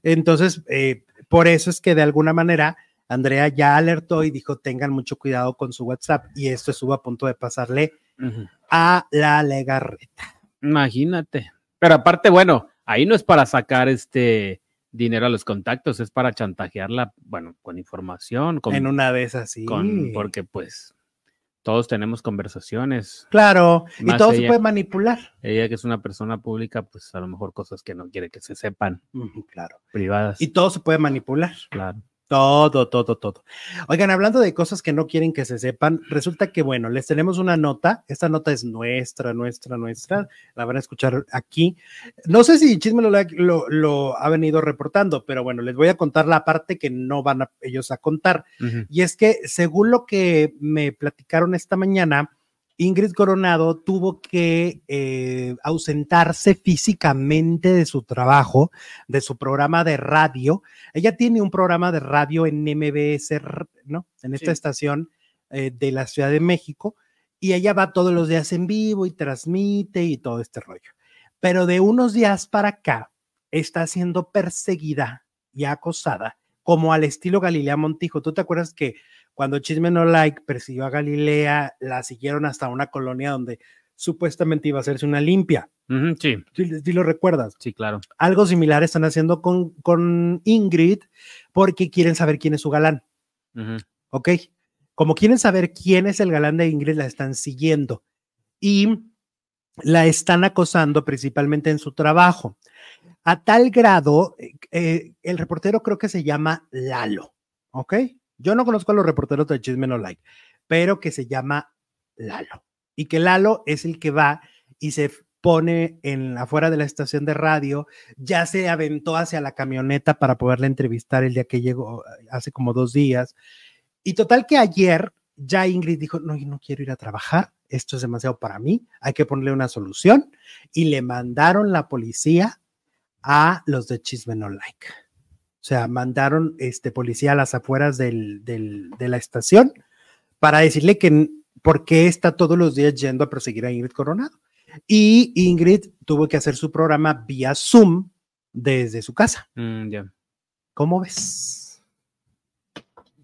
Entonces, 0.02 0.62
eh, 0.68 1.04
por 1.26 1.48
eso 1.48 1.70
es 1.70 1.80
que 1.80 1.94
de 1.94 2.02
alguna 2.02 2.34
manera 2.34 2.76
Andrea 3.10 3.48
ya 3.48 3.76
alertó 3.76 4.22
y 4.22 4.30
dijo 4.30 4.58
tengan 4.58 4.92
mucho 4.92 5.16
cuidado 5.16 5.54
con 5.56 5.72
su 5.72 5.84
WhatsApp 5.84 6.26
y 6.36 6.48
esto 6.48 6.70
estuvo 6.70 6.94
a 6.94 7.02
punto 7.02 7.26
de 7.26 7.34
pasarle 7.34 7.92
uh 8.20 8.22
-huh. 8.22 8.50
a 8.70 9.06
la 9.10 9.42
legarreta. 9.42 10.40
Imagínate. 10.62 11.50
Pero 11.80 11.94
aparte, 11.94 12.30
bueno, 12.30 12.68
ahí 12.84 13.06
no 13.06 13.16
es 13.16 13.24
para 13.24 13.46
sacar 13.46 13.88
este 13.88 14.62
dinero 14.92 15.26
a 15.26 15.28
los 15.28 15.44
contactos, 15.44 15.98
es 15.98 16.12
para 16.12 16.32
chantajearla, 16.32 17.12
bueno, 17.16 17.56
con 17.62 17.78
información. 17.78 18.60
Con, 18.60 18.76
en 18.76 18.86
una 18.86 19.12
de 19.12 19.24
esas, 19.24 19.50
sí. 19.50 19.64
Con, 19.64 20.12
porque 20.14 20.44
pues 20.44 20.94
todos 21.62 21.88
tenemos 21.88 22.22
conversaciones. 22.22 23.26
Claro, 23.30 23.86
y 23.98 24.16
todo 24.16 24.30
ella, 24.30 24.42
se 24.42 24.46
puede 24.46 24.60
manipular. 24.60 25.18
Ella 25.42 25.68
que 25.68 25.74
es 25.74 25.84
una 25.84 26.00
persona 26.00 26.40
pública, 26.40 26.82
pues 26.82 27.12
a 27.14 27.20
lo 27.20 27.26
mejor 27.26 27.52
cosas 27.52 27.82
que 27.82 27.96
no 27.96 28.08
quiere 28.08 28.30
que 28.30 28.40
se 28.40 28.54
sepan. 28.54 29.02
Uh 29.12 29.24
-huh, 29.24 29.46
claro. 29.46 29.78
Privadas. 29.92 30.40
Y 30.40 30.48
todo 30.48 30.70
se 30.70 30.78
puede 30.78 30.98
manipular. 30.98 31.54
Claro. 31.70 32.00
Todo, 32.30 32.88
todo, 32.88 33.18
todo. 33.18 33.42
Oigan, 33.88 34.12
hablando 34.12 34.38
de 34.38 34.54
cosas 34.54 34.82
que 34.82 34.92
no 34.92 35.08
quieren 35.08 35.32
que 35.32 35.44
se 35.44 35.58
sepan, 35.58 36.00
resulta 36.08 36.52
que, 36.52 36.62
bueno, 36.62 36.88
les 36.88 37.08
tenemos 37.08 37.38
una 37.38 37.56
nota. 37.56 38.04
Esta 38.06 38.28
nota 38.28 38.52
es 38.52 38.62
nuestra, 38.62 39.34
nuestra, 39.34 39.76
nuestra. 39.76 40.28
La 40.54 40.64
van 40.64 40.76
a 40.76 40.78
escuchar 40.78 41.26
aquí. 41.32 41.76
No 42.26 42.44
sé 42.44 42.58
si 42.58 42.78
Chisme 42.78 43.02
lo, 43.02 43.10
lo, 43.32 43.68
lo 43.68 44.16
ha 44.16 44.28
venido 44.28 44.60
reportando, 44.60 45.24
pero 45.26 45.42
bueno, 45.42 45.60
les 45.62 45.74
voy 45.74 45.88
a 45.88 45.96
contar 45.96 46.28
la 46.28 46.44
parte 46.44 46.78
que 46.78 46.88
no 46.88 47.24
van 47.24 47.42
a, 47.42 47.50
ellos 47.60 47.90
a 47.90 47.96
contar. 47.96 48.44
Uh 48.60 48.64
-huh. 48.64 48.86
Y 48.88 49.02
es 49.02 49.16
que, 49.16 49.40
según 49.46 49.90
lo 49.90 50.06
que 50.06 50.54
me 50.60 50.92
platicaron 50.92 51.56
esta 51.56 51.74
mañana, 51.74 52.30
Ingrid 52.82 53.12
Coronado 53.12 53.76
tuvo 53.76 54.22
que 54.22 54.80
eh, 54.88 55.54
ausentarse 55.62 56.54
físicamente 56.54 57.74
de 57.74 57.84
su 57.84 58.04
trabajo, 58.04 58.70
de 59.06 59.20
su 59.20 59.36
programa 59.36 59.84
de 59.84 59.98
radio. 59.98 60.62
Ella 60.94 61.14
tiene 61.14 61.42
un 61.42 61.50
programa 61.50 61.92
de 61.92 62.00
radio 62.00 62.46
en 62.46 62.62
MBS, 62.62 63.34
¿no? 63.84 64.06
En 64.22 64.32
esta 64.32 64.46
sí. 64.46 64.52
estación 64.52 65.10
eh, 65.50 65.70
de 65.70 65.92
la 65.92 66.06
Ciudad 66.06 66.30
de 66.30 66.40
México. 66.40 66.96
Y 67.38 67.52
ella 67.52 67.74
va 67.74 67.92
todos 67.92 68.14
los 68.14 68.28
días 68.28 68.50
en 68.54 68.66
vivo 68.66 69.04
y 69.04 69.10
transmite 69.10 70.02
y 70.04 70.16
todo 70.16 70.40
este 70.40 70.60
rollo. 70.60 70.92
Pero 71.38 71.66
de 71.66 71.80
unos 71.80 72.14
días 72.14 72.46
para 72.46 72.68
acá 72.68 73.12
está 73.50 73.86
siendo 73.86 74.30
perseguida 74.30 75.26
y 75.52 75.64
acosada, 75.64 76.38
como 76.62 76.94
al 76.94 77.04
estilo 77.04 77.40
Galilea 77.40 77.76
Montijo. 77.76 78.22
¿Tú 78.22 78.32
te 78.32 78.40
acuerdas 78.40 78.72
que 78.72 78.94
cuando 79.40 79.58
Chisme 79.58 79.90
No 79.90 80.04
Like 80.04 80.42
persiguió 80.42 80.84
a 80.84 80.90
Galilea, 80.90 81.74
la 81.80 82.02
siguieron 82.02 82.44
hasta 82.44 82.68
una 82.68 82.88
colonia 82.88 83.30
donde 83.30 83.58
supuestamente 83.94 84.68
iba 84.68 84.76
a 84.76 84.82
hacerse 84.82 85.06
una 85.06 85.22
limpia. 85.22 85.70
Uh 85.88 85.94
-huh, 85.94 86.16
sí. 86.20 86.44
sí. 86.52 86.82
¿Sí, 86.84 86.92
lo 86.92 87.04
recuerdas? 87.04 87.54
Sí, 87.58 87.72
claro. 87.72 88.02
Algo 88.18 88.44
similar 88.44 88.82
están 88.82 89.02
haciendo 89.04 89.40
con, 89.40 89.70
con 89.76 90.42
Ingrid 90.44 90.98
porque 91.54 91.88
quieren 91.88 92.16
saber 92.16 92.38
quién 92.38 92.52
es 92.52 92.60
su 92.60 92.68
galán. 92.68 93.02
Uh 93.54 93.60
-huh. 93.60 93.84
¿Ok? 94.10 94.28
Como 94.94 95.14
quieren 95.14 95.38
saber 95.38 95.72
quién 95.72 96.06
es 96.06 96.20
el 96.20 96.30
galán 96.32 96.58
de 96.58 96.68
Ingrid, 96.68 96.98
la 96.98 97.06
están 97.06 97.34
siguiendo 97.34 98.04
y 98.60 99.04
la 99.78 100.04
están 100.04 100.44
acosando 100.44 101.02
principalmente 101.06 101.70
en 101.70 101.78
su 101.78 101.92
trabajo. 101.92 102.58
A 103.24 103.42
tal 103.42 103.70
grado, 103.70 104.36
eh, 104.70 105.14
el 105.22 105.38
reportero 105.38 105.82
creo 105.82 105.96
que 105.96 106.10
se 106.10 106.24
llama 106.24 106.68
Lalo. 106.70 107.32
¿Ok? 107.70 107.94
Yo 108.40 108.54
no 108.54 108.64
conozco 108.64 108.92
a 108.92 108.94
los 108.94 109.06
reporteros 109.06 109.46
de 109.46 109.60
Chisme 109.60 109.86
No 109.86 109.98
Like, 109.98 110.22
pero 110.66 111.00
que 111.00 111.10
se 111.10 111.26
llama 111.26 111.72
Lalo. 112.16 112.64
Y 112.96 113.06
que 113.06 113.18
Lalo 113.18 113.62
es 113.66 113.84
el 113.84 113.98
que 113.98 114.10
va 114.10 114.40
y 114.78 114.92
se 114.92 115.10
pone 115.40 115.98
en 116.02 116.36
afuera 116.38 116.70
de 116.70 116.76
la 116.76 116.84
estación 116.84 117.24
de 117.24 117.34
radio, 117.34 117.86
ya 118.16 118.46
se 118.46 118.68
aventó 118.68 119.16
hacia 119.16 119.40
la 119.40 119.52
camioneta 119.52 120.18
para 120.18 120.36
poderla 120.36 120.66
entrevistar 120.66 121.24
el 121.24 121.34
día 121.34 121.44
que 121.44 121.60
llegó, 121.60 122.04
hace 122.30 122.52
como 122.52 122.72
dos 122.72 122.92
días. 122.92 123.34
Y 124.02 124.14
total 124.14 124.46
que 124.46 124.58
ayer 124.58 125.12
ya 125.36 125.66
Ingrid 125.66 125.98
dijo, 125.98 126.20
no, 126.20 126.36
yo 126.36 126.46
no 126.46 126.58
quiero 126.58 126.82
ir 126.82 126.90
a 126.90 126.96
trabajar, 126.96 127.52
esto 127.68 127.96
es 127.96 128.02
demasiado 128.02 128.38
para 128.38 128.58
mí, 128.58 128.86
hay 129.00 129.12
que 129.12 129.24
ponerle 129.24 129.52
una 129.52 129.68
solución. 129.68 130.30
Y 130.72 130.86
le 130.86 131.02
mandaron 131.02 131.72
la 131.72 131.88
policía 131.88 132.60
a 133.22 133.62
los 133.66 133.88
de 133.88 134.00
Chisme 134.00 134.36
No 134.36 134.48
Like. 134.50 134.88
O 135.60 135.62
sea, 135.62 135.88
mandaron 135.88 136.56
este 136.58 136.90
policía 136.90 137.32
a 137.32 137.34
las 137.34 137.54
afueras 137.54 137.98
del, 137.98 138.44
del, 138.44 138.90
de 138.98 139.08
la 139.08 139.18
estación 139.18 139.74
para 140.38 140.60
decirle 140.60 140.96
que 140.96 141.30
por 141.62 141.84
qué 141.84 142.06
está 142.06 142.36
todos 142.36 142.56
los 142.56 142.74
días 142.74 142.94
yendo 142.94 143.24
a 143.24 143.30
perseguir 143.30 143.66
a 143.66 143.70
Ingrid 143.70 143.92
Coronado. 143.92 144.40
Y 144.86 145.32
Ingrid 145.34 145.90
tuvo 146.06 146.28
que 146.28 146.36
hacer 146.36 146.56
su 146.56 146.70
programa 146.70 147.12
vía 147.12 147.54
Zoom 147.54 148.08
desde 148.52 149.02
su 149.02 149.12
casa. 149.12 149.50
Mm, 149.54 149.90
ya. 149.90 150.12
¿Cómo 150.72 151.00
ves? 151.00 151.59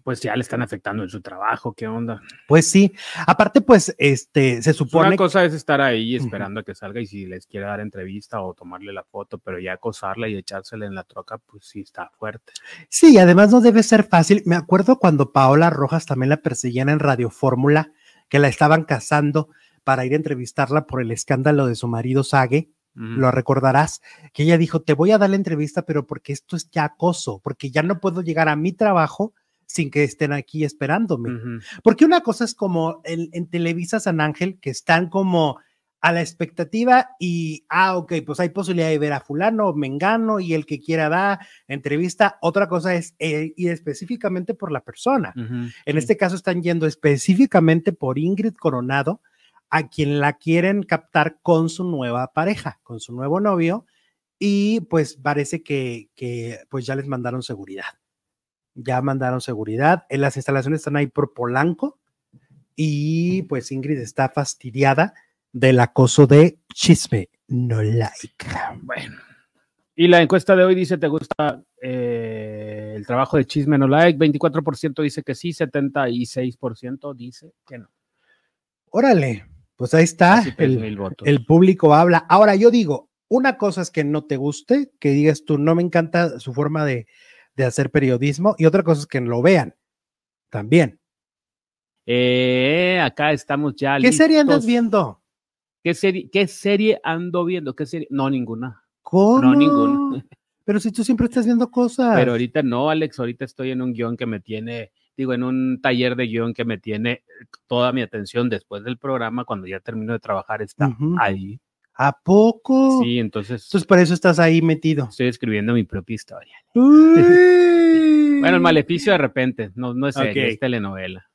Pues 0.07 0.21
ya 0.21 0.33
le 0.37 0.41
están 0.41 0.61
afectando 0.61 1.03
en 1.03 1.09
su 1.09 1.19
trabajo, 1.19 1.73
¿qué 1.73 1.85
onda? 1.85 2.21
Pues 2.47 2.71
sí, 2.71 2.93
aparte 3.25 3.59
pues 3.59 3.93
este 3.97 4.61
se 4.61 4.71
supone 4.71 5.09
Una 5.09 5.17
cosa 5.17 5.43
es 5.43 5.53
estar 5.53 5.81
ahí 5.81 6.15
esperando 6.15 6.61
a 6.61 6.63
que 6.63 6.73
salga 6.75 7.01
y 7.01 7.05
si 7.05 7.25
les 7.25 7.45
quiere 7.45 7.65
dar 7.65 7.81
entrevista 7.81 8.39
o 8.39 8.53
tomarle 8.53 8.93
la 8.93 9.03
foto, 9.03 9.37
pero 9.37 9.59
ya 9.59 9.73
acosarla 9.73 10.29
y 10.29 10.37
echársela 10.37 10.85
en 10.85 10.95
la 10.95 11.03
troca, 11.03 11.39
pues 11.39 11.65
sí 11.65 11.81
está 11.81 12.09
fuerte. 12.17 12.53
Sí, 12.87 13.17
además 13.17 13.51
no 13.51 13.59
debe 13.59 13.83
ser 13.83 14.05
fácil. 14.05 14.43
Me 14.45 14.55
acuerdo 14.55 14.97
cuando 14.97 15.33
Paola 15.33 15.69
Rojas 15.71 16.05
también 16.05 16.29
la 16.29 16.37
perseguían 16.37 16.87
en 16.87 16.99
Radio 16.99 17.29
Fórmula, 17.29 17.91
que 18.29 18.39
la 18.39 18.47
estaban 18.47 18.85
cazando 18.85 19.49
para 19.83 20.05
ir 20.05 20.13
a 20.13 20.15
entrevistarla 20.15 20.87
por 20.87 21.01
el 21.01 21.11
escándalo 21.11 21.67
de 21.67 21.75
su 21.75 21.89
marido 21.89 22.23
Sage. 22.23 22.71
Lo 22.95 23.29
recordarás, 23.29 24.01
que 24.31 24.43
ella 24.43 24.57
dijo, 24.57 24.81
te 24.81 24.93
voy 24.93 25.11
a 25.11 25.17
dar 25.17 25.29
la 25.29 25.35
entrevista, 25.35 25.81
pero 25.81 26.07
porque 26.07 26.31
esto 26.31 26.55
es 26.55 26.71
ya 26.71 26.85
acoso, 26.85 27.41
porque 27.43 27.71
ya 27.71 27.83
no 27.83 27.99
puedo 27.99 28.21
llegar 28.21 28.47
a 28.47 28.55
mi 28.55 28.71
trabajo 28.71 29.33
sin 29.67 29.91
que 29.91 30.03
estén 30.03 30.33
aquí 30.33 30.63
esperándome. 30.63 31.61
Porque 31.83 32.05
una 32.05 32.21
cosa 32.21 32.43
es 32.45 32.55
como 32.55 33.01
en, 33.03 33.29
en 33.33 33.47
Televisa 33.47 33.99
San 33.99 34.19
Ángel, 34.21 34.57
que 34.59 34.71
están 34.71 35.09
como 35.09 35.59
a 35.99 36.11
la 36.13 36.21
expectativa 36.21 37.09
y, 37.19 37.65
ah, 37.69 37.97
ok, 37.97 38.13
pues 38.25 38.39
hay 38.39 38.49
posibilidad 38.49 38.87
de 38.89 38.99
ver 38.99 39.13
a 39.13 39.19
fulano, 39.19 39.73
mengano 39.73 40.39
y 40.39 40.53
el 40.53 40.65
que 40.65 40.79
quiera 40.79 41.09
dar 41.09 41.39
entrevista. 41.67 42.37
Otra 42.41 42.67
cosa 42.69 42.95
es 42.95 43.15
eh, 43.19 43.51
ir 43.57 43.71
específicamente 43.71 44.53
por 44.53 44.71
la 44.71 44.83
persona. 44.83 45.33
En 45.35 45.71
Sí. 45.93 45.97
este 45.97 46.15
caso 46.15 46.35
están 46.35 46.61
yendo 46.61 46.85
específicamente 46.85 47.93
por 47.93 48.19
Ingrid 48.19 48.53
Coronado, 48.53 49.21
a 49.69 49.89
quien 49.89 50.19
la 50.19 50.33
quieren 50.33 50.83
captar 50.83 51.39
con 51.41 51.67
su 51.67 51.83
nueva 51.83 52.31
pareja, 52.31 52.79
con 52.83 52.99
su 53.01 53.13
nuevo 53.13 53.39
novio, 53.41 53.85
y 54.39 54.81
pues 54.81 55.17
parece 55.17 55.61
que, 55.63 56.09
que 56.15 56.59
pues 56.69 56.85
ya 56.85 56.95
les 56.95 57.07
mandaron 57.07 57.41
seguridad. 57.43 57.85
Ya 58.79 59.01
mandaron 59.01 59.41
seguridad. 59.41 60.05
En 60.09 60.21
las 60.21 60.37
instalaciones 60.37 60.81
están 60.81 60.95
ahí 60.95 61.07
por 61.07 61.33
Polanco 61.33 61.99
y 62.75 63.41
pues 63.43 63.71
Ingrid 63.71 63.99
está 63.99 64.29
fastidiada 64.29 65.13
del 65.51 65.79
acoso 65.79 66.27
de 66.27 66.59
chisme 66.73 67.29
no 67.47 67.81
like. 67.81 68.45
Bueno. 68.81 69.17
Y 69.99 70.07
la 70.07 70.21
encuesta 70.21 70.55
de 70.55 70.63
hoy 70.63 70.75
dice, 70.75 70.99
¿te 70.99 71.07
gusta 71.07 71.63
eh, 71.81 72.93
el 72.95 73.07
trabajo 73.07 73.37
de 73.37 73.45
Chisme 73.45 73.79
No 73.79 73.87
Like? 73.87 74.19
24% 74.19 75.01
dice 75.01 75.23
que 75.23 75.33
sí, 75.33 75.49
76% 75.49 77.15
dice 77.15 77.53
que 77.65 77.79
no. 77.79 77.89
Órale, 78.91 79.47
pues 79.75 79.95
ahí 79.95 80.03
está. 80.03 80.43
El, 80.59 80.79
mil 80.79 80.97
votos. 80.97 81.27
el 81.27 81.43
público 81.45 81.95
habla. 81.95 82.19
Ahora 82.29 82.55
yo 82.55 82.69
digo, 82.69 83.09
una 83.27 83.57
cosa 83.57 83.81
es 83.81 83.89
que 83.89 84.03
no 84.03 84.25
te 84.25 84.37
guste, 84.37 84.91
que 84.99 85.09
digas 85.09 85.45
tú, 85.45 85.57
no 85.57 85.73
me 85.73 85.81
encanta 85.81 86.39
su 86.39 86.53
forma 86.53 86.85
de, 86.85 87.07
de 87.57 87.65
hacer 87.65 87.89
periodismo, 87.89 88.55
y 88.57 88.65
otra 88.65 88.83
cosa 88.83 89.01
es 89.01 89.07
que 89.07 89.19
lo 89.19 89.41
vean 89.41 89.75
también. 90.49 90.99
Eh, 92.05 93.01
acá 93.03 93.33
estamos 93.33 93.75
ya 93.75 93.97
¿Qué 93.99 94.13
serie 94.13 94.39
andas 94.39 94.65
viendo? 94.65 95.21
¿Qué 95.83 95.93
serie, 95.93 96.29
¿Qué 96.31 96.47
serie 96.47 97.01
ando 97.03 97.43
viendo? 97.43 97.75
¿Qué 97.75 97.85
serie? 97.85 98.07
No, 98.11 98.29
ninguna. 98.29 98.83
¿Cómo? 99.01 99.41
No, 99.41 99.55
ninguna. 99.55 100.23
Pero 100.63 100.79
si 100.79 100.91
tú 100.91 101.03
siempre 101.03 101.25
estás 101.25 101.45
viendo 101.45 101.69
cosas. 101.71 102.15
Pero 102.15 102.31
ahorita 102.33 102.61
no, 102.61 102.89
Alex, 102.89 103.19
ahorita 103.19 103.45
estoy 103.45 103.71
en 103.71 103.81
un 103.81 103.93
guion 103.93 104.17
que 104.17 104.25
me 104.25 104.39
tiene, 104.39 104.91
digo, 105.15 105.33
en 105.33 105.43
un 105.43 105.81
taller 105.81 106.15
de 106.15 106.27
guion 106.27 106.53
que 106.53 106.65
me 106.65 106.77
tiene 106.77 107.23
toda 107.67 107.91
mi 107.91 108.01
atención 108.01 108.49
después 108.49 108.83
del 108.83 108.97
programa, 108.97 109.45
cuando 109.45 109.65
ya 109.65 109.79
termino 109.79 110.13
de 110.13 110.19
trabajar, 110.19 110.61
está 110.61 110.95
ahí. 111.19 111.59
¿A 111.99 112.15
poco? 112.23 113.01
Sí, 113.03 113.17
entonces 113.19 113.63
Entonces 113.65 113.87
por 113.87 113.97
eso 113.99 114.13
estás 114.13 114.37
ahí 114.39 114.61
metido. 114.61 115.07
estoy 115.09 115.27
escribiendo 115.27 115.73
mi 115.73 115.83
propia 115.83 116.13
historia. 116.15 116.55
Bueno, 118.39 118.57
el 118.57 118.61
maleficio 118.61 119.11
de 119.13 119.17
repente, 119.17 119.71
no, 119.73 119.95
no 119.95 120.07
es 120.07 120.13
serie, 120.15 120.49
es 120.49 120.59
telenovela. 120.59 121.27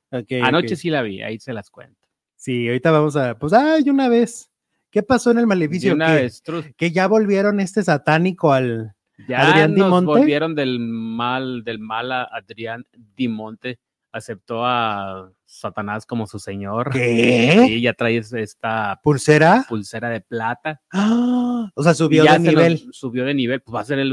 Anoche 0.43 0.77
sí 0.77 0.89
la 0.89 1.03
vi, 1.03 1.21
ahí 1.21 1.39
se 1.41 1.53
las 1.53 1.69
cuento. 1.69 2.07
Sí, 2.37 2.69
ahorita 2.69 2.93
vamos 2.93 3.17
a. 3.17 3.37
Pues, 3.39 3.53
ay, 3.53 3.91
una 3.91 4.09
vez. 4.09 4.51
¿Qué 4.89 5.03
pasó 5.03 5.33
en 5.33 5.39
el 5.39 5.43
De 5.43 5.47
maleficio? 5.49 5.95
una 5.95 6.13
avestruz. 6.13 6.67
que 6.77 6.93
ya 6.93 7.09
volvieron 7.09 7.59
este 7.61 7.83
satánico 7.83 8.53
al. 8.53 8.95
Ya 9.29 9.49
Adrián 9.49 9.75
nos 9.75 9.87
Dimonte. 9.87 10.07
volvieron 10.07 10.55
del 10.55 10.79
mal, 10.79 11.65
del 11.65 11.81
mal 11.81 12.13
a 12.13 12.23
Adrián 12.25 12.85
Dimonte. 13.17 13.81
Aceptó 14.13 14.67
a 14.67 15.33
Satanás 15.47 16.05
como 16.05 16.27
su 16.27 16.39
señor. 16.39 16.91
¿Qué? 16.93 17.65
Sí, 17.67 17.81
ya 17.81 17.95
trae 17.95 18.19
esta 18.19 19.01
¿Pulsera? 19.03 19.65
pulsera 19.69 20.11
de 20.11 20.21
plata. 20.21 20.83
Ah, 20.93 21.71
o 21.75 21.83
sea, 21.83 21.95
subió 21.95 22.23
ya 22.25 22.39
de 22.39 22.45
se 22.45 22.49
nivel. 22.51 22.89
subió 22.93 23.25
de 23.25 23.33
nivel, 23.35 23.63
pues 23.63 23.75
va 23.75 23.81
a 23.81 23.85
ser 23.85 23.99
el, 23.99 24.13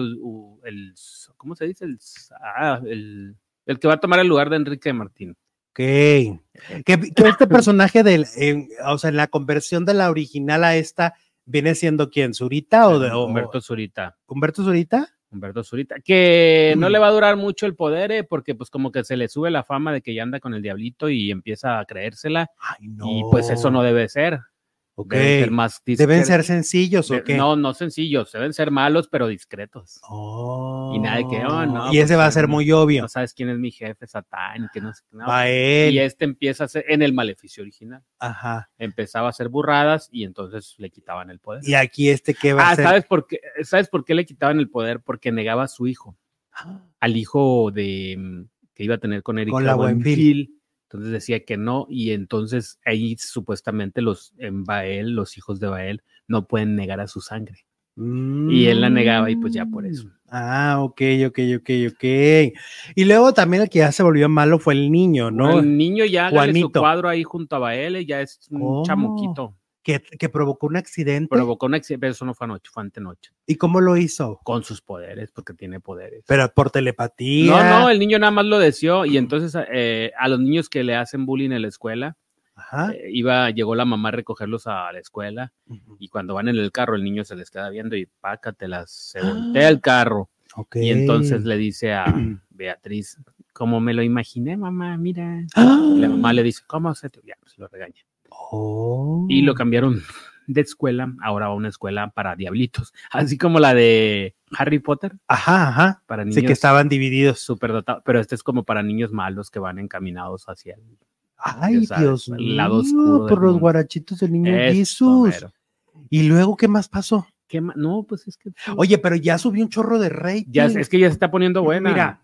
el- 0.63 0.93
¿cómo 1.35 1.55
se 1.55 1.67
dice? 1.67 1.83
El, 1.85 1.99
ah, 2.41 2.79
el, 2.85 3.35
el 3.65 3.79
que 3.79 3.87
va 3.89 3.95
a 3.95 3.99
tomar 3.99 4.19
el 4.19 4.27
lugar 4.27 4.49
de 4.49 4.55
Enrique 4.55 4.93
Martín. 4.93 5.31
Ok. 5.71 5.75
Que, 5.75 6.41
que 6.85 7.27
este 7.27 7.47
personaje 7.47 8.01
del, 8.03 8.25
en- 8.37 8.69
o 8.85 8.97
sea, 8.97 9.09
en 9.09 9.17
la 9.17 9.27
conversión 9.27 9.85
de 9.85 9.93
la 9.93 10.09
original 10.09 10.63
a 10.63 10.75
esta, 10.77 11.13
¿viene 11.45 11.75
siendo 11.75 12.09
quién? 12.09 12.33
¿Zurita 12.33 12.87
o 12.89 12.99
de 12.99 13.11
o- 13.11 13.25
Humberto 13.25 13.59
Zurita. 13.61 14.17
Humberto 14.27 14.63
Zurita? 14.63 15.09
Humberto 15.31 15.63
Zurita, 15.63 15.99
que 15.99 16.73
no 16.77 16.89
le 16.89 16.99
va 16.99 17.07
a 17.07 17.11
durar 17.11 17.37
mucho 17.37 17.65
el 17.65 17.75
poder, 17.75 18.11
eh, 18.11 18.23
porque 18.23 18.55
pues 18.55 18.69
como 18.69 18.91
que 18.91 19.03
se 19.03 19.17
le 19.17 19.27
sube 19.27 19.51
la 19.51 19.63
fama 19.63 19.93
de 19.93 20.01
que 20.01 20.13
ya 20.13 20.23
anda 20.23 20.39
con 20.39 20.53
el 20.53 20.61
diablito 20.61 21.09
y 21.09 21.31
empieza 21.31 21.79
a 21.79 21.85
creérsela, 21.85 22.49
Ay, 22.59 22.87
no. 22.87 23.05
y 23.07 23.21
pues 23.29 23.49
eso 23.49 23.69
no 23.69 23.83
debe 23.83 24.09
ser. 24.09 24.39
Ok. 25.01 25.13
Deben 25.13 25.39
ser 25.43 25.51
más 25.51 25.81
Deben 25.85 26.21
discre- 26.21 26.25
ser 26.25 26.43
sencillos 26.43 27.09
o 27.09 27.23
qué? 27.23 27.37
No, 27.37 27.55
no 27.55 27.73
sencillos, 27.73 28.33
deben 28.33 28.51
ser 28.51 28.69
malos, 28.69 29.07
pero 29.07 29.27
discretos. 29.27 30.01
Oh. 30.09 30.91
Y 30.93 30.99
nada 30.99 31.17
de 31.19 31.27
que, 31.29 31.37
oh, 31.45 31.65
no, 31.65 31.93
Y 31.93 31.99
ese 31.99 32.17
va 32.17 32.25
a 32.25 32.31
ser 32.31 32.49
no- 32.49 32.55
muy 32.55 32.69
obvio. 32.73 33.03
No 33.03 33.07
sabes 33.07 33.33
quién 33.33 33.47
es 33.47 33.57
mi 33.57 33.71
jefe, 33.71 34.05
Satán, 34.07 34.65
y 34.65 34.67
que 34.73 34.81
no 34.81 34.93
sé 34.93 35.03
no. 35.11 35.25
Y 35.47 35.99
este 35.99 36.25
empieza 36.25 36.65
a 36.65 36.67
ser 36.67 36.83
en 36.89 37.01
el 37.01 37.13
maleficio 37.13 37.61
original. 37.63 38.03
Ajá. 38.19 38.69
Empezaba 38.77 39.27
a 39.27 39.29
hacer 39.29 39.47
burradas 39.47 40.09
y 40.11 40.25
entonces 40.25 40.75
le 40.79 40.89
quitaban 40.89 41.29
el 41.29 41.39
poder. 41.39 41.61
Y 41.65 41.75
aquí 41.75 42.09
este 42.09 42.33
que 42.33 42.51
va 42.51 42.67
Ah, 42.67 42.71
a 42.71 42.75
ser. 42.75 42.83
¿sabes 42.85 43.05
por 43.05 43.25
qué? 43.25 43.39
¿Sabes 43.63 43.87
por 43.87 44.03
qué 44.03 44.15
le 44.15 44.25
quitaban 44.25 44.59
el 44.59 44.69
poder? 44.69 44.99
Porque 44.99 45.31
negaba 45.31 45.63
a 45.63 45.67
su 45.69 45.87
hijo, 45.87 46.17
al 46.99 47.15
hijo 47.15 47.71
de 47.71 48.15
mm, 48.17 48.41
que 48.73 48.83
iba 48.83 48.95
a 48.95 48.99
tener 48.99 49.23
con 49.23 49.39
Erika 49.39 49.53
Con 49.55 49.65
la 49.65 49.75
Buenfil. 49.75 50.03
Buenfil. 50.03 50.58
Entonces 50.91 51.11
decía 51.11 51.45
que 51.45 51.55
no, 51.55 51.85
y 51.87 52.11
entonces 52.11 52.79
ahí 52.83 53.15
supuestamente 53.19 54.01
los 54.01 54.33
en 54.39 54.63
Bael, 54.63 55.11
los 55.11 55.37
hijos 55.37 55.59
de 55.59 55.67
Bael, 55.67 56.01
no 56.27 56.47
pueden 56.47 56.75
negar 56.75 56.99
a 56.99 57.07
su 57.07 57.21
sangre. 57.21 57.65
Y 57.95 58.65
él 58.67 58.79
la 58.81 58.89
negaba 58.89 59.29
y 59.29 59.35
pues 59.35 59.53
ya 59.53 59.65
por 59.65 59.85
eso. 59.85 60.07
Mm. 60.07 60.11
Ah, 60.29 60.77
ok, 60.79 61.01
ok, 61.27 61.39
ok, 61.57 61.69
ok. 61.91 62.03
Y 62.95 63.05
luego 63.05 63.33
también 63.33 63.63
el 63.63 63.69
que 63.69 63.79
ya 63.79 63.91
se 63.91 64.03
volvió 64.03 64.29
malo 64.29 64.57
fue 64.57 64.73
el 64.73 64.89
niño, 64.89 65.29
¿no? 65.31 65.59
El 65.59 65.77
niño 65.77 66.05
ya 66.05 66.27
hágale 66.27 66.53
su 66.53 66.59
Juanito. 66.59 66.79
cuadro 66.79 67.09
ahí 67.09 67.23
junto 67.23 67.57
a 67.57 67.59
Bael, 67.59 68.05
ya 68.05 68.21
es 68.21 68.47
un 68.49 68.59
¿Cómo? 68.59 68.83
chamuquito. 68.85 69.58
Que, 69.81 70.01
que 70.01 70.27
provocó 70.29 70.67
un 70.67 70.75
accidente. 70.75 71.29
Provocó 71.29 71.65
un 71.67 71.73
accidente, 71.75 72.01
pero 72.01 72.11
eso 72.11 72.25
no 72.25 72.33
fue 72.33 72.45
anoche, 72.45 72.69
fue 72.71 72.83
antenoche. 72.83 73.31
¿Y 73.45 73.55
cómo 73.55 73.79
lo 73.79 73.95
hizo? 73.97 74.39
Con 74.43 74.63
sus 74.63 74.81
poderes, 74.81 75.31
porque 75.31 75.53
tiene 75.53 75.79
poderes. 75.79 76.25
Pero 76.27 76.51
por 76.53 76.69
telepatía. 76.69 77.63
No, 77.63 77.79
no, 77.81 77.89
el 77.89 77.97
niño 77.97 78.19
nada 78.19 78.31
más 78.31 78.45
lo 78.45 78.59
deseó 78.59 79.05
y 79.05 79.17
entonces 79.17 79.55
eh, 79.71 80.11
a 80.19 80.27
los 80.27 80.39
niños 80.39 80.69
que 80.69 80.83
le 80.83 80.95
hacen 80.95 81.25
bullying 81.25 81.51
en 81.51 81.61
la 81.61 81.69
escuela, 81.69 82.17
Ajá. 82.55 82.91
eh, 82.91 83.09
iba, 83.11 83.49
llegó 83.51 83.73
la 83.73 83.85
mamá 83.85 84.09
a 84.09 84.11
recogerlos 84.11 84.67
a 84.67 84.91
la 84.91 84.99
escuela 84.99 85.53
y 85.97 86.09
cuando 86.09 86.33
van 86.33 86.49
en 86.49 86.57
el 86.57 86.71
carro 86.73 86.95
el 86.95 87.03
niño 87.05 87.23
se 87.23 87.37
les 87.37 87.49
queda 87.49 87.69
viendo 87.69 87.95
y 87.95 88.05
pácatelas, 88.05 88.91
se 88.91 89.19
Ah. 89.19 89.23
voltea 89.33 89.69
el 89.69 89.79
carro 89.79 90.29
y 90.75 90.89
entonces 90.89 91.45
le 91.45 91.55
dice 91.57 91.93
a 91.93 92.03
Beatriz, 92.49 93.17
como 93.53 93.79
me 93.79 93.93
lo 93.93 94.03
imaginé, 94.03 94.57
mamá, 94.57 94.97
mira. 94.97 95.41
¡Ah! 95.55 95.79
Y 95.95 95.99
la 95.99 96.09
mamá 96.09 96.33
le 96.33 96.43
dice, 96.43 96.63
¿cómo 96.67 96.93
se 96.95 97.09
te...? 97.09 97.21
Ya, 97.25 97.35
pues 97.39 97.57
lo 97.57 97.67
regaña. 97.69 98.01
Oh. 98.29 99.25
Y 99.29 99.41
lo 99.41 99.53
cambiaron 99.55 100.01
de 100.47 100.61
escuela, 100.61 101.13
ahora 101.21 101.47
a 101.47 101.53
una 101.53 101.69
escuela 101.69 102.09
para 102.09 102.35
diablitos, 102.35 102.91
así 103.11 103.37
como 103.37 103.59
la 103.59 103.73
de 103.75 104.35
Harry 104.57 104.79
Potter, 104.79 105.13
Ajá, 105.27 105.67
ajá. 105.69 106.03
para 106.07 106.23
niños 106.23 106.35
Sí 106.35 106.43
que 106.45 106.53
estaban 106.53 106.89
divididos. 106.89 107.39
superdotados, 107.39 108.01
pero 108.03 108.19
este 108.19 108.33
es 108.35 108.41
como 108.41 108.63
para 108.63 108.81
niños 108.81 109.11
malos 109.11 109.51
que 109.51 109.59
van 109.59 109.77
encaminados 109.77 110.45
hacia 110.49 110.73
el 110.75 110.97
Ay, 111.37 111.85
Dios 111.99 112.27
mío, 112.29 112.55
lado 112.55 112.77
oscuro 112.77 113.27
por 113.27 113.41
los 113.43 113.59
guarachitos 113.59 114.19
del 114.19 114.31
niño 114.33 114.51
Jesús. 114.51 115.29
mero. 115.29 115.53
Y 116.09 116.23
luego, 116.23 116.57
¿qué 116.57 116.67
más 116.67 116.89
pasó? 116.89 117.27
¿Qué 117.47 117.61
ma- 117.61 117.73
No, 117.77 118.03
pues 118.03 118.27
es 118.27 118.35
que. 118.35 118.49
Oye, 118.75 118.97
pero 118.97 119.15
ya 119.15 119.37
subió 119.37 119.63
un 119.63 119.69
chorro 119.69 119.99
de 119.99 120.09
rating. 120.09 120.51
ya, 120.51 120.65
es 120.65 120.89
que 120.89 120.99
ya 120.99 121.07
se 121.07 121.13
está 121.13 121.31
poniendo 121.31 121.63
buena. 121.63 121.89
Mira, 121.91 122.23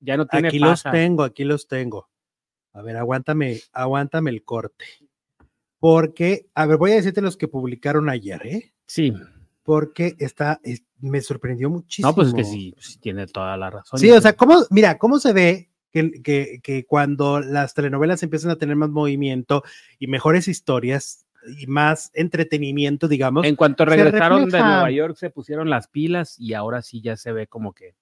ya 0.00 0.16
no 0.16 0.26
tiene 0.26 0.48
aquí 0.48 0.58
los 0.58 0.82
tengo, 0.82 1.24
aquí 1.24 1.44
los 1.44 1.68
tengo. 1.68 2.08
A 2.72 2.82
ver, 2.82 2.96
aguántame, 2.96 3.58
aguántame 3.72 4.30
el 4.30 4.42
corte. 4.44 4.84
Porque, 5.80 6.46
a 6.54 6.66
ver, 6.66 6.76
voy 6.76 6.92
a 6.92 6.96
decirte 6.96 7.20
los 7.20 7.36
que 7.36 7.48
publicaron 7.48 8.08
ayer, 8.08 8.40
¿eh? 8.46 8.72
Sí. 8.86 9.12
Porque 9.62 10.16
está, 10.18 10.60
es- 10.62 10.82
me 11.00 11.20
sorprendió 11.20 11.70
muchísimo. 11.70 12.08
No, 12.08 12.14
pues 12.14 12.28
es 12.28 12.34
que 12.34 12.44
sí, 12.44 12.74
sí, 12.80 12.98
tiene 12.98 13.26
toda 13.26 13.56
la 13.56 13.70
razón. 13.70 13.98
Sí, 14.00 14.10
o 14.10 14.20
sea, 14.20 14.32
¿cómo, 14.34 14.56
mira, 14.70 14.98
cómo 14.98 15.18
se 15.20 15.32
ve 15.32 15.70
que, 15.92 16.22
que, 16.22 16.60
que 16.62 16.84
cuando 16.84 17.40
las 17.40 17.74
telenovelas 17.74 18.22
empiezan 18.22 18.50
a 18.50 18.56
tener 18.56 18.76
más 18.76 18.90
movimiento 18.90 19.62
y 19.98 20.06
mejores 20.08 20.48
historias 20.48 21.26
y 21.58 21.66
más 21.68 22.10
entretenimiento, 22.14 23.06
digamos, 23.06 23.46
En 23.46 23.54
cuanto 23.56 23.84
regresaron 23.84 24.48
de. 24.48 24.58
Nueva 24.58 24.90
York, 24.90 25.16
se 25.16 25.30
pusieron 25.30 25.70
las 25.70 25.86
pilas 25.86 26.34
y 26.40 26.54
ahora 26.54 26.82
sí 26.82 27.00
ya 27.00 27.16
se 27.16 27.32
ve 27.32 27.46
como 27.46 27.72
que. 27.72 27.94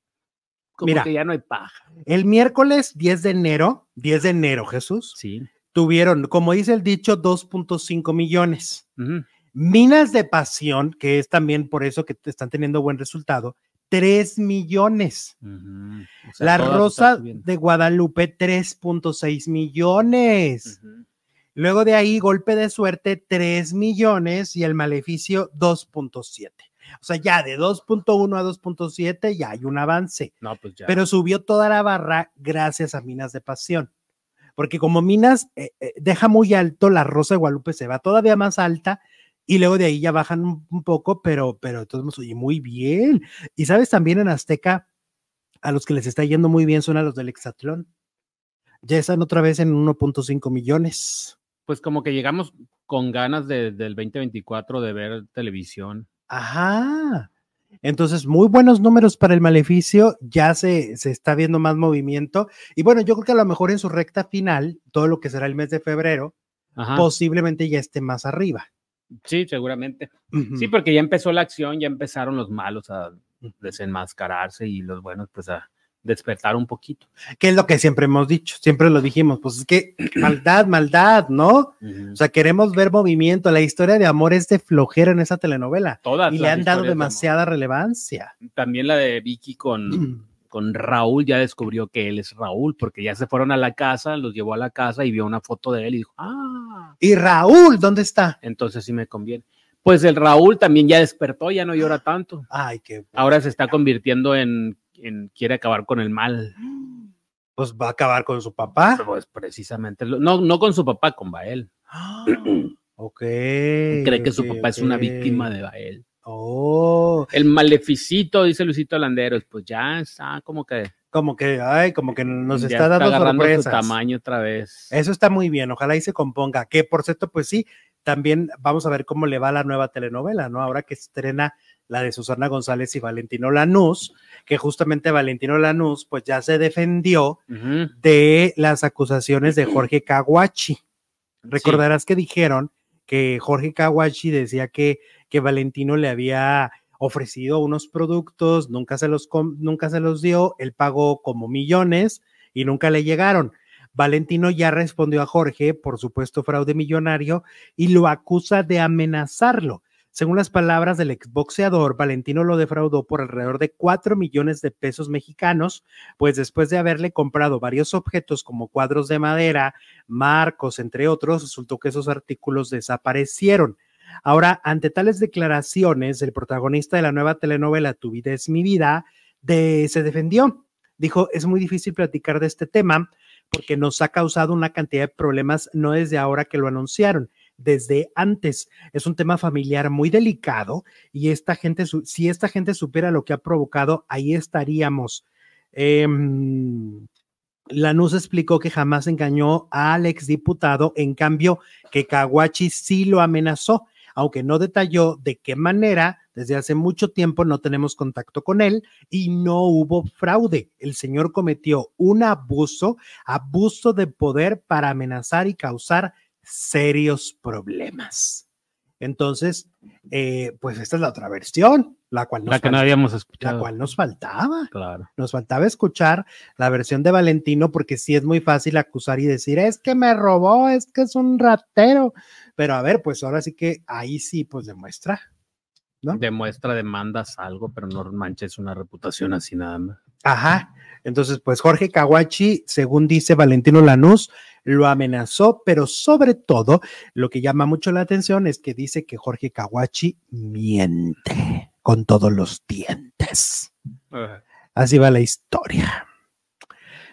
Como 0.75 0.87
Mira. 0.91 1.05
que 1.05 1.13
ya 1.13 1.25
no 1.25 1.33
hay 1.33 1.39
paja. 1.39 1.91
el 2.07 2.25
miércoles 2.27 2.93
10 2.97 3.23
de 3.23 3.31
enero, 3.31 3.89
10 3.95 4.23
de 4.23 4.29
enero, 4.31 4.67
Jesús, 4.67 5.15
Sí. 5.17 5.43
Tuvieron, 5.77 6.25
como 6.25 6.55
dice 6.55 6.73
el 6.73 6.83
dicho, 6.83 7.21
2.5 7.21 8.15
millones. 8.15 8.89
Minas 9.53 10.11
de 10.11 10.25
Pasión, 10.25 10.97
que 10.99 11.19
es 11.19 11.29
también 11.29 11.69
por 11.69 11.85
eso 11.85 12.07
que 12.07 12.17
están 12.25 12.49
teniendo 12.49 12.81
buen 12.81 12.97
resultado, 12.97 13.57
3 13.91 14.39
millones. 14.39 15.37
Ujú. 15.43 16.01
O 16.31 16.35
sea, 16.35 16.47
La 16.47 16.57
Rosa 16.57 17.19
de 17.21 17.57
Guadalupe, 17.57 18.39
3.6 18.39 19.49
millones. 19.51 20.81
Luego 21.53 21.85
de 21.85 21.95
ahí, 21.95 22.21
Golpe 22.21 22.57
de 22.57 22.71
Suerte, 22.71 23.23
3 23.29 23.75
millones 23.75 24.57
y 24.57 24.65
el 24.65 24.73
Maleficio, 24.73 25.51
2.7. 25.59 26.53
O 27.03 27.05
sea, 27.05 27.17
ya 27.17 27.43
de 27.43 27.59
2.1 27.59 28.39
a 28.39 28.43
2.7 28.43 29.37
ya 29.37 29.51
hay 29.51 29.67
un 29.67 29.77
avance, 29.77 30.33
No, 30.41 30.57
pues 30.57 30.75
ya. 30.75 30.87
pero 30.87 31.05
subió 31.05 31.45
toda 31.45 31.69
la 31.69 31.83
barra 31.83 32.33
gracias 32.37 32.95
a 32.95 33.03
Minas 33.03 33.33
de 33.33 33.43
Pasión. 33.43 33.91
Porque 34.57 34.79
como 34.81 35.01
Minas 35.03 35.47
eh, 35.55 35.71
eh, 35.79 35.93
deja 35.97 36.27
muy 36.27 36.53
alto, 36.55 36.91
la 36.91 37.05
Rosa 37.05 37.35
de 37.35 37.39
Guadalupe 37.39 37.73
se 37.73 37.87
va 37.87 38.01
todavía 38.01 38.35
más 38.35 38.59
alta 38.59 39.01
y 39.47 39.59
luego 39.59 39.79
de 39.79 39.85
ahí 39.85 40.01
ya 40.01 40.11
bajan 40.11 40.45
un, 40.45 40.67
un 40.71 40.83
poco, 40.83 41.23
pero, 41.23 41.57
pero 41.61 41.83
entonces, 41.83 42.19
oye, 42.19 42.35
muy 42.35 42.59
bien. 42.59 43.23
Y 43.55 43.67
sabes, 43.67 43.91
también 43.91 44.19
en 44.19 44.27
Azteca, 44.29 44.89
a 45.63 45.71
los 45.71 45.85
que 45.87 45.95
les 45.95 46.09
está 46.09 46.25
yendo 46.25 46.49
muy 46.49 46.65
bien 46.67 46.83
son 46.83 46.97
a 46.97 47.03
los 47.03 47.15
del 47.15 47.29
Hexatlón. 47.29 47.87
Ya 48.83 48.99
están 48.99 49.23
otra 49.23 49.41
vez 49.43 49.61
en 49.61 49.73
1.5 49.75 50.51
millones. 50.51 51.39
Pues 51.65 51.81
como 51.81 52.03
que 52.03 52.13
llegamos 52.13 52.53
con 52.87 53.11
ganas 53.13 53.47
de- 53.49 53.73
del 53.73 53.95
2024 53.95 54.81
de 54.81 54.93
ver 54.93 55.27
televisión. 55.33 56.09
Ajá. 56.29 57.31
Entonces, 57.83 58.27
muy 58.27 58.49
buenos 58.49 58.81
números 58.81 59.17
para 59.17 59.35
el 59.35 59.41
maleficio, 59.41 60.17
ya 60.21 60.55
se, 60.55 60.97
se 60.97 61.11
está 61.11 61.35
viendo 61.35 61.59
más 61.59 61.77
movimiento. 61.77 62.49
Y 62.75 62.83
bueno, 62.83 63.01
yo 63.03 63.15
creo 63.15 63.25
que 63.25 63.33
a 63.33 63.37
lo 63.37 63.45
mejor 63.45 63.71
en 63.71 63.79
su 63.79 63.89
recta 63.89 64.25
final, 64.25 64.81
todo 64.93 65.07
lo 65.09 65.21
que 65.21 65.31
será 65.31 65.47
el 65.47 65.55
mes 65.55 65.71
de 65.71 65.81
febrero, 65.81 66.35
Ajá. 66.75 66.97
posiblemente 66.97 67.69
ya 67.69 67.79
esté 67.79 68.01
más 68.01 68.25
arriba. 68.25 68.67
Sí, 69.25 69.47
seguramente. 69.47 70.11
Sí, 70.57 70.69
porque 70.69 70.93
ya 70.93 71.01
empezó 71.01 71.33
la 71.33 71.43
acción, 71.43 71.81
ya 71.81 71.87
empezaron 71.87 72.37
los 72.37 72.51
malos 72.51 72.91
a 72.91 73.13
desenmascararse 73.61 74.67
y 74.67 74.81
los 74.81 75.03
buenos 75.03 75.29
pues 75.33 75.49
a 75.49 75.71
despertar 76.07 76.57
un 76.57 76.67
poquito. 76.67 77.07
que 77.39 77.49
es 77.49 77.55
lo 77.55 77.67
que 77.67 77.79
siempre 77.79 78.07
hemos 78.07 78.29
dicho, 78.29 78.57
siempre 78.61 78.89
lo 78.89 79.01
dijimos, 79.01 79.41
pues 79.43 79.59
es 79.59 79.67
que 79.67 79.95
maldad, 80.17 80.67
maldad, 80.67 81.29
¿no? 81.29 81.75
O 82.13 82.17
sea, 82.17 82.29
queremos 82.29 82.73
ver 82.73 82.91
movimiento. 82.91 83.51
La 83.51 83.61
historia 83.61 83.99
de 83.99 84.07
amor 84.07 84.33
es 84.33 84.49
de 84.49 84.59
flojera 84.59 85.13
en 85.13 85.21
esa 85.21 85.37
telenovela 85.37 86.01
Todas 86.03 86.33
y 86.33 86.39
le 86.39 86.49
han 86.49 86.65
dado 86.65 86.83
de 86.83 86.91
demasiada 86.91 87.45
relevancia. 87.45 88.35
También 88.55 88.87
la 88.87 88.97
de 88.97 89.21
Vicky 89.21 89.55
con, 89.55 90.25
con 90.49 90.73
Raúl 90.75 91.27
ya 91.27 91.39
descubrió 91.39 91.89
que 91.89 92.09
él 92.09 92.19
es 92.19 92.33
Raúl, 92.33 92.77
porque 92.77 93.03
ya 93.03 93.15
se 93.15 93.27
fueron 93.27 93.53
a 93.53 93.57
la 93.57 93.73
casa, 93.73 94.17
los 94.17 94.33
llevó 94.33 94.55
a 94.55 94.59
la 94.59 94.71
casa 94.71 95.05
y 95.05 95.11
vio 95.11 95.27
una 95.27 95.41
foto 95.41 95.73
de 95.73 95.87
él 95.87 95.95
y 95.95 95.99
dijo, 95.99 96.15
ah, 96.17 96.97
Y 97.01 97.15
Raúl, 97.15 97.79
¿dónde 97.79 98.03
está? 98.03 98.39
entonces 98.43 98.85
sí 98.85 98.93
me 98.93 99.07
conviene. 99.07 99.45
Pues 99.83 100.03
el 100.03 100.17
Raúl 100.17 100.59
también 100.59 100.89
ya 100.89 100.99
despertó, 100.99 101.53
ya 101.53 101.65
no 101.65 101.73
llora 101.75 102.01
tanto. 102.01 102.45
Ay, 102.51 102.81
qué. 102.81 103.05
Ahora 103.13 103.41
se 103.41 103.49
está 103.49 103.69
convirtiendo 103.69 104.35
en, 104.35 104.77
quiere 105.35 105.55
acabar 105.55 105.85
con 105.87 106.01
el 106.01 106.11
mal. 106.11 106.55
Pues 107.55 107.73
va 107.75 107.87
a 107.89 107.91
acabar 107.91 108.25
con 108.25 108.41
su 108.43 108.55
papá. 108.55 108.99
Pues 109.05 109.27
precisamente, 109.27 110.05
lo- 110.05 110.19
no, 110.19 110.41
no 110.41 110.59
con 110.59 110.75
su 110.75 110.85
papá, 110.85 111.13
con 111.13 111.31
Bael. 111.31 111.71
Ah, 111.89 112.25
ok. 112.97 113.19
Cree 113.21 114.23
que 114.23 114.33
su 114.33 114.47
papá 114.47 114.69
es 114.69 114.79
una 114.79 114.97
víctima 114.97 115.49
de 115.51 115.63
Bael. 115.63 116.05
Oh, 116.29 117.27
El 117.31 117.45
maleficito, 117.45 118.43
dice 118.45 118.65
Luisito 118.65 118.99
Landeros, 118.99 119.45
pues 119.45 119.65
ya 119.65 120.01
está 120.01 120.41
como 120.43 120.65
que 120.65 120.91
como 121.09 121.35
que, 121.37 121.61
ay, 121.63 121.93
como 121.95 122.15
que 122.15 122.25
nos 122.27 122.61
ya 122.63 122.67
está 122.67 122.89
dando 122.89 123.07
agarrando 123.07 123.43
su 123.45 123.49
sorpresas. 123.63 123.73
tamaño 123.73 124.19
otra 124.19 124.39
vez. 124.41 124.89
Eso 124.91 125.13
está 125.13 125.31
muy 125.31 125.49
bien, 125.49 125.71
ojalá 125.71 125.97
y 125.97 126.01
se 126.03 126.13
componga. 126.13 126.67
Que 126.67 126.85
por 126.85 127.05
cierto, 127.05 127.31
pues 127.31 127.49
sí, 127.49 127.65
también 128.03 128.51
vamos 128.59 128.85
a 128.87 128.91
ver 128.91 129.07
cómo 129.07 129.25
le 129.27 129.39
va 129.39 129.49
a 129.49 129.53
la 129.53 129.65
nueva 129.65 129.89
telenovela, 129.89 130.49
¿no? 130.51 130.61
Ahora 130.61 130.83
que 130.83 130.93
estrena 130.95 131.55
la 131.89 132.03
de 132.03 132.13
Susana 132.13 132.49
González 132.49 132.95
y 132.97 133.01
Valentino 133.01 133.51
Lanús, 133.51 134.15
que 134.45 134.59
justamente 134.59 135.11
Valentino 135.11 135.59
Lanús, 135.59 136.05
pues 136.05 136.25
ya 136.25 136.43
se 136.43 136.59
defendió 136.59 137.39
de 137.49 138.55
las 138.57 138.85
acusaciones 138.85 139.55
de 139.55 139.67
Jorge 139.67 140.03
Caguachi. 140.03 140.79
Recordarás 141.43 142.05
que 142.05 142.17
dijeron 142.17 142.73
que 143.07 143.39
Jorge 143.41 143.73
Caguachi 143.73 144.31
decía 144.31 144.69
que, 144.69 145.01
que 145.29 145.41
Valentino 145.41 145.97
le 145.97 146.09
había 146.09 146.73
ofrecido 146.99 147.59
unos 147.59 147.87
productos, 147.87 148.71
nunca 148.71 148.99
se, 148.99 149.09
los 149.09 149.29
nunca 149.59 149.91
se 149.91 150.01
los 150.01 150.23
dio, 150.23 150.55
él 150.59 150.73
pagó 150.73 151.23
como 151.23 151.47
millones 151.47 152.23
y 152.53 152.65
nunca 152.65 152.91
le 152.91 153.05
llegaron. 153.05 153.53
Valentino 153.93 154.51
ya 154.51 154.71
respondió 154.71 155.23
a 155.23 155.27
Jorge, 155.27 155.73
por 155.73 155.99
supuesto 155.99 156.43
fraude 156.43 156.75
millonario, 156.75 157.45
y 157.77 157.89
lo 157.89 158.09
acusa 158.09 158.63
de 158.63 158.79
amenazarlo. 158.79 159.83
Según 160.17 160.39
las 160.39 160.49
palabras 160.49 160.97
del 160.97 161.11
exboxeador, 161.11 161.99
Valentino 161.99 162.43
lo 162.43 162.57
defraudó 162.57 163.05
por 163.05 163.21
alrededor 163.21 163.59
de 163.59 163.73
4 163.73 164.17
millones 164.17 164.63
de 164.63 164.71
pesos 164.71 165.11
mexicanos, 165.11 165.85
pues 166.17 166.37
después 166.37 166.71
de 166.71 166.79
haberle 166.79 167.13
comprado 167.13 167.61
varios 167.61 167.93
objetos 167.93 168.43
como 168.43 168.69
cuadros 168.69 169.09
de 169.09 169.19
madera, 169.19 169.75
marcos, 170.07 170.79
entre 170.79 171.07
otros, 171.07 171.43
resultó 171.43 171.77
que 171.77 171.91
esos 171.91 172.09
artículos 172.09 172.71
desaparecieron. 172.71 173.77
Ahora, 174.23 174.59
ante 174.65 174.89
tales 174.89 175.21
declaraciones, 175.21 176.23
el 176.23 176.33
protagonista 176.33 176.97
de 176.97 177.03
la 177.03 177.13
nueva 177.13 177.35
telenovela 177.35 177.93
Tu 177.93 178.11
vida 178.11 178.33
es 178.33 178.49
mi 178.49 178.63
vida 178.63 179.05
de, 179.43 179.87
se 179.91 180.03
defendió. 180.03 180.65
Dijo, 180.97 181.29
es 181.31 181.45
muy 181.45 181.61
difícil 181.61 181.93
platicar 181.93 182.41
de 182.41 182.47
este 182.47 182.67
tema 182.67 183.11
porque 183.51 183.77
nos 183.77 184.01
ha 184.03 184.09
causado 184.09 184.53
una 184.53 184.73
cantidad 184.73 185.03
de 185.03 185.15
problemas, 185.15 185.69
no 185.73 185.93
desde 185.93 186.19
ahora 186.19 186.47
que 186.47 186.59
lo 186.59 186.69
anunciaron, 186.69 187.31
desde 187.59 188.11
antes. 188.15 188.69
Es 188.93 189.07
un 189.07 189.17
tema 189.17 189.39
familiar 189.39 189.91
muy 189.91 190.11
delicado 190.11 190.85
y 191.13 191.31
esta 191.31 191.55
gente, 191.55 191.85
si 192.05 192.29
esta 192.29 192.49
gente 192.49 192.75
supiera 192.75 193.11
lo 193.11 193.25
que 193.25 193.33
ha 193.33 193.39
provocado, 193.39 194.05
ahí 194.09 194.35
estaríamos. 194.35 195.25
Em, 195.73 197.07
Lanús 197.69 198.15
explicó 198.15 198.59
que 198.59 198.71
jamás 198.71 199.07
engañó 199.07 199.69
al 199.71 200.07
exdiputado, 200.07 200.93
en 200.97 201.15
cambio 201.15 201.59
que 201.91 202.07
Caguachi 202.07 202.71
sí 202.71 203.05
lo 203.05 203.21
amenazó, 203.21 203.87
aunque 204.15 204.43
no 204.43 204.59
detalló 204.59 205.19
de 205.23 205.37
qué 205.37 205.57
manera, 205.57 206.21
desde 206.35 206.55
hace 206.55 206.75
mucho 206.75 207.11
tiempo 207.11 207.45
no 207.45 207.59
tenemos 207.59 207.97
contacto 207.97 208.43
con 208.43 208.61
él 208.61 208.83
y 209.11 209.31
no 209.31 209.63
hubo 209.63 210.05
fraude. 210.05 210.71
El 210.79 210.95
señor 210.95 211.33
cometió 211.33 211.93
un 211.97 212.23
abuso, 212.23 212.97
abuso 213.25 213.93
de 213.93 214.07
poder 214.07 214.63
para 214.67 214.91
amenazar 214.91 215.49
y 215.49 215.55
causar 215.55 216.15
serios 216.47 217.37
problemas. 217.43 218.49
Entonces, 218.99 219.69
eh, 220.11 220.57
pues 220.59 220.79
esta 220.79 220.97
es 220.97 221.03
la 221.03 221.11
otra 221.11 221.29
versión, 221.29 221.99
la 222.09 222.25
cual 222.25 222.45
nos, 222.45 222.53
La 222.53 222.61
que 222.61 222.71
no 222.71 222.79
fal- 222.79 222.81
habíamos 222.81 223.13
la 223.13 223.19
escuchado. 223.19 223.61
cual 223.61 223.77
nos 223.77 223.95
faltaba. 223.95 224.69
Claro. 224.71 225.11
Nos 225.19 225.33
faltaba 225.33 225.67
escuchar 225.67 226.25
la 226.57 226.71
versión 226.71 227.03
de 227.03 227.11
Valentino 227.11 227.71
porque 227.71 227.99
sí 227.99 228.15
es 228.17 228.25
muy 228.25 228.41
fácil 228.41 228.79
acusar 228.79 229.21
y 229.21 229.27
decir, 229.27 229.59
es 229.59 229.79
que 229.79 229.95
me 229.95 230.15
robó, 230.15 230.71
es 230.71 230.87
que 230.91 231.03
es 231.03 231.15
un 231.15 231.39
ratero. 231.39 232.15
Pero 232.55 232.73
a 232.75 232.81
ver, 232.81 233.03
pues 233.03 233.23
ahora 233.23 233.43
sí 233.43 233.53
que 233.53 233.83
ahí 233.87 234.19
sí, 234.19 234.45
pues 234.45 234.65
demuestra. 234.65 235.21
¿no? 236.01 236.17
Demuestra, 236.17 236.73
demandas 236.75 237.39
algo, 237.39 237.71
pero 237.75 237.89
no 237.89 238.05
manches 238.13 238.57
una 238.59 238.73
reputación 238.75 239.35
así 239.35 239.57
nada 239.57 239.79
más. 239.79 239.99
Ajá. 240.27 240.75
Entonces, 241.05 241.39
pues 241.39 241.61
Jorge 241.61 241.89
Caguachi, 241.89 242.65
según 242.67 243.07
dice 243.07 243.37
Valentino 243.37 243.81
Lanús, 243.81 244.29
lo 244.65 244.89
amenazó, 244.89 245.63
pero 245.65 245.87
sobre 245.87 246.35
todo 246.35 246.81
lo 247.15 247.31
que 247.31 247.41
llama 247.41 247.65
mucho 247.65 247.93
la 247.93 248.01
atención 248.01 248.49
es 248.49 248.59
que 248.59 248.75
dice 248.75 249.07
que 249.07 249.17
Jorge 249.17 249.53
Caguachi 249.53 250.19
miente 250.31 251.71
con 251.81 252.07
todos 252.07 252.33
los 252.33 252.65
dientes. 252.67 253.73
Así 254.75 254.99
va 254.99 255.13
la 255.13 255.21
historia. 255.21 256.09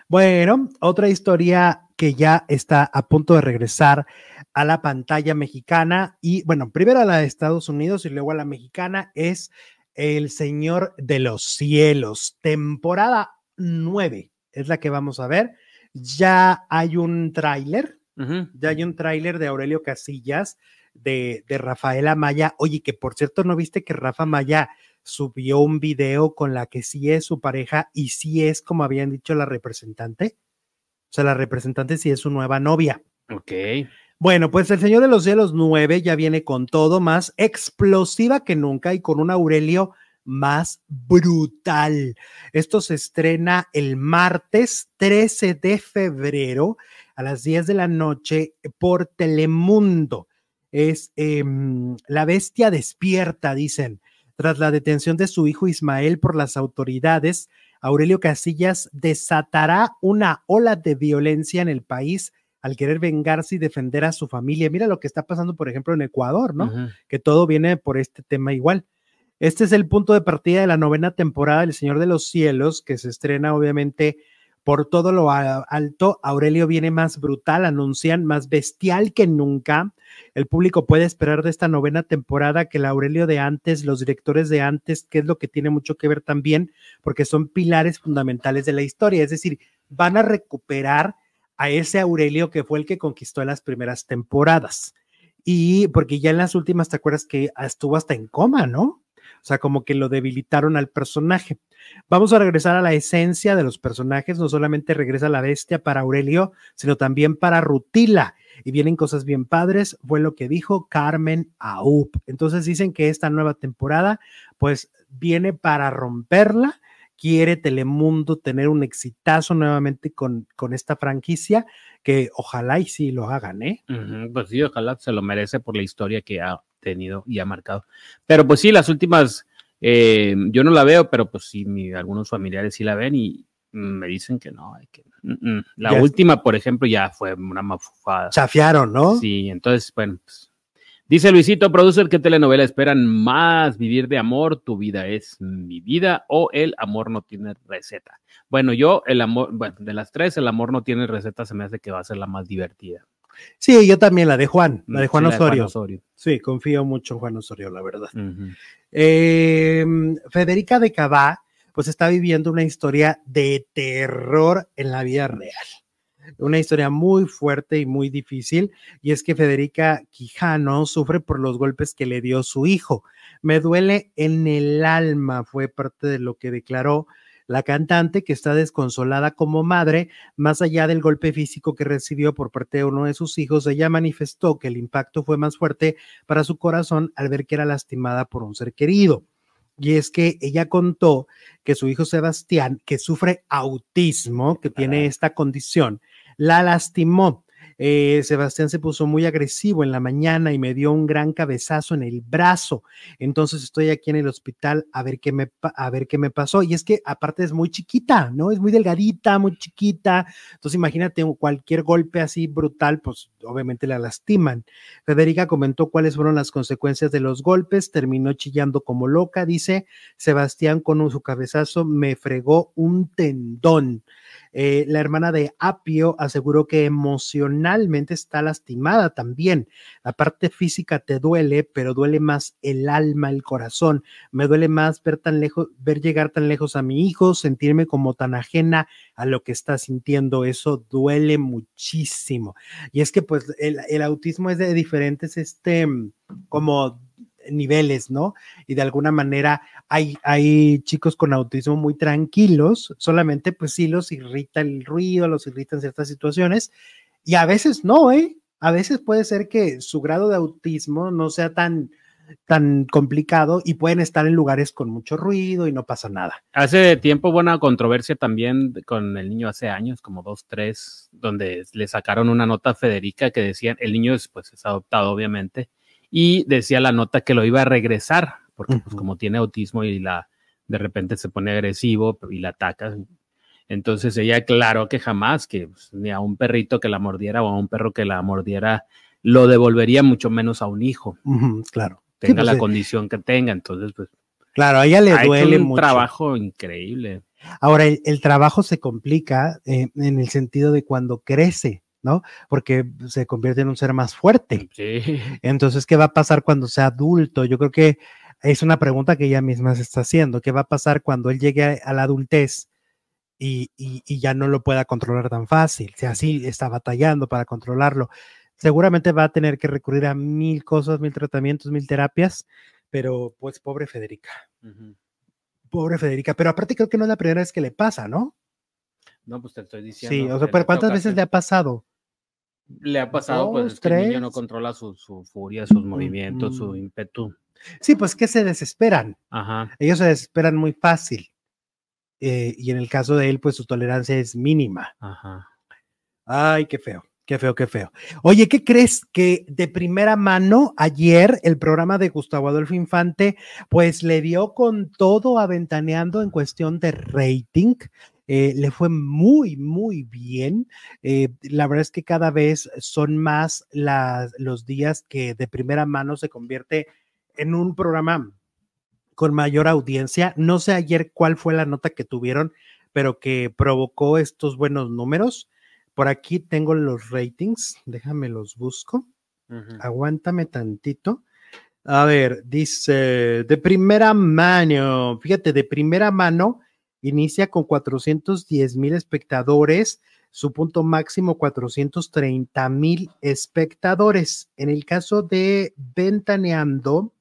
Bueno, 0.07 0.70
otra 0.80 1.07
historia 1.07 1.84
que 1.95 2.16
ya 2.16 2.45
está 2.47 2.89
a 2.91 3.07
punto 3.07 3.36
de 3.36 3.41
regresar 3.41 4.07
a 4.55 4.66
la 4.66 4.82
pantalla 4.82 5.36
mexicana 5.36 6.18
y 6.20 6.43
bueno, 6.45 6.72
primero 6.72 6.99
a 6.99 7.05
la 7.05 7.18
de 7.18 7.26
Estados 7.26 7.70
Unidos 7.70 8.05
y 8.05 8.09
luego 8.09 8.32
a 8.32 8.36
la 8.36 8.45
mexicana 8.45 9.11
es 9.14 9.51
El 9.94 10.30
Señor 10.30 10.96
de 10.98 11.20
los 11.20 11.44
Cielos, 11.44 12.38
temporada 12.41 13.32
9 13.58 14.32
es 14.52 14.68
la 14.68 14.80
que 14.80 14.89
vamos 14.89 15.20
a 15.20 15.28
ver. 15.28 15.52
Ya 15.94 16.66
hay 16.70 16.98
un 16.98 17.34
tráiler, 17.34 18.00
ya 18.16 18.70
hay 18.70 18.84
un 18.84 18.96
tráiler 18.96 19.39
de 19.39 19.48
Aurelio 19.48 19.84
Casillas, 19.84 20.58
de, 20.94 21.44
de 21.48 21.58
Rafaela 21.58 22.16
Maya. 22.16 22.56
Oye, 22.58 22.82
que 22.82 22.94
por 22.94 23.16
cierto, 23.16 23.44
¿no 23.44 23.56
viste 23.56 23.84
que 23.84 23.94
Rafa 23.94 24.26
Maya 24.26 24.70
subió 25.04 25.60
un 25.60 25.80
video 25.80 26.34
con 26.34 26.54
la 26.54 26.68
que 26.68 26.82
sí 26.84 27.12
es 27.12 27.26
su 27.26 27.39
pareja 27.39 27.89
y 27.94 28.10
sí 28.10 28.46
es 28.46 28.62
como 28.62 28.84
habían 28.84 29.10
dicho 29.10 29.36
la 29.36 29.46
representante? 29.46 30.38
O 31.10 31.14
sea, 31.14 31.24
la 31.24 31.34
representante 31.34 31.98
sí 31.98 32.10
es 32.10 32.22
su 32.22 32.30
nueva 32.30 32.60
novia. 32.60 33.04
Ok. 33.30 33.52
Bueno, 34.24 34.52
pues 34.52 34.72
el 34.72 34.80
Señor 34.80 35.02
de 35.02 35.10
los 35.10 35.26
Cielos 35.26 35.54
9 35.54 36.02
ya 36.02 36.16
viene 36.16 36.46
con 36.46 36.66
todo 36.66 37.02
más 37.02 37.34
explosiva 37.36 38.46
que 38.46 38.56
nunca 38.56 38.94
y 38.94 39.02
con 39.02 39.20
un 39.20 39.30
Aurelio 39.30 39.92
más 40.24 40.82
brutal. 40.88 42.16
Esto 42.54 42.80
se 42.80 42.94
estrena 42.94 43.68
el 43.74 43.98
martes 43.98 44.88
13 44.96 45.56
de 45.56 45.78
febrero 45.78 46.78
a 47.18 47.24
las 47.24 47.44
10 47.44 47.68
de 47.68 47.74
la 47.74 47.90
noche 47.90 48.56
por 48.78 49.08
Telemundo. 49.08 50.30
Es 50.72 51.12
em, 51.18 51.98
La 52.08 52.24
bestia 52.24 52.72
despierta, 52.72 53.54
dicen. 53.54 54.00
Tras 54.38 54.58
la 54.58 54.72
detención 54.72 55.18
de 55.18 55.28
su 55.28 55.48
hijo 55.48 55.68
Ismael 55.68 56.18
por 56.18 56.38
las 56.38 56.56
autoridades, 56.56 57.50
Aurelio 57.82 58.22
Casillas 58.22 58.90
desatará 58.94 59.98
una 60.00 60.46
ola 60.48 60.78
de 60.78 60.96
violencia 60.96 61.62
en 61.62 61.68
el 61.68 61.84
país 61.84 62.32
al 62.64 62.78
querer 62.78 62.97
vengarse 62.97 63.55
y 63.55 63.57
defender 63.59 64.05
a 64.05 64.14
su 64.14 64.28
familia. 64.28 64.70
Mira 64.70 64.88
lo 64.88 64.99
que 64.99 65.05
está 65.05 65.24
pasando, 65.24 65.55
por 65.55 65.70
ejemplo, 65.70 65.93
en 65.93 66.01
Ecuador, 66.01 66.55
¿no? 66.55 66.89
Que 67.07 67.20
todo 67.20 67.45
viene 67.45 67.78
por 67.78 67.97
este 67.97 68.24
tema 68.24 68.53
igual. 68.53 68.86
Este 69.39 69.66
es 69.66 69.74
el 69.74 69.86
punto 69.86 70.14
de 70.14 70.22
partida 70.22 70.61
de 70.61 70.68
la 70.68 70.78
novena 70.78 71.11
temporada 71.11 71.61
del 71.61 71.74
Señor 71.74 71.99
de 71.99 72.05
los 72.05 72.30
Cielos, 72.30 72.82
que 72.82 72.97
se 72.97 73.09
estrena 73.09 73.53
obviamente 73.53 74.18
por 74.64 74.86
todo 74.86 75.11
lo 75.11 75.30
alto. 75.30 76.22
Aurelio 76.24 76.66
viene 76.66 76.89
más 76.89 77.20
brutal, 77.20 77.66
anuncian 77.66 78.24
más 78.24 78.47
bestial 78.47 79.11
que 79.11 79.28
nunca. 79.28 79.93
El 80.34 80.47
público 80.47 80.86
puede 80.86 81.03
esperar 81.03 81.43
de 81.43 81.49
esta 81.49 81.68
novena 81.68 82.03
temporada 82.03 82.66
que 82.66 82.78
el 82.78 82.86
Aurelio 82.86 83.28
de 83.28 83.39
antes, 83.39 83.84
los 83.84 83.99
directores 83.99 84.47
de 84.47 84.61
antes, 84.61 85.03
que 85.03 85.20
es 85.20 85.26
lo 85.26 85.38
que 85.38 85.49
tiene 85.49 85.70
mucho 85.70 85.95
que 85.95 86.07
ver 86.07 86.22
también, 86.22 86.72
porque 87.01 87.26
son 87.26 87.49
pilares 87.49 87.99
fundamentales 87.99 88.64
de 88.64 88.72
la 88.72 88.84
historia. 88.84 89.22
Es 89.22 89.32
decir, 89.32 89.59
van 89.89 90.16
a 90.16 90.22
recuperar 90.22 91.16
a 91.58 91.70
ese 91.70 91.99
Aurelio 91.99 92.49
que 92.49 92.64
fue 92.64 92.80
el 92.80 92.86
que 92.86 92.97
conquistó 92.97 93.43
las 93.45 93.62
primeras 93.62 94.06
temporadas. 94.06 94.93
Y 95.43 95.88
porque 95.89 96.20
ya 96.20 96.30
en 96.30 96.38
las 96.38 96.56
últimas, 96.56 96.89
¿te 96.89 96.95
acuerdas 96.95 97.26
que 97.26 97.49
estuvo 97.58 97.97
hasta 97.97 98.14
en 98.14 98.28
coma, 98.28 98.66
no? 98.66 99.04
O 99.43 99.45
sea, 99.45 99.58
como 99.58 99.84
que 99.84 99.93
lo 99.93 100.08
debilitaron 100.08 100.78
al 100.78 100.88
personaje. 100.88 101.60
Vamos 102.10 102.32
a 102.32 102.39
regresar 102.39 102.78
a 102.78 102.82
la 102.82 102.93
esencia 102.93 103.58
de 103.58 103.64
los 103.64 103.78
personajes. 103.78 104.39
No 104.39 104.47
solamente 104.47 104.93
regresa 104.93 105.28
la 105.28 105.41
bestia 105.41 105.84
para 105.84 106.01
Aurelio, 106.01 106.54
sino 106.76 106.95
también 106.95 107.36
para 107.36 107.60
Rutila. 107.60 108.36
Y 108.64 108.72
vienen 108.72 108.95
cosas 108.95 109.26
bien 109.26 109.45
padres, 109.45 109.97
fue 110.08 110.22
lo 110.22 110.36
que 110.36 110.47
dijo 110.47 110.88
Carmen 110.88 111.51
Aup. 111.60 112.16
Entonces 112.26 112.64
dicen 112.64 112.93
que 112.93 113.10
esta 113.10 113.30
nueva 113.30 113.56
temporada, 113.56 114.22
pues 114.58 114.91
viene 115.10 115.51
para 115.54 115.89
romperla. 115.89 116.80
Quiere 117.18 117.55
Telemundo 117.55 118.38
tener 118.38 118.68
un 118.68 118.84
exitazo 118.84 119.53
nuevamente 119.53 120.11
con, 120.11 120.47
con 120.55 120.74
esta 120.74 120.95
franquicia, 120.95 121.66
que 122.01 122.30
ojalá 122.36 122.80
y 122.80 122.86
sí 122.86 123.11
lo 123.11 123.30
hagan, 123.30 123.61
¿eh? 123.61 123.84
pues 124.34 124.49
sí, 124.49 124.61
ojalá 124.61 124.97
se 124.99 125.11
lo 125.11 125.22
merece 125.22 125.59
por 125.59 125.76
la 125.76 125.84
historia 125.84 126.22
que 126.22 126.41
ha 126.41 126.61
tenido 126.80 127.24
y 127.28 127.39
ha 127.39 127.45
marcado. 127.45 127.86
Pero 128.26 128.45
pues 128.45 128.59
sí, 128.59 128.72
las 128.72 128.89
últimas, 128.89 129.47
eh, 129.80 130.36
yo 130.51 130.64
no 130.64 130.72
la 130.72 130.84
veo, 130.84 131.09
pero 131.09 131.30
pues 131.32 131.45
sí, 131.45 131.66
algunos 131.93 132.30
familiares 132.30 132.76
sí 132.76 132.84
la 132.84 132.95
ven 132.95 133.16
y 133.16 133.45
me 133.72 134.07
dicen 134.07 134.39
que 134.39 134.51
no, 134.51 134.76
que, 134.91 135.03
mm, 135.24 135.57
mm. 135.57 135.66
la 135.78 135.93
última, 135.93 136.43
por 136.43 136.55
ejemplo, 136.55 136.88
ya 136.88 137.09
fue 137.09 137.34
una 137.34 137.61
mafufada. 137.61 138.30
Chafiaron, 138.30 138.93
¿no? 138.93 139.16
Sí, 139.16 139.49
entonces, 139.49 139.91
bueno, 139.95 140.20
pues, 140.24 140.53
Dice 141.10 141.32
Luisito, 141.32 141.70
producer, 141.72 142.08
¿qué 142.08 142.18
telenovela 142.18 142.64
esperan 142.64 143.06
más? 143.06 143.78
¿Vivir 143.78 144.08
de 144.08 144.18
amor? 144.18 144.62
¿Tu 144.62 144.78
vida 144.78 145.06
es 145.08 145.36
mi 145.41 145.82
vida? 145.82 146.26
¿O 146.30 146.49
el 146.54 146.74
amor 146.78 147.12
no 147.12 147.22
tiene 147.22 147.54
receta? 147.68 148.20
Bueno, 148.49 148.72
yo, 148.72 149.04
el 149.06 149.20
amor, 149.20 149.49
bueno, 149.51 149.76
de 149.80 149.93
las 149.93 150.14
tres, 150.14 150.38
el 150.38 150.47
amor 150.47 150.72
no 150.72 150.82
tiene 150.82 151.06
receta, 151.06 151.45
se 151.45 151.56
me 151.56 151.66
hace 151.66 151.80
que 151.80 151.91
va 151.91 151.99
a 151.99 152.04
ser 152.06 152.18
la 152.18 152.26
más 152.26 152.47
divertida. 152.47 153.06
Sí, 153.58 153.86
yo 153.86 153.99
también, 153.99 154.28
la 154.30 154.38
de 154.38 154.47
Juan, 154.47 154.84
la 154.88 155.01
de 155.01 155.08
Juan, 155.08 155.26
Osorio. 155.26 156.01
Sí, 156.16 156.39
confío 156.39 156.86
mucho 156.86 157.16
en 157.16 157.20
Juan 157.20 157.38
Osorio, 157.38 157.70
la 157.70 157.82
verdad. 157.82 158.10
Em, 158.91 160.16
Federica 160.30 160.80
de 160.80 160.91
Cabá, 160.91 161.43
pues 161.74 161.88
está 161.88 162.08
viviendo 162.08 162.51
una 162.51 162.64
historia 162.64 163.20
de 163.26 163.68
terror 163.74 164.70
en 164.76 164.91
la 164.91 165.04
vida 165.04 165.28
real. 165.28 165.66
Una 166.38 166.60
historia 166.60 166.90
muy 166.90 167.26
fuerte 167.26 167.80
y 167.80 167.86
muy 167.86 168.10
difícil, 168.10 168.72
y 169.02 169.12
es 169.12 169.24
que 169.24 169.36
Federica 169.36 170.04
Quijano 170.10 170.86
sufre 170.86 171.20
por 171.20 171.40
los 171.40 171.58
golpes 171.58 171.94
que 171.94 172.06
le 172.06 172.22
dio 172.22 172.44
su 172.44 172.66
hijo. 172.66 173.04
Me 173.42 173.60
duele 173.60 174.12
en 174.16 174.48
el 174.48 174.86
alma, 174.86 175.44
fue 175.44 175.68
parte 175.68 176.08
de 176.08 176.20
lo 176.20 176.36
que 176.36 176.52
declaró 176.52 177.08
la 177.48 177.64
cantante, 177.64 178.24
que 178.24 178.34
está 178.34 178.56
desconsolada 178.56 179.32
como 179.32 179.64
madre, 179.64 180.10
más 180.36 180.62
allá 180.62 180.88
del 180.88 181.02
golpe 181.02 181.34
físico 181.34 181.76
que 181.76 181.84
recibió 181.84 182.34
por 182.34 182.52
parte 182.52 182.80
de 182.80 182.84
uno 182.86 183.06
de 183.06 183.14
sus 183.14 183.38
hijos, 183.38 183.68
ella 183.68 183.90
manifestó 183.90 184.58
que 184.60 184.70
el 184.70 184.78
impacto 184.78 185.24
fue 185.24 185.38
más 185.38 185.58
fuerte 185.58 185.98
para 186.26 186.44
su 186.44 186.58
corazón 186.58 187.12
al 187.16 187.30
ver 187.30 187.46
que 187.46 187.56
era 187.56 187.66
lastimada 187.66 188.26
por 188.26 188.44
un 188.44 188.56
ser 188.56 188.74
querido. 188.74 189.24
Y 189.78 189.94
es 189.94 190.12
que 190.12 190.38
ella 190.40 190.70
contó 190.70 191.28
que 191.64 191.76
su 191.76 191.88
hijo 191.88 192.06
Sebastián, 192.06 192.80
que 192.86 193.00
sufre 193.00 193.44
autismo, 193.50 194.60
que 194.62 194.70
tiene 194.70 195.08
esta 195.08 195.34
condición, 195.34 196.00
la 196.38 196.64
lastimó 196.64 197.44
eh, 197.78 198.22
Sebastián 198.24 198.70
se 198.70 198.80
puso 198.80 199.08
muy 199.08 199.26
agresivo 199.26 199.84
en 199.84 199.92
la 199.92 200.00
mañana 200.00 200.54
y 200.54 200.60
me 200.60 200.74
dio 200.74 200.92
un 200.92 201.06
gran 201.06 201.34
cabezazo 201.34 201.96
en 201.96 202.04
el 202.04 202.22
brazo. 202.22 202.84
Entonces 203.20 203.64
estoy 203.64 203.90
aquí 203.90 204.10
en 204.10 204.18
el 204.18 204.28
hospital 204.28 204.86
a 204.92 205.04
ver 205.04 205.20
qué 205.20 205.32
me, 205.32 205.52
a 205.62 205.90
ver 205.90 206.08
qué 206.08 206.18
me 206.18 206.30
pasó. 206.30 206.64
Y 206.64 206.74
es 206.74 206.84
que 206.84 207.02
aparte 207.06 207.44
es 207.44 207.52
muy 207.54 207.70
chiquita, 207.70 208.32
¿no? 208.34 208.52
Es 208.52 208.60
muy 208.60 208.72
delgadita, 208.72 209.40
muy 209.40 209.58
chiquita. 209.58 210.26
Entonces 210.54 210.76
imagínate 210.76 211.24
cualquier 211.38 211.84
golpe 211.84 212.22
así 212.22 212.48
brutal, 212.48 213.02
pues 213.02 213.32
obviamente 213.44 213.88
la 213.88 214.00
lastiman. 214.00 214.66
Federica 215.06 215.48
comentó 215.48 215.90
cuáles 215.90 216.16
fueron 216.16 216.36
las 216.36 216.52
consecuencias 216.52 217.12
de 217.12 217.20
los 217.20 217.42
golpes. 217.42 217.92
Terminó 217.92 218.34
chillando 218.34 218.82
como 218.82 219.08
loca. 219.08 219.46
Dice, 219.46 219.86
Sebastián 220.18 220.80
con 220.80 221.04
su 221.10 221.22
cabezazo 221.22 221.86
me 221.86 222.16
fregó 222.16 222.72
un 222.76 223.10
tendón. 223.10 224.04
Eh, 224.54 224.86
la 224.88 224.99
hermana 224.99 225.32
de 225.32 225.54
Apio 225.60 226.16
aseguró 226.20 226.68
que 226.68 226.86
emocionalmente 226.86 228.14
está 228.14 228.41
lastimada 228.41 229.14
también. 229.14 229.68
La 230.04 230.14
parte 230.14 230.49
física 230.49 230.99
te 230.99 231.20
duele, 231.20 231.64
pero 231.64 231.93
duele 231.93 232.20
más 232.20 232.56
el 232.62 232.88
alma, 232.88 233.30
el 233.30 233.43
corazón. 233.43 234.04
Me 234.32 234.47
duele 234.47 234.68
más 234.68 235.01
ver 235.04 235.18
tan 235.18 235.39
lejos, 235.39 235.68
ver 235.80 236.01
llegar 236.01 236.30
tan 236.30 236.47
lejos 236.47 236.76
a 236.76 236.82
mi 236.82 237.08
hijo, 237.08 237.34
sentirme 237.36 237.88
como 237.88 238.14
tan 238.14 238.36
ajena 238.36 238.88
a 239.16 239.26
lo 239.26 239.43
que 239.43 239.51
está 239.51 239.78
sintiendo. 239.78 240.45
Eso 240.45 240.86
duele 240.89 241.38
muchísimo. 241.38 242.56
Y 242.91 243.01
es 243.01 243.12
que 243.12 243.22
pues 243.22 243.54
el, 243.58 243.80
el 243.89 244.01
autismo 244.01 244.49
es 244.49 244.58
de 244.58 244.74
diferentes, 244.74 245.38
este, 245.38 245.88
como 246.49 247.01
niveles, 247.52 248.10
¿no? 248.10 248.34
Y 248.68 248.76
de 248.76 248.82
alguna 248.82 249.12
manera 249.12 249.62
hay, 249.89 250.18
hay 250.24 250.80
chicos 250.80 251.16
con 251.16 251.34
autismo 251.34 251.76
muy 251.76 251.96
tranquilos, 251.96 252.94
solamente 252.98 253.54
pues 253.54 253.74
sí 253.74 253.88
los 253.88 254.12
irrita 254.12 254.62
el 254.62 254.86
ruido, 254.86 255.28
los 255.28 255.48
irritan 255.48 255.82
ciertas 255.82 256.08
situaciones 256.08 256.72
y 257.24 257.36
a 257.36 257.46
veces 257.46 257.84
no, 257.84 258.12
¿eh? 258.12 258.38
A 258.60 258.72
veces 258.72 259.00
puede 259.00 259.26
ser 259.26 259.50
que 259.50 259.82
su 259.82 260.02
grado 260.02 260.30
de 260.30 260.38
autismo 260.38 261.12
no 261.12 261.30
sea 261.30 261.54
tan, 261.54 261.91
tan 262.46 262.86
complicado 262.86 263.62
y 263.64 263.76
pueden 263.76 264.00
estar 264.00 264.26
en 264.26 264.34
lugares 264.34 264.72
con 264.72 264.89
mucho 264.89 265.18
ruido 265.18 265.68
y 265.68 265.72
no 265.72 265.86
pasa 265.86 266.10
nada. 266.10 266.44
Hace 266.54 266.98
tiempo 266.98 267.32
buena 267.32 267.60
controversia 267.60 268.16
también 268.16 268.74
con 268.86 269.18
el 269.18 269.30
niño 269.30 269.50
hace 269.50 269.70
años, 269.70 270.02
como 270.02 270.24
dos, 270.24 270.46
tres, 270.48 271.10
donde 271.12 271.66
le 271.74 271.88
sacaron 271.88 272.30
una 272.30 272.46
nota 272.46 272.72
a 272.72 272.76
Federica 272.76 273.32
que 273.32 273.41
decían, 273.41 273.78
el 273.80 273.94
niño 273.94 274.14
es, 274.14 274.28
pues 274.28 274.52
es 274.54 274.66
adoptado 274.66 275.12
obviamente, 275.12 275.70
y 276.16 276.45
decía 276.47 276.80
la 276.80 276.91
nota 276.91 277.22
que 277.22 277.34
lo 277.34 277.43
iba 277.43 277.64
a 277.64 277.66
regresar, 277.66 278.36
porque 278.53 278.78
pues, 278.78 278.95
como 278.95 279.18
tiene 279.18 279.39
autismo 279.39 279.84
y 279.84 279.97
la 279.97 280.30
de 280.68 280.78
repente 280.78 281.18
se 281.18 281.28
pone 281.28 281.51
agresivo 281.51 282.20
y 282.30 282.38
la 282.38 282.49
ataca. 282.49 282.95
Entonces 283.68 284.16
ella 284.18 284.38
aclaró 284.38 284.88
que 284.88 284.99
jamás, 284.99 285.47
que 285.47 285.70
pues, 285.70 285.91
ni 285.91 286.11
a 286.11 286.20
un 286.20 286.38
perrito 286.38 286.80
que 286.80 286.88
la 286.88 286.99
mordiera 286.99 287.41
o 287.41 287.47
a 287.47 287.57
un 287.57 287.68
perro 287.68 287.93
que 287.93 288.05
la 288.05 288.22
mordiera 288.22 288.86
lo 289.24 289.47
devolvería 289.47 290.03
mucho 290.03 290.30
menos 290.30 290.61
a 290.61 290.68
un 290.68 290.84
hijo. 290.84 291.18
claro. 291.72 292.03
Tenga 292.20 292.43
pues, 292.43 292.45
la 292.45 292.57
condición 292.59 293.09
que 293.09 293.18
tenga. 293.18 293.51
Entonces, 293.51 293.91
pues. 293.95 294.09
Claro, 294.53 294.80
a 294.80 294.86
ella 294.86 295.01
le 295.01 295.18
duele 295.26 295.57
un 295.57 295.76
trabajo 295.76 296.38
increíble. 296.38 297.24
Ahora, 297.59 297.86
el, 297.86 298.22
trabajo 298.22 298.61
se 298.61 298.80
complica 298.80 299.59
eh, 299.66 299.88
en 299.95 300.20
el 300.20 300.30
sentido 300.30 300.72
de 300.72 300.86
cuando 300.86 301.18
crece 301.18 301.83
¿no? 302.04 302.22
Porque 302.49 302.86
se 303.08 303.26
convierte 303.26 303.62
en 303.62 303.70
un 303.70 303.78
ser 303.78 303.93
más 303.93 304.16
fuerte. 304.16 304.70
Sí. 304.74 305.20
Entonces, 305.41 305.86
¿qué 305.86 305.95
va 305.95 306.06
a 306.06 306.14
pasar 306.14 306.43
cuando 306.43 306.68
sea 306.68 306.88
adulto? 306.88 307.45
Yo 307.45 307.58
creo 307.58 307.72
que 307.72 307.97
es 308.41 308.62
una 308.62 308.78
pregunta 308.78 309.16
que 309.16 309.26
ella 309.26 309.41
misma 309.41 309.74
se 309.76 309.82
está 309.82 310.01
haciendo. 310.01 310.41
¿Qué 310.41 310.51
va 310.51 310.62
a 310.62 310.68
pasar 310.68 311.01
cuando 311.01 311.30
él 311.30 311.39
llegue 311.39 311.82
a, 311.84 311.93
la 311.93 312.04
adultez 312.04 312.70
y, 313.39 313.72
y- 313.78 314.04
y 314.06 314.20
ya 314.20 314.34
no 314.34 314.47
lo 314.47 314.62
pueda 314.64 314.86
controlar 314.86 315.30
tan 315.30 315.47
fácil? 315.47 315.93
Sea, 315.95 316.12
así 316.12 316.45
está 316.45 316.68
batallando 316.70 317.28
para 317.28 317.45
controlarlo. 317.45 318.10
Seguramente 318.58 319.12
va 319.14 319.24
a 319.24 319.30
tener 319.32 319.58
que 319.58 319.68
recurrir 319.68 320.06
a 320.06 320.14
mil 320.14 320.64
cosas, 320.64 320.99
mil 320.99 321.14
tratamientos, 321.14 321.72
mil 321.72 321.88
terapias, 321.88 322.45
pero 322.89 323.34
pues 323.39 323.60
pobre 323.60 323.88
Federica, 323.88 324.30
pobre 325.70 325.97
Federica. 325.97 326.34
Pero 326.34 326.49
aparte 326.51 326.76
creo 326.76 326.89
que 326.89 326.97
no 326.97 327.06
es 327.06 327.10
la 327.10 327.16
primera 327.18 327.41
vez 327.41 327.51
que 327.51 327.62
le 327.62 327.72
pasa, 327.72 328.08
¿no? 328.08 328.36
No, 329.26 329.41
pues 329.41 329.54
te 329.54 329.62
estoy 329.62 329.82
diciendo. 329.82 330.16
Sí, 330.16 330.30
o 330.30 330.38
sea, 330.38 330.51
pero 330.51 330.66
¿cuántas 330.66 330.91
veces 330.91 331.16
le 331.16 331.22
ha 331.22 331.28
pasado? 331.28 331.86
Le 332.80 332.99
ha 332.99 333.11
pasado? 333.11 333.51
Pues 333.51 333.74
es 333.74 333.80
que 333.80 333.89
el 333.89 334.07
niño 334.07 334.20
no 334.20 334.32
controla 334.32 334.74
su, 334.74 334.95
su 334.95 335.24
furia, 335.26 335.68
sus 335.68 335.84
movimientos, 335.84 336.57
su 336.57 336.76
ímpetu. 336.76 337.34
Sí, 337.82 337.95
pues 337.95 338.16
que 338.16 338.28
se 338.28 338.43
desesperan. 338.43 339.18
Ajá. 339.30 339.72
Ellos 339.80 339.99
se 339.99 340.05
desesperan 340.05 340.55
muy 340.55 340.74
fácil. 340.74 341.30
Eh, 342.20 342.55
y 342.57 342.72
en 342.72 342.78
el 342.78 342.89
caso 342.89 343.16
de 343.16 343.30
él, 343.30 343.39
pues 343.39 343.55
su 343.55 343.66
tolerancia 343.66 344.18
es 344.18 344.36
mínima. 344.36 344.95
Ajá. 344.99 345.47
Ay, 346.26 346.68
qué 346.68 346.80
feo, 346.80 347.03
qué 347.26 347.38
feo, 347.38 347.53
qué 347.53 347.68
feo. 347.68 347.91
Oye, 348.22 348.47
¿qué 348.47 348.64
crees 348.64 349.05
que 349.11 349.45
de 349.49 349.68
primera 349.68 350.16
mano 350.16 350.74
ayer 350.78 351.41
el 351.43 351.57
programa 351.57 351.97
de 351.97 352.07
Gustavo 352.09 352.47
Adolfo 352.47 352.76
Infante, 352.76 353.36
pues 353.70 354.03
le 354.03 354.22
dio 354.22 354.53
con 354.53 354.89
todo 354.89 355.38
aventaneando 355.38 356.22
en 356.22 356.30
cuestión 356.30 356.80
de 356.80 356.91
rating? 356.91 357.76
Eh, 358.28 358.54
le 358.56 358.72
fue 358.72 358.90
muy, 358.90 359.58
muy 359.58 360.04
bien. 360.04 360.68
Eh, 361.02 361.30
la 361.42 361.68
verdad 361.68 361.82
es 361.82 361.92
que 361.92 362.04
cada 362.04 362.32
vez 362.32 362.70
son 362.78 363.18
más 363.18 363.66
las, 363.72 364.34
los 364.38 364.66
días 364.66 365.06
que 365.08 365.36
de 365.36 365.48
primera 365.48 365.86
mano 365.86 366.16
se 366.16 366.30
convierte 366.30 366.88
en 367.36 367.54
un 367.54 367.76
programa 367.76 368.32
con 369.16 369.34
mayor 369.34 369.68
audiencia. 369.68 370.34
No 370.38 370.60
sé 370.60 370.74
ayer 370.74 371.12
cuál 371.14 371.38
fue 371.38 371.54
la 371.54 371.66
nota 371.66 371.90
que 371.90 372.06
tuvieron, 372.06 372.54
pero 372.94 373.20
que 373.20 373.54
provocó 373.56 374.18
estos 374.18 374.58
buenos 374.58 374.90
números. 374.90 375.50
Por 375.94 376.08
aquí 376.08 376.40
tengo 376.40 376.74
los 376.74 377.10
ratings, 377.10 377.76
déjame 377.86 378.30
los 378.30 378.56
busco. 378.56 379.06
Aguántame 379.82 380.48
tantito. 380.48 381.22
A 381.84 382.06
ver, 382.06 382.42
dice 382.46 383.44
de 383.44 383.58
primera 383.58 384.16
mano, 384.16 385.20
fíjate, 385.22 385.54
de 385.54 385.64
primera 385.64 386.10
mano 386.10 386.62
inicia 387.04 387.47
con 387.47 387.66
410 387.66 388.76
mil 388.78 388.93
espectadores, 388.93 390.01
su 390.32 390.51
punto 390.51 390.82
máximo 390.82 391.38
430 391.38 392.70
mil 392.70 393.12
espectadores. 393.22 394.49
En 394.58 394.70
el 394.70 394.84
caso 394.86 395.22
de 395.22 395.76
Ventaneando, 395.95 397.14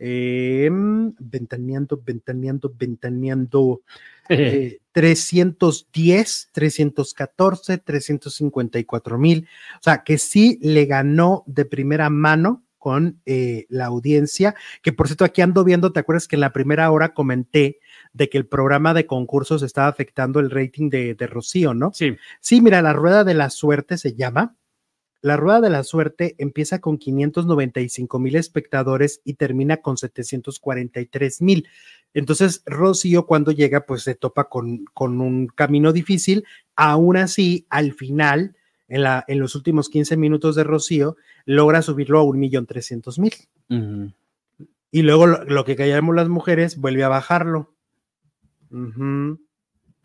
em, 0.00 1.12
Ventaneando, 1.20 2.02
Ventaneando, 2.04 2.74
Ventaneando, 2.76 3.82
eh, 4.28 4.80
310, 4.90 6.48
314, 6.52 7.78
354 7.78 9.18
mil. 9.18 9.46
O 9.76 9.82
sea, 9.82 10.02
que 10.02 10.18
sí 10.18 10.58
le 10.62 10.86
ganó 10.86 11.44
de 11.46 11.64
primera 11.64 12.10
mano 12.10 12.64
con 12.78 13.20
eh, 13.26 13.66
la 13.68 13.86
audiencia, 13.86 14.56
que 14.82 14.92
por 14.92 15.06
cierto 15.06 15.24
aquí 15.24 15.40
ando 15.40 15.62
viendo, 15.62 15.92
¿te 15.92 16.00
acuerdas 16.00 16.26
que 16.26 16.34
en 16.34 16.40
la 16.40 16.52
primera 16.52 16.90
hora 16.90 17.14
comenté 17.14 17.78
de 18.12 18.28
que 18.28 18.38
el 18.38 18.46
programa 18.46 18.94
de 18.94 19.06
concursos 19.06 19.62
estaba 19.62 19.88
afectando 19.88 20.40
el 20.40 20.50
rating 20.50 20.90
de, 20.90 21.14
de 21.14 21.26
Rocío, 21.26 21.74
¿no? 21.74 21.92
Sí. 21.94 22.16
Sí, 22.40 22.60
mira, 22.60 22.82
la 22.82 22.92
rueda 22.92 23.24
de 23.24 23.34
la 23.34 23.50
suerte 23.50 23.96
se 23.96 24.14
llama. 24.14 24.56
La 25.22 25.36
rueda 25.36 25.60
de 25.60 25.70
la 25.70 25.84
suerte 25.84 26.34
empieza 26.38 26.80
con 26.80 26.98
595 26.98 28.18
mil 28.18 28.34
espectadores 28.34 29.20
y 29.24 29.34
termina 29.34 29.76
con 29.78 29.96
743 29.96 31.42
mil. 31.42 31.68
Entonces, 32.12 32.62
Rocío 32.66 33.24
cuando 33.24 33.52
llega, 33.52 33.86
pues 33.86 34.02
se 34.02 34.14
topa 34.14 34.48
con, 34.48 34.84
con 34.92 35.20
un 35.20 35.46
camino 35.46 35.92
difícil. 35.92 36.44
Aún 36.74 37.16
así, 37.16 37.66
al 37.70 37.92
final, 37.94 38.56
en, 38.88 39.02
la, 39.04 39.24
en 39.28 39.38
los 39.38 39.54
últimos 39.54 39.88
15 39.88 40.16
minutos 40.16 40.56
de 40.56 40.64
Rocío, 40.64 41.16
logra 41.46 41.82
subirlo 41.82 42.18
a 42.18 42.24
un 42.24 42.38
millón 42.40 42.66
trescientos 42.66 43.18
mil. 43.18 43.32
Ujú. 43.70 44.12
Y 44.90 45.02
luego 45.02 45.26
lo, 45.26 45.44
lo 45.44 45.64
que 45.64 45.76
callamos 45.76 46.14
las 46.16 46.28
mujeres 46.28 46.76
vuelve 46.76 47.04
a 47.04 47.08
bajarlo. 47.08 47.72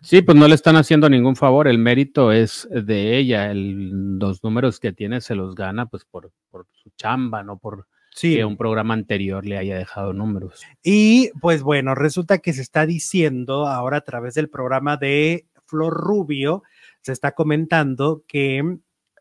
Sí, 0.01 0.21
pues 0.21 0.37
no 0.37 0.47
le 0.47 0.55
están 0.55 0.75
haciendo 0.75 1.09
ningún 1.09 1.35
favor, 1.35 1.67
el 1.67 1.79
mérito 1.79 2.31
es 2.31 2.67
de 2.71 3.17
ella, 3.17 3.49
el- 3.51 4.17
los 4.19 4.43
números 4.43 4.79
que 4.79 4.93
tiene 4.93 5.21
se 5.21 5.33
los 5.35 5.55
gana 5.55 5.87
pues 5.87 6.05
por, 6.05 6.31
por 6.51 6.67
su 6.71 6.91
chamba, 6.95 7.43
no 7.43 7.57
por 7.57 7.87
Sí. 8.11 8.35
que 8.35 8.45
un 8.45 8.57
programa 8.57 8.93
anterior 8.93 9.45
le 9.45 9.57
haya 9.57 9.77
dejado 9.77 10.13
números. 10.13 10.61
Y 10.83 11.29
pues 11.41 11.61
bueno, 11.61 11.93
resulta 11.95 12.37
que 12.39 12.53
se 12.53 12.61
está 12.61 12.85
diciendo 12.85 13.67
ahora 13.67 13.97
a 13.97 14.01
través 14.01 14.33
del 14.35 14.49
programa 14.49 14.97
de 14.97 15.45
Flor 15.65 15.93
Rubio, 15.93 16.63
se 17.01 17.11
está 17.11 17.33
comentando 17.33 18.23
que 18.27 18.77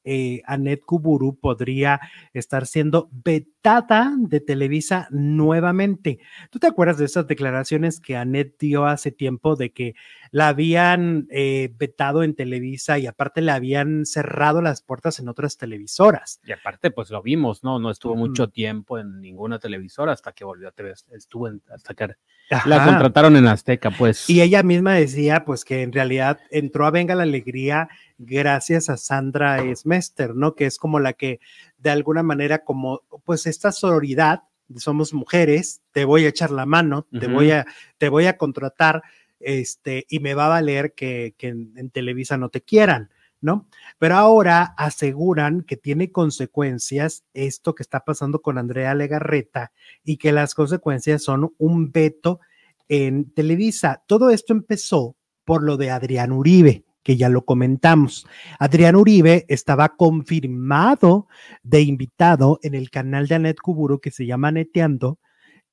eh, 0.07 0.41
Anet 0.47 0.83
Kuburu 0.85 1.37
podría 1.39 2.01
estar 2.33 2.67
siendo 2.67 3.11
vetada 3.13 4.15
de 4.17 4.41
Televisa 4.41 5.09
nuevamente. 5.11 6.21
¿Tú 6.51 6.61
te 6.61 6.69
acuerdas 6.69 6.99
de 6.99 7.07
esas 7.07 7.27
declaraciones 7.27 8.01
que 8.01 8.17
Anet 8.17 8.57
dio 8.59 8.87
hace 8.87 9.11
tiempo 9.11 9.57
de 9.57 9.73
que 9.73 9.95
la 10.31 10.49
habían 10.49 11.27
eh, 11.31 11.75
vetado 11.77 12.23
en 12.23 12.35
Televisa 12.35 12.99
y 12.99 13.07
aparte 13.07 13.43
le 13.43 13.51
habían 13.51 14.07
cerrado 14.07 14.63
las 14.63 14.81
puertas 14.81 15.19
en 15.19 15.29
otras 15.29 15.59
televisoras? 15.59 16.41
Y 16.45 16.53
aparte, 16.53 16.93
pues 16.93 17.11
lo 17.11 17.21
vimos, 17.21 17.65
¿no? 17.65 17.79
No 17.81 17.91
estuvo 17.91 18.15
mucho 18.15 18.49
tiempo 18.49 18.99
en 18.99 19.21
ninguna 19.21 19.59
televisora 19.59 20.13
hasta 20.13 20.33
que 20.33 20.45
volvió 20.45 20.69
a 20.69 20.73
TV, 20.73 20.95
estuvo 21.11 21.49
en, 21.49 21.61
hasta 21.69 21.95
que 21.95 22.15
la 22.65 22.85
contrataron 22.85 23.37
en 23.37 23.47
Azteca, 23.47 23.91
pues. 23.91 24.29
Y 24.31 24.41
ella 24.41 24.63
misma 24.63 24.95
decía, 24.95 25.45
pues, 25.45 25.65
que 25.65 25.83
en 25.83 25.93
realidad 25.93 26.39
entró 26.51 26.87
a 26.87 26.91
Venga 26.91 27.15
la 27.15 27.25
Alegría 27.25 27.89
gracias 28.19 28.89
a 28.89 28.97
Sandra 28.97 29.63
Smester, 29.75 30.35
¿no? 30.35 30.55
Que 30.55 30.67
es 30.67 30.79
como 30.79 31.01
la 31.01 31.13
que, 31.13 31.41
de 31.79 31.91
alguna 31.91 32.23
manera, 32.23 32.65
como, 32.65 33.03
pues, 33.25 33.47
esta 33.47 33.73
sororidad, 33.73 34.43
somos 34.77 35.15
mujeres, 35.15 35.83
te 35.93 36.05
voy 36.05 36.25
a 36.25 36.29
echar 36.29 36.51
la 36.51 36.67
mano, 36.67 37.07
te 37.21 37.29
voy 37.29 37.53
a, 37.53 37.67
te 37.99 38.09
voy 38.09 38.27
a 38.27 38.37
contratar, 38.37 39.03
este, 39.39 40.07
y 40.09 40.21
me 40.21 40.35
va 40.35 40.47
a 40.47 40.51
valer 40.51 40.93
que, 40.95 41.35
que 41.39 41.49
en, 41.49 41.73
en 41.77 41.91
Televisa 41.91 42.37
no 42.37 42.49
te 42.49 42.63
quieran, 42.63 43.11
¿no? 43.47 43.69
Pero 43.99 44.17
ahora 44.17 44.75
aseguran 44.77 45.63
que 45.63 45.77
tiene 45.77 46.13
consecuencias 46.13 47.25
esto 47.33 47.75
que 47.75 47.85
está 47.85 48.01
pasando 48.01 48.43
con 48.43 48.59
Andrea 48.59 48.95
Legarreta 48.95 49.73
y 50.05 50.19
que 50.19 50.33
las 50.33 50.55
consecuencias 50.55 51.23
son 51.23 51.55
un 51.57 51.93
veto 51.93 52.41
en 52.89 53.33
Televisa. 53.33 54.03
Todo 54.07 54.31
esto 54.31 54.53
empezó 54.53 55.17
por 55.45 55.63
lo 55.63 55.77
de 55.77 55.93
Adrián 55.93 56.33
Uribe, 56.33 56.85
que 57.05 57.17
ya 57.17 57.29
lo 57.29 57.45
comentamos. 57.45 58.27
Adrián 58.59 58.97
Uribe 58.97 59.47
estaba 59.49 59.91
confirmado 59.91 61.29
de 61.63 61.83
invitado 61.83 62.59
en 62.63 62.75
el 62.75 62.91
canal 62.91 63.29
de 63.29 63.37
Anet 63.37 63.59
Kuburu 63.59 64.01
que 64.01 64.11
se 64.11 64.27
llama 64.27 64.51
Neteando 64.51 65.21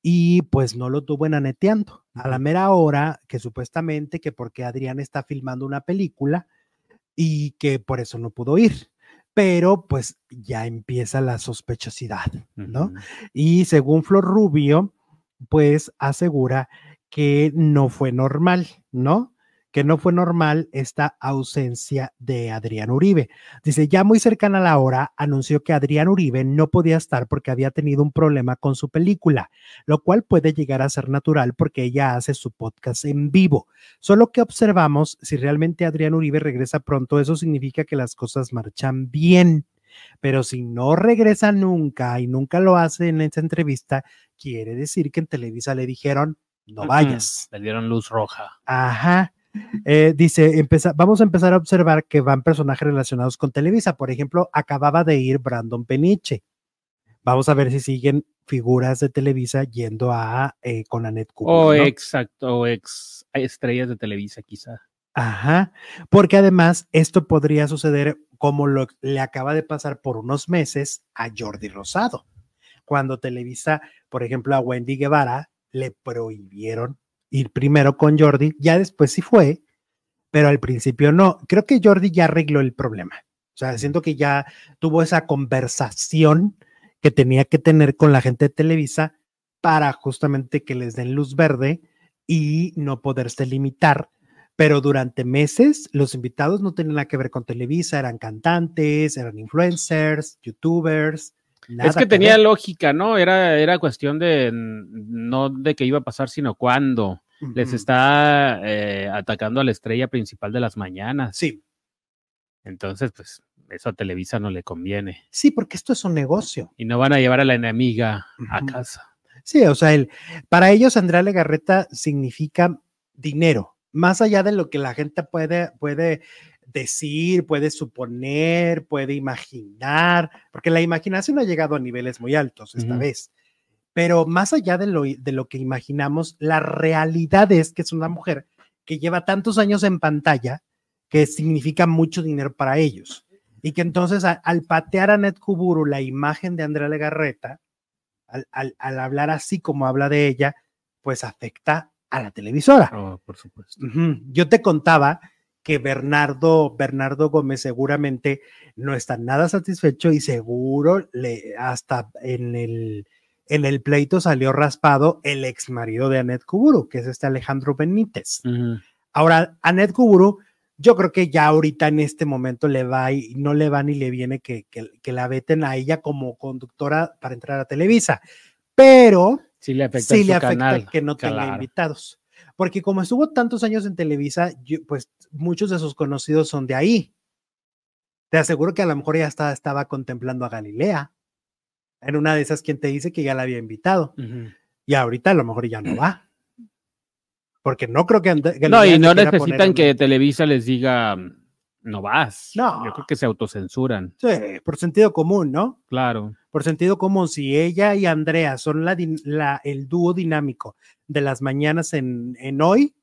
y 0.00 0.42
pues 0.42 0.76
no 0.76 0.90
lo 0.90 1.02
tuvo 1.02 1.26
en 1.26 1.34
Aneteando. 1.34 2.04
A 2.14 2.28
la 2.28 2.38
mera 2.38 2.70
hora 2.70 3.20
que 3.26 3.40
supuestamente 3.40 4.20
que 4.20 4.30
porque 4.30 4.62
Adrián 4.62 5.00
está 5.00 5.24
filmando 5.24 5.66
una 5.66 5.80
película 5.80 6.46
y 7.16 7.52
que 7.52 7.78
por 7.78 8.00
eso 8.00 8.18
no 8.18 8.30
pudo 8.30 8.58
ir. 8.58 8.90
Pero 9.34 9.86
pues 9.88 10.18
ya 10.30 10.66
empieza 10.66 11.20
la 11.20 11.38
sospechosidad, 11.38 12.32
¿no? 12.54 12.92
Y 13.32 13.64
según 13.64 14.04
Flor 14.04 14.24
Rubio, 14.24 14.94
pues 15.48 15.92
asegura 15.98 16.68
que 17.10 17.52
no 17.54 17.88
fue 17.88 18.12
normal, 18.12 18.68
¿no? 18.92 19.33
Que 19.74 19.82
no 19.82 19.98
fue 19.98 20.12
normal 20.12 20.68
esta 20.70 21.16
ausencia 21.18 22.12
de 22.20 22.52
Adrián 22.52 22.90
Uribe. 22.90 23.28
Dice, 23.64 23.88
ya 23.88 24.04
muy 24.04 24.20
cercana 24.20 24.58
a 24.58 24.60
la 24.60 24.78
hora, 24.78 25.12
anunció 25.16 25.64
que 25.64 25.72
Adrián 25.72 26.06
Uribe 26.06 26.44
no 26.44 26.68
podía 26.68 26.96
estar 26.96 27.26
porque 27.26 27.50
había 27.50 27.72
tenido 27.72 28.00
un 28.00 28.12
problema 28.12 28.54
con 28.54 28.76
su 28.76 28.88
película, 28.88 29.50
lo 29.84 29.98
cual 29.98 30.22
puede 30.22 30.52
llegar 30.52 30.80
a 30.80 30.88
ser 30.88 31.08
natural 31.08 31.54
porque 31.54 31.82
ella 31.82 32.14
hace 32.14 32.34
su 32.34 32.52
podcast 32.52 33.04
en 33.04 33.32
vivo. 33.32 33.66
Solo 33.98 34.30
que 34.30 34.42
observamos 34.42 35.18
si 35.20 35.36
realmente 35.36 35.84
Adrián 35.84 36.14
Uribe 36.14 36.38
regresa 36.38 36.78
pronto, 36.78 37.18
eso 37.18 37.34
significa 37.34 37.82
que 37.82 37.96
las 37.96 38.14
cosas 38.14 38.52
marchan 38.52 39.10
bien. 39.10 39.66
Pero 40.20 40.44
si 40.44 40.62
no 40.62 40.94
regresa 40.94 41.50
nunca 41.50 42.20
y 42.20 42.28
nunca 42.28 42.60
lo 42.60 42.76
hace 42.76 43.08
en 43.08 43.20
esta 43.22 43.40
entrevista, 43.40 44.04
quiere 44.40 44.76
decir 44.76 45.10
que 45.10 45.18
en 45.18 45.26
Televisa 45.26 45.74
le 45.74 45.84
dijeron, 45.84 46.38
no 46.64 46.86
vayas. 46.86 47.48
Le 47.50 47.58
dieron 47.58 47.88
luz 47.88 48.08
roja. 48.08 48.60
Ajá. 48.66 49.32
Eh, 49.84 50.14
dice, 50.16 50.58
empeza- 50.58 50.92
vamos 50.96 51.20
a 51.20 51.24
empezar 51.24 51.52
a 51.52 51.56
observar 51.56 52.04
que 52.04 52.20
van 52.20 52.42
personajes 52.42 52.86
relacionados 52.86 53.36
con 53.36 53.52
Televisa. 53.52 53.96
Por 53.96 54.10
ejemplo, 54.10 54.48
acababa 54.52 55.04
de 55.04 55.16
ir 55.18 55.38
Brandon 55.38 55.84
Peniche. 55.84 56.42
Vamos 57.22 57.48
a 57.48 57.54
ver 57.54 57.70
si 57.70 57.80
siguen 57.80 58.26
figuras 58.46 59.00
de 59.00 59.08
Televisa 59.08 59.64
yendo 59.64 60.12
a 60.12 60.56
eh, 60.62 60.84
con 60.88 61.06
Anet 61.06 61.32
Kuburu, 61.32 61.56
O 61.56 61.74
¿no? 61.74 61.84
exacto, 61.84 62.58
o 62.58 62.66
ex 62.66 63.24
estrellas 63.32 63.88
de 63.88 63.96
Televisa, 63.96 64.42
quizá. 64.42 64.82
Ajá, 65.14 65.72
porque 66.10 66.36
además 66.36 66.88
esto 66.92 67.26
podría 67.28 67.68
suceder 67.68 68.18
como 68.36 68.66
lo, 68.66 68.88
le 69.00 69.20
acaba 69.20 69.54
de 69.54 69.62
pasar 69.62 70.00
por 70.02 70.16
unos 70.18 70.48
meses 70.48 71.04
a 71.14 71.30
Jordi 71.34 71.68
Rosado, 71.68 72.26
cuando 72.84 73.20
Televisa, 73.20 73.80
por 74.10 74.22
ejemplo, 74.24 74.54
a 74.56 74.60
Wendy 74.60 74.96
Guevara 74.96 75.50
le 75.70 75.92
prohibieron 75.92 76.98
ir 77.34 77.50
primero 77.50 77.96
con 77.96 78.16
Jordi, 78.16 78.54
ya 78.60 78.78
después 78.78 79.10
sí 79.10 79.20
fue, 79.20 79.62
pero 80.30 80.48
al 80.48 80.60
principio 80.60 81.10
no. 81.10 81.38
Creo 81.48 81.66
que 81.66 81.80
Jordi 81.82 82.12
ya 82.12 82.24
arregló 82.24 82.60
el 82.60 82.72
problema. 82.72 83.16
O 83.54 83.56
sea, 83.56 83.76
siento 83.76 84.02
que 84.02 84.14
ya 84.14 84.46
tuvo 84.78 85.02
esa 85.02 85.26
conversación 85.26 86.56
que 87.00 87.10
tenía 87.10 87.44
que 87.44 87.58
tener 87.58 87.96
con 87.96 88.12
la 88.12 88.20
gente 88.20 88.46
de 88.46 88.48
Televisa 88.50 89.14
para 89.60 89.92
justamente 89.92 90.62
que 90.62 90.76
les 90.76 90.94
den 90.94 91.14
luz 91.14 91.34
verde 91.34 91.82
y 92.26 92.72
no 92.76 93.02
poderse 93.02 93.46
limitar. 93.46 94.10
Pero 94.54 94.80
durante 94.80 95.24
meses 95.24 95.88
los 95.92 96.14
invitados 96.14 96.60
no 96.60 96.72
tenían 96.72 96.94
nada 96.94 97.08
que 97.08 97.16
ver 97.16 97.30
con 97.30 97.44
Televisa, 97.44 97.98
eran 97.98 98.18
cantantes, 98.18 99.16
eran 99.16 99.40
influencers, 99.40 100.38
youtubers. 100.40 101.34
es 101.66 101.96
que, 101.96 102.06
tenía 102.06 102.38
lógica, 102.38 102.92
¿no? 102.92 103.18
Era, 103.18 103.58
era 103.58 103.80
cuestión 103.80 104.20
de 104.20 104.52
no 104.52 105.50
de 105.50 105.74
qué 105.74 105.84
iba 105.84 105.98
a 105.98 106.04
pasar, 106.04 106.28
sino 106.28 106.54
cuándo. 106.54 107.23
Les 107.54 107.72
está 107.72 108.60
eh, 108.64 109.08
atacando 109.12 109.60
a 109.60 109.64
la 109.64 109.70
estrella 109.70 110.08
principal 110.08 110.52
de 110.52 110.60
las 110.60 110.76
mañanas. 110.76 111.36
Sí. 111.36 111.62
Entonces, 112.64 113.12
pues 113.14 113.42
eso 113.70 113.88
a 113.88 113.92
Televisa 113.92 114.38
no 114.40 114.50
le 114.50 114.62
conviene. 114.62 115.24
Sí, 115.30 115.50
porque 115.50 115.76
esto 115.76 115.92
es 115.92 116.04
un 116.04 116.14
negocio. 116.14 116.72
Y 116.76 116.84
no 116.84 116.98
van 116.98 117.12
a 117.12 117.18
llevar 117.18 117.40
a 117.40 117.44
la 117.44 117.54
enemiga 117.54 118.26
a 118.50 118.64
casa. 118.64 119.16
Sí, 119.42 119.64
o 119.66 119.74
sea, 119.74 119.92
el, 119.92 120.10
para 120.48 120.70
ellos 120.70 120.96
Andrea 120.96 121.22
Legarreta 121.22 121.86
significa 121.90 122.80
dinero, 123.12 123.76
más 123.92 124.20
allá 124.20 124.42
de 124.42 124.52
lo 124.52 124.70
que 124.70 124.78
la 124.78 124.94
gente 124.94 125.22
puede, 125.22 125.70
puede 125.78 126.22
decir, 126.66 127.44
puede 127.46 127.70
suponer, 127.70 128.86
puede 128.86 129.14
imaginar, 129.14 130.30
porque 130.50 130.70
la 130.70 130.80
imaginación 130.80 131.38
ha 131.38 131.44
llegado 131.44 131.74
a 131.74 131.78
niveles 131.78 132.20
muy 132.20 132.34
altos 132.34 132.74
esta 132.74 132.96
vez. 132.96 133.30
Pero 133.94 134.26
más 134.26 134.52
allá 134.52 134.76
de 134.76 134.86
lo, 134.86 135.04
de 135.04 135.32
lo 135.32 135.48
que 135.48 135.56
imaginamos, 135.56 136.36
la 136.38 136.60
realidad 136.60 137.50
es 137.52 137.72
que 137.72 137.82
es 137.82 137.92
una 137.92 138.08
mujer 138.08 138.46
que 138.84 138.98
lleva 138.98 139.24
tantos 139.24 139.56
años 139.56 139.82
en 139.84 140.00
pantalla 140.00 140.62
que 141.08 141.26
significa 141.26 141.86
mucho 141.86 142.22
dinero 142.22 142.54
para 142.54 142.76
ellos. 142.78 143.24
Y 143.62 143.72
que 143.72 143.82
entonces 143.82 144.24
al 144.24 144.62
patear 144.64 145.10
a 145.10 145.16
Ned 145.16 145.36
Kuburu 145.36 145.86
la 145.86 146.02
imagen 146.02 146.56
de 146.56 146.64
Andrea 146.64 146.88
Legarreta, 146.88 147.60
al, 148.26 148.74
hablar 148.78 149.30
así 149.30 149.60
como 149.60 149.86
habla 149.86 150.08
de 150.08 150.26
ella, 150.26 150.56
pues 151.00 151.24
afecta 151.24 151.92
a 152.10 152.20
la 152.20 152.30
televisora. 152.32 152.90
Oh, 152.92 153.20
por 153.24 153.36
supuesto. 153.36 153.80
Yo 154.26 154.48
te 154.48 154.60
contaba 154.60 155.20
que 155.62 155.78
Bernardo, 155.78 156.76
Bernardo 156.76 157.30
Gómez 157.30 157.62
seguramente 157.62 158.42
no 158.76 158.94
está 158.94 159.16
nada 159.16 159.48
satisfecho 159.48 160.12
y 160.12 160.20
seguro 160.20 161.08
le, 161.12 161.54
hasta 161.56 162.10
en 162.20 162.56
el, 162.56 163.06
en 163.46 163.64
el 163.64 163.82
pleito 163.82 164.20
salió 164.20 164.52
raspado 164.52 165.20
el 165.22 165.44
ex 165.44 165.70
marido 165.70 166.08
de 166.08 166.18
Anet 166.18 166.44
Kuburu, 166.44 166.88
que 166.88 166.98
es 166.98 167.06
este 167.06 167.26
Alejandro 167.26 167.74
Benítez. 167.74 168.42
Ahora, 169.12 169.58
Anet 169.62 169.92
Kuburu, 169.92 170.38
yo 170.76 170.96
creo 170.96 171.12
que 171.12 171.28
ya 171.28 171.46
ahorita 171.46 171.88
en 171.88 172.00
este 172.00 172.24
momento 172.24 172.68
le 172.68 172.84
va 172.84 173.12
y 173.12 173.34
no 173.36 173.54
le 173.54 173.68
va 173.68 173.82
ni 173.82 173.94
le 173.94 174.10
viene 174.10 174.40
que, 174.40 174.66
que, 174.70 175.12
la 175.12 175.28
veten 175.28 175.62
a 175.62 175.76
ella 175.76 176.00
como 176.00 176.36
conductora 176.36 177.16
para 177.20 177.34
entrar 177.34 177.60
a 177.60 177.66
Televisa, 177.66 178.20
pero 178.74 179.40
sí 179.60 179.74
le 179.74 179.84
afecta, 179.84 180.14
sí 180.14 180.24
le 180.24 180.34
afecta 180.34 180.86
que 180.86 181.02
no 181.02 181.16
tenga 181.16 181.46
invitados. 181.46 182.20
Porque 182.56 182.82
como 182.82 183.02
estuvo 183.02 183.30
tantos 183.30 183.62
años 183.62 183.86
en 183.86 183.94
Televisa, 183.94 184.50
pues 184.88 185.10
muchos 185.30 185.70
de 185.70 185.78
sus 185.78 185.94
conocidos 185.94 186.48
son 186.48 186.66
de 186.66 186.74
ahí. 186.74 187.14
Te 188.30 188.38
aseguro 188.38 188.74
que 188.74 188.82
a 188.82 188.86
lo 188.86 188.96
mejor 188.96 189.16
ya 189.16 189.28
estaba 189.28 189.84
contemplando 189.84 190.44
a 190.44 190.48
Galilea 190.48 191.13
en 192.06 192.16
una 192.16 192.34
de 192.34 192.42
esas 192.42 192.62
quien 192.62 192.78
te 192.78 192.88
dice 192.88 193.12
que 193.12 193.22
ya 193.22 193.34
la 193.34 193.42
había 193.42 193.58
invitado. 193.58 194.14
Y 194.86 194.94
ahorita 194.94 195.30
a 195.30 195.34
lo 195.34 195.44
mejor 195.44 195.68
ya 195.68 195.80
no 195.80 195.96
va. 195.96 196.28
Porque 197.62 197.88
no 197.88 198.04
creo 198.06 198.20
que... 198.20 198.34
no, 198.68 198.84
y 198.84 198.98
no 198.98 199.14
necesitan 199.14 199.72
que 199.72 199.94
Televisa 199.94 200.44
les 200.44 200.66
diga, 200.66 201.16
no 201.80 202.02
vas. 202.02 202.52
No. 202.54 202.84
Yo 202.84 202.92
creo 202.92 203.06
que 203.06 203.16
se 203.16 203.24
autocensuran. 203.24 204.14
Sí, 204.18 204.28
por 204.62 204.76
sentido 204.76 205.12
común, 205.12 205.50
¿no? 205.50 205.82
Claro. 205.86 206.34
Por 206.50 206.62
sentido 206.62 206.98
común, 206.98 207.28
si 207.28 207.56
ella 207.56 207.94
y 207.94 208.04
Andrea 208.04 208.58
son 208.58 208.84
la, 208.84 208.96
la 209.24 209.60
el 209.64 209.88
dúo 209.88 210.12
dinámico 210.12 210.76
de 211.06 211.22
las 211.22 211.40
mañanas 211.40 211.94
en, 211.94 212.36
en 212.38 212.60
hoy, 212.60 212.94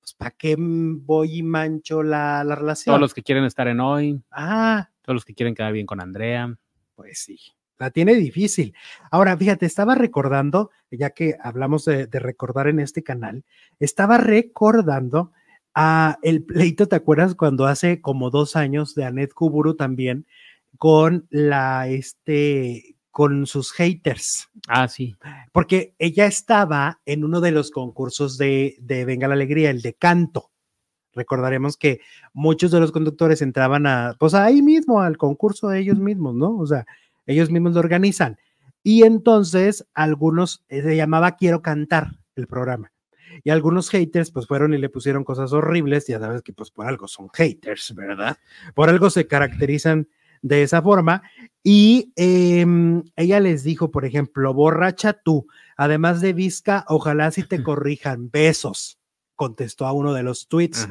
pues 0.00 0.14
¿para 0.14 0.30
qué 0.30 0.56
voy 0.58 1.38
y 1.38 1.42
mancho 1.42 2.02
la, 2.02 2.42
la 2.44 2.54
relación? 2.54 2.92
Todos 2.92 3.00
los 3.00 3.14
que 3.14 3.22
quieren 3.22 3.44
estar 3.44 3.68
en 3.68 3.80
hoy. 3.80 4.22
Ah. 4.30 4.88
Todos 5.02 5.16
los 5.16 5.24
que 5.26 5.34
quieren 5.34 5.54
quedar 5.54 5.72
bien 5.72 5.86
con 5.86 6.00
Andrea. 6.00 6.58
Pues 6.94 7.18
sí 7.18 7.38
la 7.78 7.90
tiene 7.90 8.14
difícil. 8.14 8.74
Ahora, 9.10 9.36
fíjate, 9.36 9.66
estaba 9.66 9.94
recordando, 9.94 10.70
ya 10.90 11.10
que 11.10 11.36
hablamos 11.42 11.84
de, 11.84 12.06
recordar 12.06 12.68
en 12.68 12.80
este 12.80 13.02
canal, 13.02 13.44
estaba 13.78 14.18
recordando 14.18 15.32
a 15.74 16.18
el 16.22 16.42
pleito, 16.42 16.88
¿te 16.88 16.96
acuerdas 16.96 17.34
cuando 17.34 17.66
hace 17.66 18.00
como 18.00 18.30
dos 18.30 18.56
años 18.56 18.94
de 18.94 19.04
Anet 19.04 19.32
Kuburu 19.32 19.74
también 19.74 20.26
con 20.76 21.26
la, 21.30 21.88
este, 21.88 22.96
con 23.10 23.46
sus 23.46 23.72
haters? 23.72 24.48
Ah, 24.66 24.88
sí. 24.88 25.16
Porque 25.52 25.94
ella 25.98 26.26
estaba 26.26 27.00
en 27.06 27.24
uno 27.24 27.40
de 27.40 27.52
los 27.52 27.70
concursos 27.70 28.38
de, 28.38 28.76
de 28.80 29.04
Venga 29.04 29.28
la 29.28 29.34
Alegría, 29.34 29.70
el 29.70 29.82
de 29.82 29.94
canto. 29.94 30.50
Recordaremos 31.14 31.76
que 31.76 32.00
muchos 32.32 32.70
de 32.70 32.80
los 32.80 32.92
conductores 32.92 33.42
entraban 33.42 33.86
a, 33.86 34.16
pues 34.18 34.34
ahí 34.34 34.62
mismo, 34.62 35.00
al 35.00 35.16
concurso 35.16 35.68
de 35.68 35.80
ellos 35.80 35.98
mismos, 35.98 36.34
¿no? 36.34 36.56
O 36.56 36.66
sea, 36.66 36.86
ellos 37.28 37.50
mismos 37.50 37.74
lo 37.74 37.80
organizan. 37.80 38.38
Y 38.82 39.04
entonces 39.04 39.86
algunos, 39.94 40.64
eh, 40.68 40.82
se 40.82 40.96
llamaba 40.96 41.36
Quiero 41.36 41.62
Cantar 41.62 42.18
el 42.34 42.46
programa. 42.46 42.92
Y 43.44 43.50
algunos 43.50 43.90
haters 43.90 44.30
pues 44.30 44.46
fueron 44.46 44.74
y 44.74 44.78
le 44.78 44.88
pusieron 44.88 45.22
cosas 45.22 45.52
horribles, 45.52 46.06
ya 46.06 46.18
sabes 46.18 46.42
que 46.42 46.52
pues 46.52 46.70
por 46.70 46.86
algo 46.86 47.06
son 47.06 47.28
haters, 47.32 47.94
¿verdad? 47.94 48.38
Por 48.74 48.88
algo 48.88 49.10
se 49.10 49.26
caracterizan 49.26 50.08
de 50.42 50.62
esa 50.62 50.82
forma. 50.82 51.22
Y 51.62 52.12
em, 52.16 53.02
ella 53.16 53.40
les 53.40 53.62
dijo, 53.62 53.90
por 53.90 54.04
ejemplo, 54.04 54.54
borracha 54.54 55.12
tú, 55.12 55.46
además 55.76 56.20
de 56.20 56.32
Vizca, 56.32 56.84
ojalá 56.88 57.30
si 57.30 57.42
te 57.42 57.62
corrijan, 57.62 58.30
besos, 58.30 58.98
contestó 59.36 59.86
a 59.86 59.92
uno 59.92 60.14
de 60.14 60.22
los 60.22 60.48
tweets. 60.48 60.88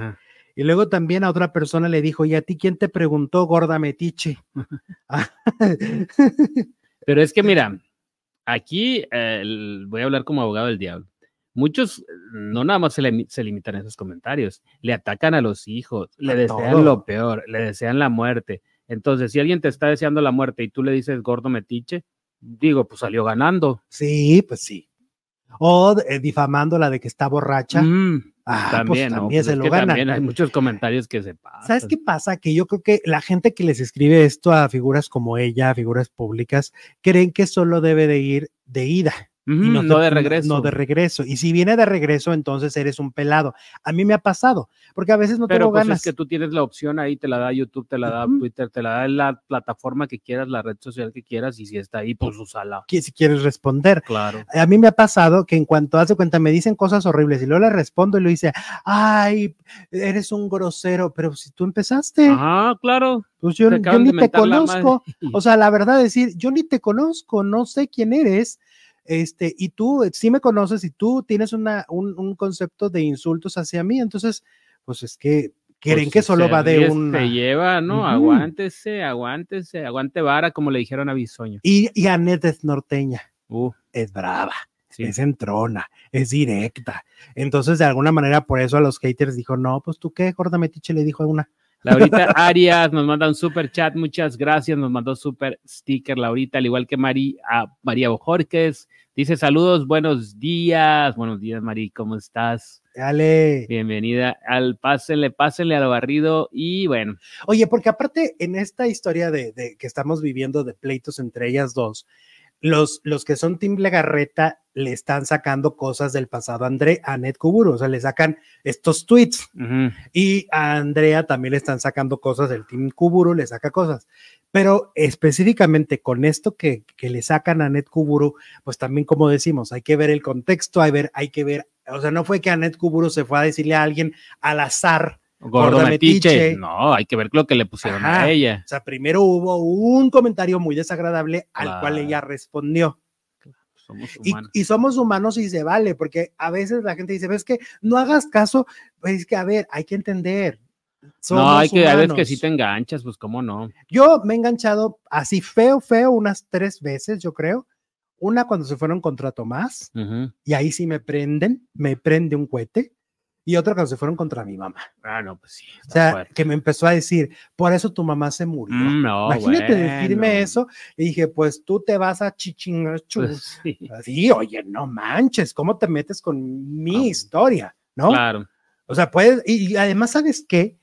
Y 0.58 0.64
luego 0.64 0.90
también 0.90 1.24
a 1.24 1.30
otra 1.30 1.54
persona 1.54 1.88
le 1.88 2.02
dijo, 2.02 2.26
¿y 2.26 2.34
a 2.34 2.42
ti 2.42 2.58
quién 2.58 2.78
te 2.78 2.90
preguntó, 2.90 3.46
gorda 3.46 3.78
metiche? 3.78 4.40
Pero 7.06 7.22
es 7.22 7.32
que 7.32 7.44
mira, 7.44 7.80
aquí 8.44 9.06
voy 9.88 10.02
a 10.02 10.06
hablar 10.06 10.24
como 10.24 10.42
abogado 10.42 10.66
del 10.66 10.80
diablo. 10.80 11.06
Muchos 11.54 12.04
no 12.34 12.64
nada 12.64 12.80
más 12.80 12.96
se, 12.96 13.44
limitan 13.44 13.76
a 13.76 13.80
esos 13.82 13.96
comentarios, 13.96 14.64
le 14.82 14.94
atacan 14.94 15.36
a 15.36 15.42
los 15.42 15.68
hijos, 15.68 16.10
le 16.18 16.34
desean 16.34 16.84
lo 16.84 17.06
peor, 17.06 17.44
le 17.48 17.60
desean 17.60 18.00
la 18.00 18.10
muerte. 18.10 18.64
Entonces, 18.88 19.32
si 19.32 19.40
alguien 19.40 19.62
te 19.62 19.68
está 19.68 19.90
deseando 19.90 20.22
la 20.22 20.32
muerte 20.32 20.64
y 20.64 20.70
tú 20.70 20.82
le 20.82 20.92
dices 20.92 21.22
gordo 21.22 21.50
metiche, 21.50 22.04
digo, 22.40 22.88
pues 22.88 23.02
salió 23.02 23.24
ganando. 23.24 23.84
Sí, 23.90 24.42
pues 24.42 24.62
sí. 24.62 24.90
O 25.60 25.96
eh, 26.08 26.20
difamándola 26.20 26.90
de 26.90 27.00
que 27.00 27.08
está 27.08 27.28
borracha. 27.28 27.82
Mm. 27.82 28.34
Ah, 28.46 28.70
también, 28.72 29.10
pues 29.10 29.20
también 29.20 29.44
se 29.44 29.56
lo 29.58 29.70
También 29.70 30.10
hay 30.10 30.22
muchos 30.22 30.52
comentarios 30.52 31.08
que 31.08 31.22
se 31.22 31.36
pasan. 31.36 31.68
¿Sabes 31.68 31.86
qué 31.88 31.98
pasa? 31.98 32.38
Que 32.38 32.54
yo 32.54 32.66
creo 32.66 32.82
que 32.82 33.02
la 33.04 33.20
gente 33.20 33.54
que 33.54 33.66
les 33.66 33.82
escribe 33.82 34.24
esto 34.24 34.54
a 34.54 34.70
figuras 34.70 35.10
como 35.10 35.38
ella, 35.38 35.72
a 35.72 35.76
figuras 35.76 36.08
públicas, 36.08 36.72
creen 37.02 37.32
que 37.32 37.46
solo 37.46 37.82
debe 37.82 38.08
de 38.08 38.20
ir 38.20 38.52
de 38.66 38.86
ida 38.86 39.14
no, 39.48 40.00
de 40.00 40.10
regreso. 40.10 40.48
No 40.48 40.62
de 40.62 40.72
regreso. 40.72 41.24
Y 41.24 41.38
si 41.38 41.54
viene 41.54 41.78
de 41.78 41.86
regreso, 41.86 42.34
entonces 42.34 42.76
eres 42.76 43.00
un 43.00 43.12
pelado. 43.12 43.54
A 43.84 43.94
mí 43.94 44.04
me 44.04 44.14
ha 44.14 44.20
pasado, 44.20 44.70
porque 44.94 45.14
a 45.14 45.18
veces 45.18 45.40
no 45.40 45.48
Pero 45.48 45.66
tengo 45.66 45.72
pues 45.72 45.86
ganas. 45.86 46.00
Es 46.00 46.04
que 46.04 46.14
tú 46.14 46.28
tienes 46.28 46.52
la 46.52 46.64
opción 46.64 47.00
ahí, 47.00 47.16
te 47.16 47.28
la 47.28 47.38
da 47.38 47.54
YouTube, 47.54 47.88
te 47.88 47.98
la 47.98 48.10
da 48.10 48.26
Twitter, 48.26 48.70
te 48.70 48.82
la 48.82 48.90
da 48.92 49.08
la 49.08 49.42
plataforma 49.48 50.08
que 50.08 50.20
quieras, 50.20 50.48
la 50.50 50.62
red 50.62 50.78
social 50.80 51.12
que 51.14 51.24
quieras, 51.24 51.60
y 51.60 51.66
si 51.66 51.78
está 51.78 52.00
ahí, 52.00 52.14
pues 52.14 52.38
usala. 52.38 52.84
Si 52.88 53.12
quieres 53.12 53.44
responder. 53.44 54.02
Claro. 54.04 54.44
A 54.54 54.66
mí 54.66 54.78
me 54.78 54.88
ha 54.88 54.92
pasado 54.92 55.46
que 55.46 55.56
en 55.56 55.66
cuanto 55.66 55.98
hace 55.98 56.16
cuenta, 56.16 56.40
me 56.40 56.52
dicen 56.52 56.76
cosas 56.76 57.06
horribles 57.06 57.42
y 57.42 57.46
luego 57.46 57.62
le 57.62 57.70
respondo 57.70 58.18
y 58.18 58.22
lo 58.22 58.30
dice, 58.30 58.52
ay, 58.84 59.56
eres 59.92 60.32
un 60.32 60.50
grosero, 60.50 61.14
pero 61.14 61.34
si 61.36 61.52
tú 61.52 61.64
empezaste. 61.64 62.28
Ajá, 62.28 62.78
claro. 62.82 63.26
Pues 63.40 63.56
yo, 63.56 63.70
yo 63.70 64.00
ni 64.00 64.12
te 64.12 64.32
conozco. 64.32 65.04
O 65.32 65.42
sea, 65.42 65.56
la 65.58 65.70
verdad 65.70 65.98
es 65.98 66.06
decir, 66.06 66.34
yo 66.36 66.52
ni 66.52 66.64
te 66.64 66.80
conozco, 66.80 67.44
no 67.44 67.66
sé 67.66 67.88
quién 67.88 68.14
eres 68.14 68.60
este, 69.08 69.54
y 69.58 69.70
tú 69.70 70.04
eh, 70.04 70.12
sí 70.14 70.30
me 70.30 70.40
conoces 70.40 70.84
y 70.84 70.92
tú 70.92 71.24
tienes 71.24 71.54
una, 71.54 71.86
un, 71.90 72.36
concepto 72.36 72.90
de 72.90 73.02
insultos 73.02 73.58
hacia 73.58 73.84
mí, 73.84 74.00
entonces, 74.00 74.44
pues 74.86 75.04
es 75.04 75.18
que 75.18 75.54
quieren 75.80 76.06
pues 76.06 76.14
que 76.14 76.22
solo 76.22 76.50
va 76.50 76.64
de 76.64 76.90
un. 76.90 77.12
Te 77.12 77.30
lleva, 77.30 77.82
¿no? 77.82 78.08
Aguántese, 78.08 79.04
aguántese, 79.04 79.86
aguante 79.86 80.22
vara, 80.22 80.52
como 80.52 80.72
le 80.72 80.80
dijeron 80.80 81.10
a 81.10 81.14
Bisoño. 81.14 81.60
Y, 81.64 81.90
y 81.94 82.08
Annette 82.08 82.46
es 82.46 82.64
norteña. 82.64 83.22
Uh. 83.48 83.72
Es 83.92 84.12
brava. 84.12 84.54
Sí. 84.90 85.04
es 85.04 85.20
entrona, 85.20 85.86
es 86.12 86.32
directa. 86.32 87.06
Entonces, 87.36 87.78
de 87.78 87.86
alguna 87.86 88.12
manera, 88.12 88.46
por 88.46 88.60
eso 88.62 88.78
a 88.78 88.82
los 88.82 88.98
haters 88.98 89.36
dijo, 89.36 89.56
no, 89.56 89.82
pues 89.82 90.00
tú 90.00 90.12
qué, 90.12 90.32
Gorda 90.32 90.58
Metiche 90.58 90.94
le 90.94 91.04
dijo 91.04 91.22
a 91.22 91.28
una. 91.28 91.50
Laurita 91.88 92.26
Arias 92.36 92.92
nos 92.92 93.06
manda 93.06 93.30
un 93.30 93.34
super 93.34 93.72
chat, 93.72 93.96
muchas 93.96 94.36
gracias, 94.36 94.78
nos 94.78 94.92
mandó 94.92 95.16
super 95.16 95.58
sticker 95.66 96.18
Laurita, 96.18 96.58
al 96.58 96.66
igual 96.66 96.86
que 96.86 96.98
Mari, 96.98 97.38
a 97.50 97.74
María 97.82 98.10
Bojorques, 98.10 98.90
dice 99.16 99.38
saludos, 99.38 99.88
buenos 99.88 100.38
días, 100.38 101.16
buenos 101.16 101.40
días 101.40 101.62
Mari, 101.62 101.90
¿cómo 101.92 102.18
estás? 102.18 102.84
Dale. 102.94 103.68
Bienvenida 103.70 104.38
al 104.46 104.76
pásenle, 104.78 105.32
pásenle 105.32 105.78
al 105.78 105.88
barrido 105.88 106.50
y 106.52 106.88
bueno, 106.88 107.16
Oye, 107.46 107.68
porque 107.68 107.88
aparte 107.88 108.36
en 108.40 108.56
esta 108.56 108.88
historia 108.88 109.32
de, 109.32 109.54
de 109.54 109.78
que 109.78 109.88
estamos 109.88 110.22
viviendo 110.22 110.66
de 110.66 110.74
pleitos 110.74 111.20
entre 111.20 111.48
ellas 111.48 111.74
dos, 111.74 112.06
los, 112.60 113.02
los 113.04 113.26
que 113.26 113.36
son 113.36 113.60
Tim 113.60 113.78
Legarreta 113.78 114.62
le 114.74 114.92
están 114.92 115.26
sacando 115.26 115.76
cosas 115.76 116.14
del 116.14 116.28
pasado 116.28 116.64
a 116.64 116.68
André, 116.68 117.02
a 117.04 117.18
Ned 117.18 117.36
Kuburu, 117.36 117.74
o 117.74 117.78
sea, 117.78 117.88
le 117.88 118.00
sacan 118.00 118.38
estos 118.64 119.08
tweets 119.08 119.50
y 120.14 120.48
a 120.52 120.76
Andrea 120.76 121.26
también 121.26 121.52
le 121.52 121.58
están 121.58 121.80
sacando 121.80 122.20
cosas 122.20 122.50
del 122.50 122.68
Team 122.68 122.92
Kuburu, 122.92 123.34
le 123.34 123.48
saca 123.48 123.72
cosas. 123.72 124.08
Pero 124.52 124.92
específicamente 124.94 126.02
con 126.02 126.26
esto 126.26 126.56
que, 126.56 126.84
que 126.96 127.10
le 127.10 127.24
sacan 127.24 127.62
a 127.62 127.70
Ned 127.70 127.86
Kuburu, 127.86 128.36
pues 128.64 128.78
también 128.78 129.06
como 129.06 129.30
decimos, 129.30 129.72
hay 129.72 129.82
que 129.82 129.96
ver 129.96 130.12
el 130.12 130.22
contexto, 130.22 130.82
hay, 130.82 130.92
ver, 130.92 131.12
hay 131.14 131.30
que 131.30 131.44
ver, 131.44 131.68
o 131.88 132.00
sea, 132.00 132.12
no 132.12 132.24
fue 132.24 132.40
que 132.40 132.52
a 132.52 132.58
Ned 132.58 132.76
Kuburu 132.76 133.10
se 133.10 133.26
fue 133.26 133.40
a 133.40 133.44
decirle 133.44 133.74
a 133.74 133.84
alguien 133.84 134.14
al 134.42 134.60
azar, 134.60 135.20
gordo 135.40 135.86
metiche, 135.86 136.30
metiche. 136.30 136.56
no, 136.58 136.94
hay 136.94 137.06
que 137.06 137.16
ver 137.16 137.30
lo 137.32 137.46
que 137.46 137.56
le 137.56 137.66
pusieron 137.66 138.04
Ajá. 138.04 138.24
a 138.24 138.30
ella. 138.30 138.64
o 138.66 138.68
sea, 138.68 138.84
primero 138.84 139.22
hubo 139.24 139.58
un 139.58 140.10
comentario 140.10 140.60
muy 140.60 140.76
desagradable 140.76 141.48
al 141.54 141.80
cual 141.80 141.98
ella 142.00 142.22
respondió. 142.22 143.00
Somos 143.76 144.10
Y, 144.24 144.32
humanos. 144.32 144.50
y 144.54 144.64
somos 144.66 144.98
humanos 144.98 145.38
y 145.38 145.50
se 145.50 145.64
vale, 145.64 145.96
porque 145.96 146.34
a 146.38 146.52
veces 146.52 146.84
la 146.84 146.96
gente 146.96 147.14
dice, 147.14 147.28
ves 147.30 147.46
que 147.46 147.60
no 147.82 147.98
hagas 147.98 148.28
caso, 148.28 148.66
pues 149.00 149.14
es 149.14 149.26
que 149.26 149.36
a 149.38 149.46
ver, 149.46 149.66
hay 149.72 149.86
que 149.86 149.96
entender. 149.96 150.60
no, 151.30 151.58
hay 151.58 151.70
que, 151.70 151.88
a 151.88 151.96
veces 151.96 152.08
que 152.08 152.14
humanos. 152.14 152.28
sí 152.28 152.38
te 152.40 152.48
enganchas, 152.48 153.04
pues 153.04 153.16
cómo 153.18 153.42
no. 153.42 153.70
Yo 153.90 154.22
me 154.26 154.34
he 154.34 154.38
enganchado 154.38 155.00
así 155.10 155.40
feo, 155.40 155.80
feo, 155.80 156.12
unas 156.12 156.46
tres 156.50 156.82
veces, 156.82 157.20
yo 157.20 157.34
creo. 157.34 157.66
Una 158.20 158.46
cuando 158.46 158.66
se 158.66 158.76
fueron 158.76 159.00
contra 159.00 159.32
Tomás, 159.32 159.92
y 160.44 160.54
ahí 160.54 160.72
sí 160.74 160.86
me 160.88 161.00
prenden, 161.00 161.68
me 161.74 161.96
prende 161.96 162.36
un 162.36 162.48
cohete. 162.48 162.92
Y 163.48 163.56
otra 163.56 163.74
cuando 163.74 163.88
se 163.88 163.96
fueron 163.96 164.18
contra 164.18 164.44
mi 164.44 164.58
mamá. 164.58 164.76
Ah, 165.02 165.22
no, 165.22 165.38
pues 165.40 165.54
sí. 165.54 165.66
O 165.88 165.90
sea, 165.90 166.12
fuerte. 166.12 166.34
que 166.34 166.44
me 166.44 166.54
empezó 166.54 166.86
a 166.86 166.92
decir, 166.92 167.34
por 167.56 167.72
eso 167.72 167.94
tu 167.94 168.04
mamá 168.04 168.30
se 168.30 168.46
murió. 168.46 168.76
Mm, 168.76 169.02
no, 169.04 169.26
Imagínate 169.28 169.74
decirme 169.74 170.28
bueno. 170.28 170.44
eso. 170.44 170.68
Y 170.98 171.06
dije, 171.06 171.30
pues 171.30 171.64
tú 171.64 171.82
te 171.82 171.98
vas 171.98 172.22
a 172.22 172.36
chichingar 172.36 173.02
Pues, 173.14 173.62
sí, 173.64 173.80
Así, 173.98 174.30
oye, 174.32 174.64
no 174.66 174.86
manches, 174.86 175.54
¿cómo 175.54 175.78
te 175.78 175.88
metes 175.88 176.22
con 176.22 176.84
mi 176.84 176.98
Ah, 176.98 177.08
historia? 177.08 177.76
¿No? 177.96 178.10
claro. 178.10 178.46
O 178.86 178.94
sea, 178.96 179.10
puedes, 179.12 179.42
y, 179.46 179.72
y 179.72 179.76
además, 179.78 180.12
¿sabes 180.12 180.46
qué? 180.46 180.78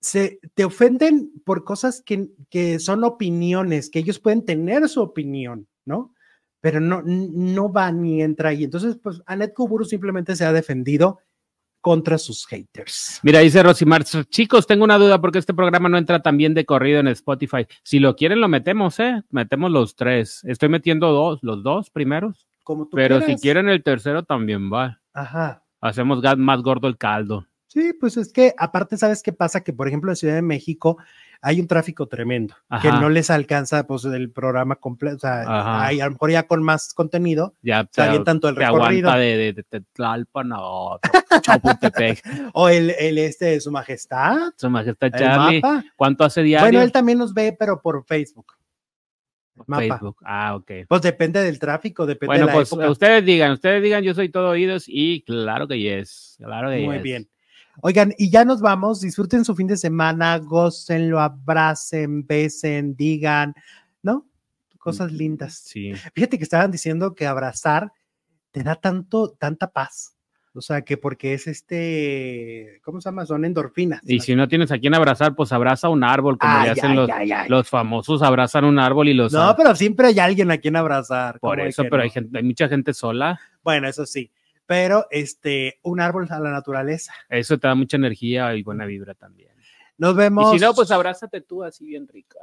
Se, 0.00 0.40
te 0.54 0.64
ofenden 0.64 1.30
por 1.44 1.62
cosas 1.62 2.02
que, 2.02 2.30
que 2.50 2.80
son 2.80 3.04
opiniones, 3.04 3.90
que 3.90 4.00
ellos 4.00 4.18
pueden 4.18 4.44
tener 4.44 4.88
su 4.88 5.02
opinión, 5.02 5.68
¿no? 5.84 6.12
Pero 6.60 6.80
no, 6.80 7.02
no 7.04 7.72
va 7.72 7.92
ni 7.92 8.22
entra 8.22 8.48
ahí. 8.48 8.64
Entonces, 8.64 8.96
pues, 9.00 9.22
Anet 9.26 9.54
Kuburu 9.54 9.84
simplemente 9.84 10.34
se 10.34 10.44
ha 10.44 10.52
defendido 10.52 11.20
contra 11.86 12.18
sus 12.18 12.44
haters. 12.48 13.20
Mira, 13.22 13.38
dice 13.38 13.62
Rosimar, 13.62 14.02
chicos, 14.02 14.66
tengo 14.66 14.82
una 14.82 14.98
duda 14.98 15.20
porque 15.20 15.38
este 15.38 15.54
programa 15.54 15.88
no 15.88 15.96
entra 15.96 16.20
tan 16.20 16.36
bien 16.36 16.52
de 16.52 16.64
corrido 16.64 16.98
en 16.98 17.06
Spotify. 17.06 17.64
Si 17.84 18.00
lo 18.00 18.16
quieren, 18.16 18.40
lo 18.40 18.48
metemos, 18.48 18.98
¿eh? 18.98 19.22
Metemos 19.30 19.70
los 19.70 19.94
tres. 19.94 20.42
Estoy 20.46 20.68
metiendo 20.68 21.12
dos, 21.12 21.38
los 21.42 21.62
dos 21.62 21.90
primeros, 21.90 22.48
Como 22.64 22.88
tú 22.88 22.96
pero 22.96 23.20
si 23.20 23.36
quieren 23.36 23.68
el 23.68 23.84
tercero 23.84 24.24
también 24.24 24.68
va. 24.68 25.00
Ajá. 25.12 25.62
Hacemos 25.80 26.20
más 26.38 26.60
gordo 26.60 26.88
el 26.88 26.98
caldo. 26.98 27.46
Sí, 27.68 27.92
pues 27.92 28.16
es 28.16 28.32
que 28.32 28.52
aparte, 28.58 28.96
¿sabes 28.96 29.22
qué 29.22 29.32
pasa? 29.32 29.62
Que, 29.62 29.72
por 29.72 29.86
ejemplo, 29.86 30.10
en 30.10 30.16
Ciudad 30.16 30.34
de 30.34 30.42
México 30.42 30.98
hay 31.42 31.60
un 31.60 31.66
tráfico 31.66 32.06
tremendo, 32.06 32.54
que 32.82 32.88
no 32.90 33.08
les 33.08 33.30
alcanza, 33.30 33.86
pues, 33.86 34.04
el 34.04 34.30
programa 34.30 34.76
completo. 34.76 35.16
O 35.16 35.20
sea, 35.20 35.84
hay, 35.86 36.00
a 36.00 36.06
lo 36.06 36.12
mejor 36.12 36.30
ya 36.30 36.46
con 36.46 36.62
más 36.62 36.92
contenido, 36.94 37.54
Ya 37.62 37.86
se 37.90 38.02
avientan 38.02 38.40
todo 38.40 38.50
el 38.50 38.56
recorrido. 38.56 39.12
de, 39.12 39.36
de, 39.36 39.52
de, 39.52 39.64
de 39.70 39.80
Tlalpan 39.92 40.50
Chapultepec. 41.40 42.22
O 42.54 42.68
el, 42.68 42.90
el 42.98 43.18
este 43.18 43.46
de 43.46 43.60
su 43.60 43.70
majestad, 43.70 44.36
Su 44.56 44.70
majestad 44.70 45.10
Charlie. 45.16 45.60
mapa. 45.60 45.84
¿Cuánto 45.96 46.24
hace 46.24 46.42
diario? 46.42 46.64
Bueno, 46.66 46.80
él 46.82 46.92
también 46.92 47.18
nos 47.18 47.34
ve, 47.34 47.54
pero 47.58 47.80
por 47.80 48.04
Facebook. 48.06 48.46
mapa. 49.66 49.80
Facebook. 49.82 50.16
Ah, 50.24 50.54
ok. 50.56 50.70
Pues 50.88 51.02
depende 51.02 51.42
del 51.42 51.58
tráfico, 51.58 52.06
depende 52.06 52.26
Bueno, 52.28 52.46
de 52.46 52.52
la 52.52 52.52
pues 52.54 52.68
época. 52.72 52.90
ustedes 52.90 53.24
digan, 53.24 53.52
ustedes 53.52 53.82
digan, 53.82 54.02
yo 54.02 54.14
soy 54.14 54.28
todo 54.30 54.50
oídos 54.50 54.84
y 54.86 55.22
claro 55.22 55.66
que 55.68 55.78
yes, 55.78 56.36
claro 56.38 56.70
que 56.70 56.80
Muy 56.80 56.94
yes. 56.96 57.02
bien. 57.02 57.28
Oigan, 57.82 58.14
y 58.18 58.30
ya 58.30 58.44
nos 58.44 58.60
vamos. 58.60 59.00
Disfruten 59.00 59.44
su 59.44 59.54
fin 59.54 59.66
de 59.66 59.76
semana, 59.76 60.38
gócenlo, 60.38 61.20
abracen, 61.20 62.26
besen, 62.26 62.96
digan, 62.96 63.54
¿no? 64.02 64.26
Cosas 64.78 65.12
lindas. 65.12 65.62
Sí. 65.64 65.92
Fíjate 66.14 66.38
que 66.38 66.44
estaban 66.44 66.70
diciendo 66.70 67.14
que 67.14 67.26
abrazar 67.26 67.92
te 68.52 68.62
da 68.62 68.76
tanto, 68.76 69.32
tanta 69.38 69.72
paz. 69.72 70.16
O 70.56 70.62
sea, 70.62 70.80
que 70.80 70.96
porque 70.96 71.34
es 71.34 71.46
este, 71.46 72.80
¿cómo 72.82 73.02
se 73.02 73.10
llama? 73.10 73.26
Son 73.26 73.44
endorfinas. 73.44 74.00
Y 74.04 74.20
si 74.20 74.34
no 74.34 74.48
tienes 74.48 74.72
a 74.72 74.78
quien 74.78 74.94
abrazar, 74.94 75.34
pues 75.34 75.52
abraza 75.52 75.90
un 75.90 76.02
árbol, 76.02 76.38
como 76.38 76.54
le 76.54 76.60
Ay, 76.60 76.68
hacen 76.70 76.92
ay, 76.92 76.96
los, 76.96 77.10
ay, 77.10 77.30
los 77.48 77.68
famosos, 77.68 78.22
abrazan 78.22 78.64
un 78.64 78.78
árbol 78.78 79.08
y 79.08 79.14
los... 79.14 79.34
No, 79.34 79.54
pero 79.54 79.76
siempre 79.76 80.06
hay 80.06 80.18
alguien 80.18 80.50
a 80.50 80.56
quien 80.56 80.76
abrazar. 80.76 81.38
por 81.40 81.56
¿cómo 81.56 81.62
de 81.64 81.68
eso, 81.68 81.82
pero 81.82 81.98
no? 81.98 82.02
hay, 82.04 82.10
gente, 82.10 82.38
hay 82.38 82.44
mucha 82.44 82.68
gente 82.68 82.94
sola, 82.94 83.38
Bueno, 83.62 83.86
eso 83.86 84.06
sí. 84.06 84.30
Pero 84.66 85.06
este, 85.10 85.78
un 85.82 86.00
árbol 86.00 86.26
a 86.30 86.40
la 86.40 86.50
naturaleza. 86.50 87.14
eso 87.28 87.58
te 87.58 87.68
da 87.68 87.74
mucha 87.74 87.96
energía 87.96 88.54
y 88.54 88.62
buena 88.62 88.84
vibra 88.84 89.14
también. 89.14 89.50
Nos 89.98 90.14
vemos. 90.14 90.54
Y 90.54 90.58
si 90.58 90.64
no, 90.64 90.74
pues 90.74 90.90
abrázate 90.90 91.40
tú 91.40 91.62
así 91.62 91.86
bien 91.86 92.06
rico. 92.08 92.38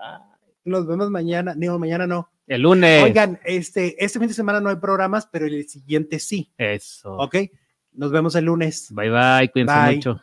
Nos 0.65 0.87
vemos 0.87 1.09
mañana. 1.09 1.53
No, 1.55 1.77
mañana 1.77 2.07
no. 2.07 2.29
el 2.47 2.61
lunes. 2.61 3.03
Oigan, 3.03 3.39
este, 3.43 4.03
este 4.03 4.19
fin 4.19 4.27
de 4.27 4.33
semana 4.33 4.59
no 4.59 4.69
hay 4.69 4.77
programas, 4.77 5.27
pero 5.27 5.45
el 5.45 5.67
siguiente 5.67 6.19
sí. 6.19 6.51
Eso. 6.57 7.13
¿Ok? 7.17 7.35
Nos 7.93 8.11
vemos 8.11 8.35
el 8.35 8.45
lunes. 8.45 8.87
Bye 8.91 9.09
bye, 9.09 9.49
cuídense 9.51 9.75
Bye. 9.75 9.95
mucho. 9.95 10.21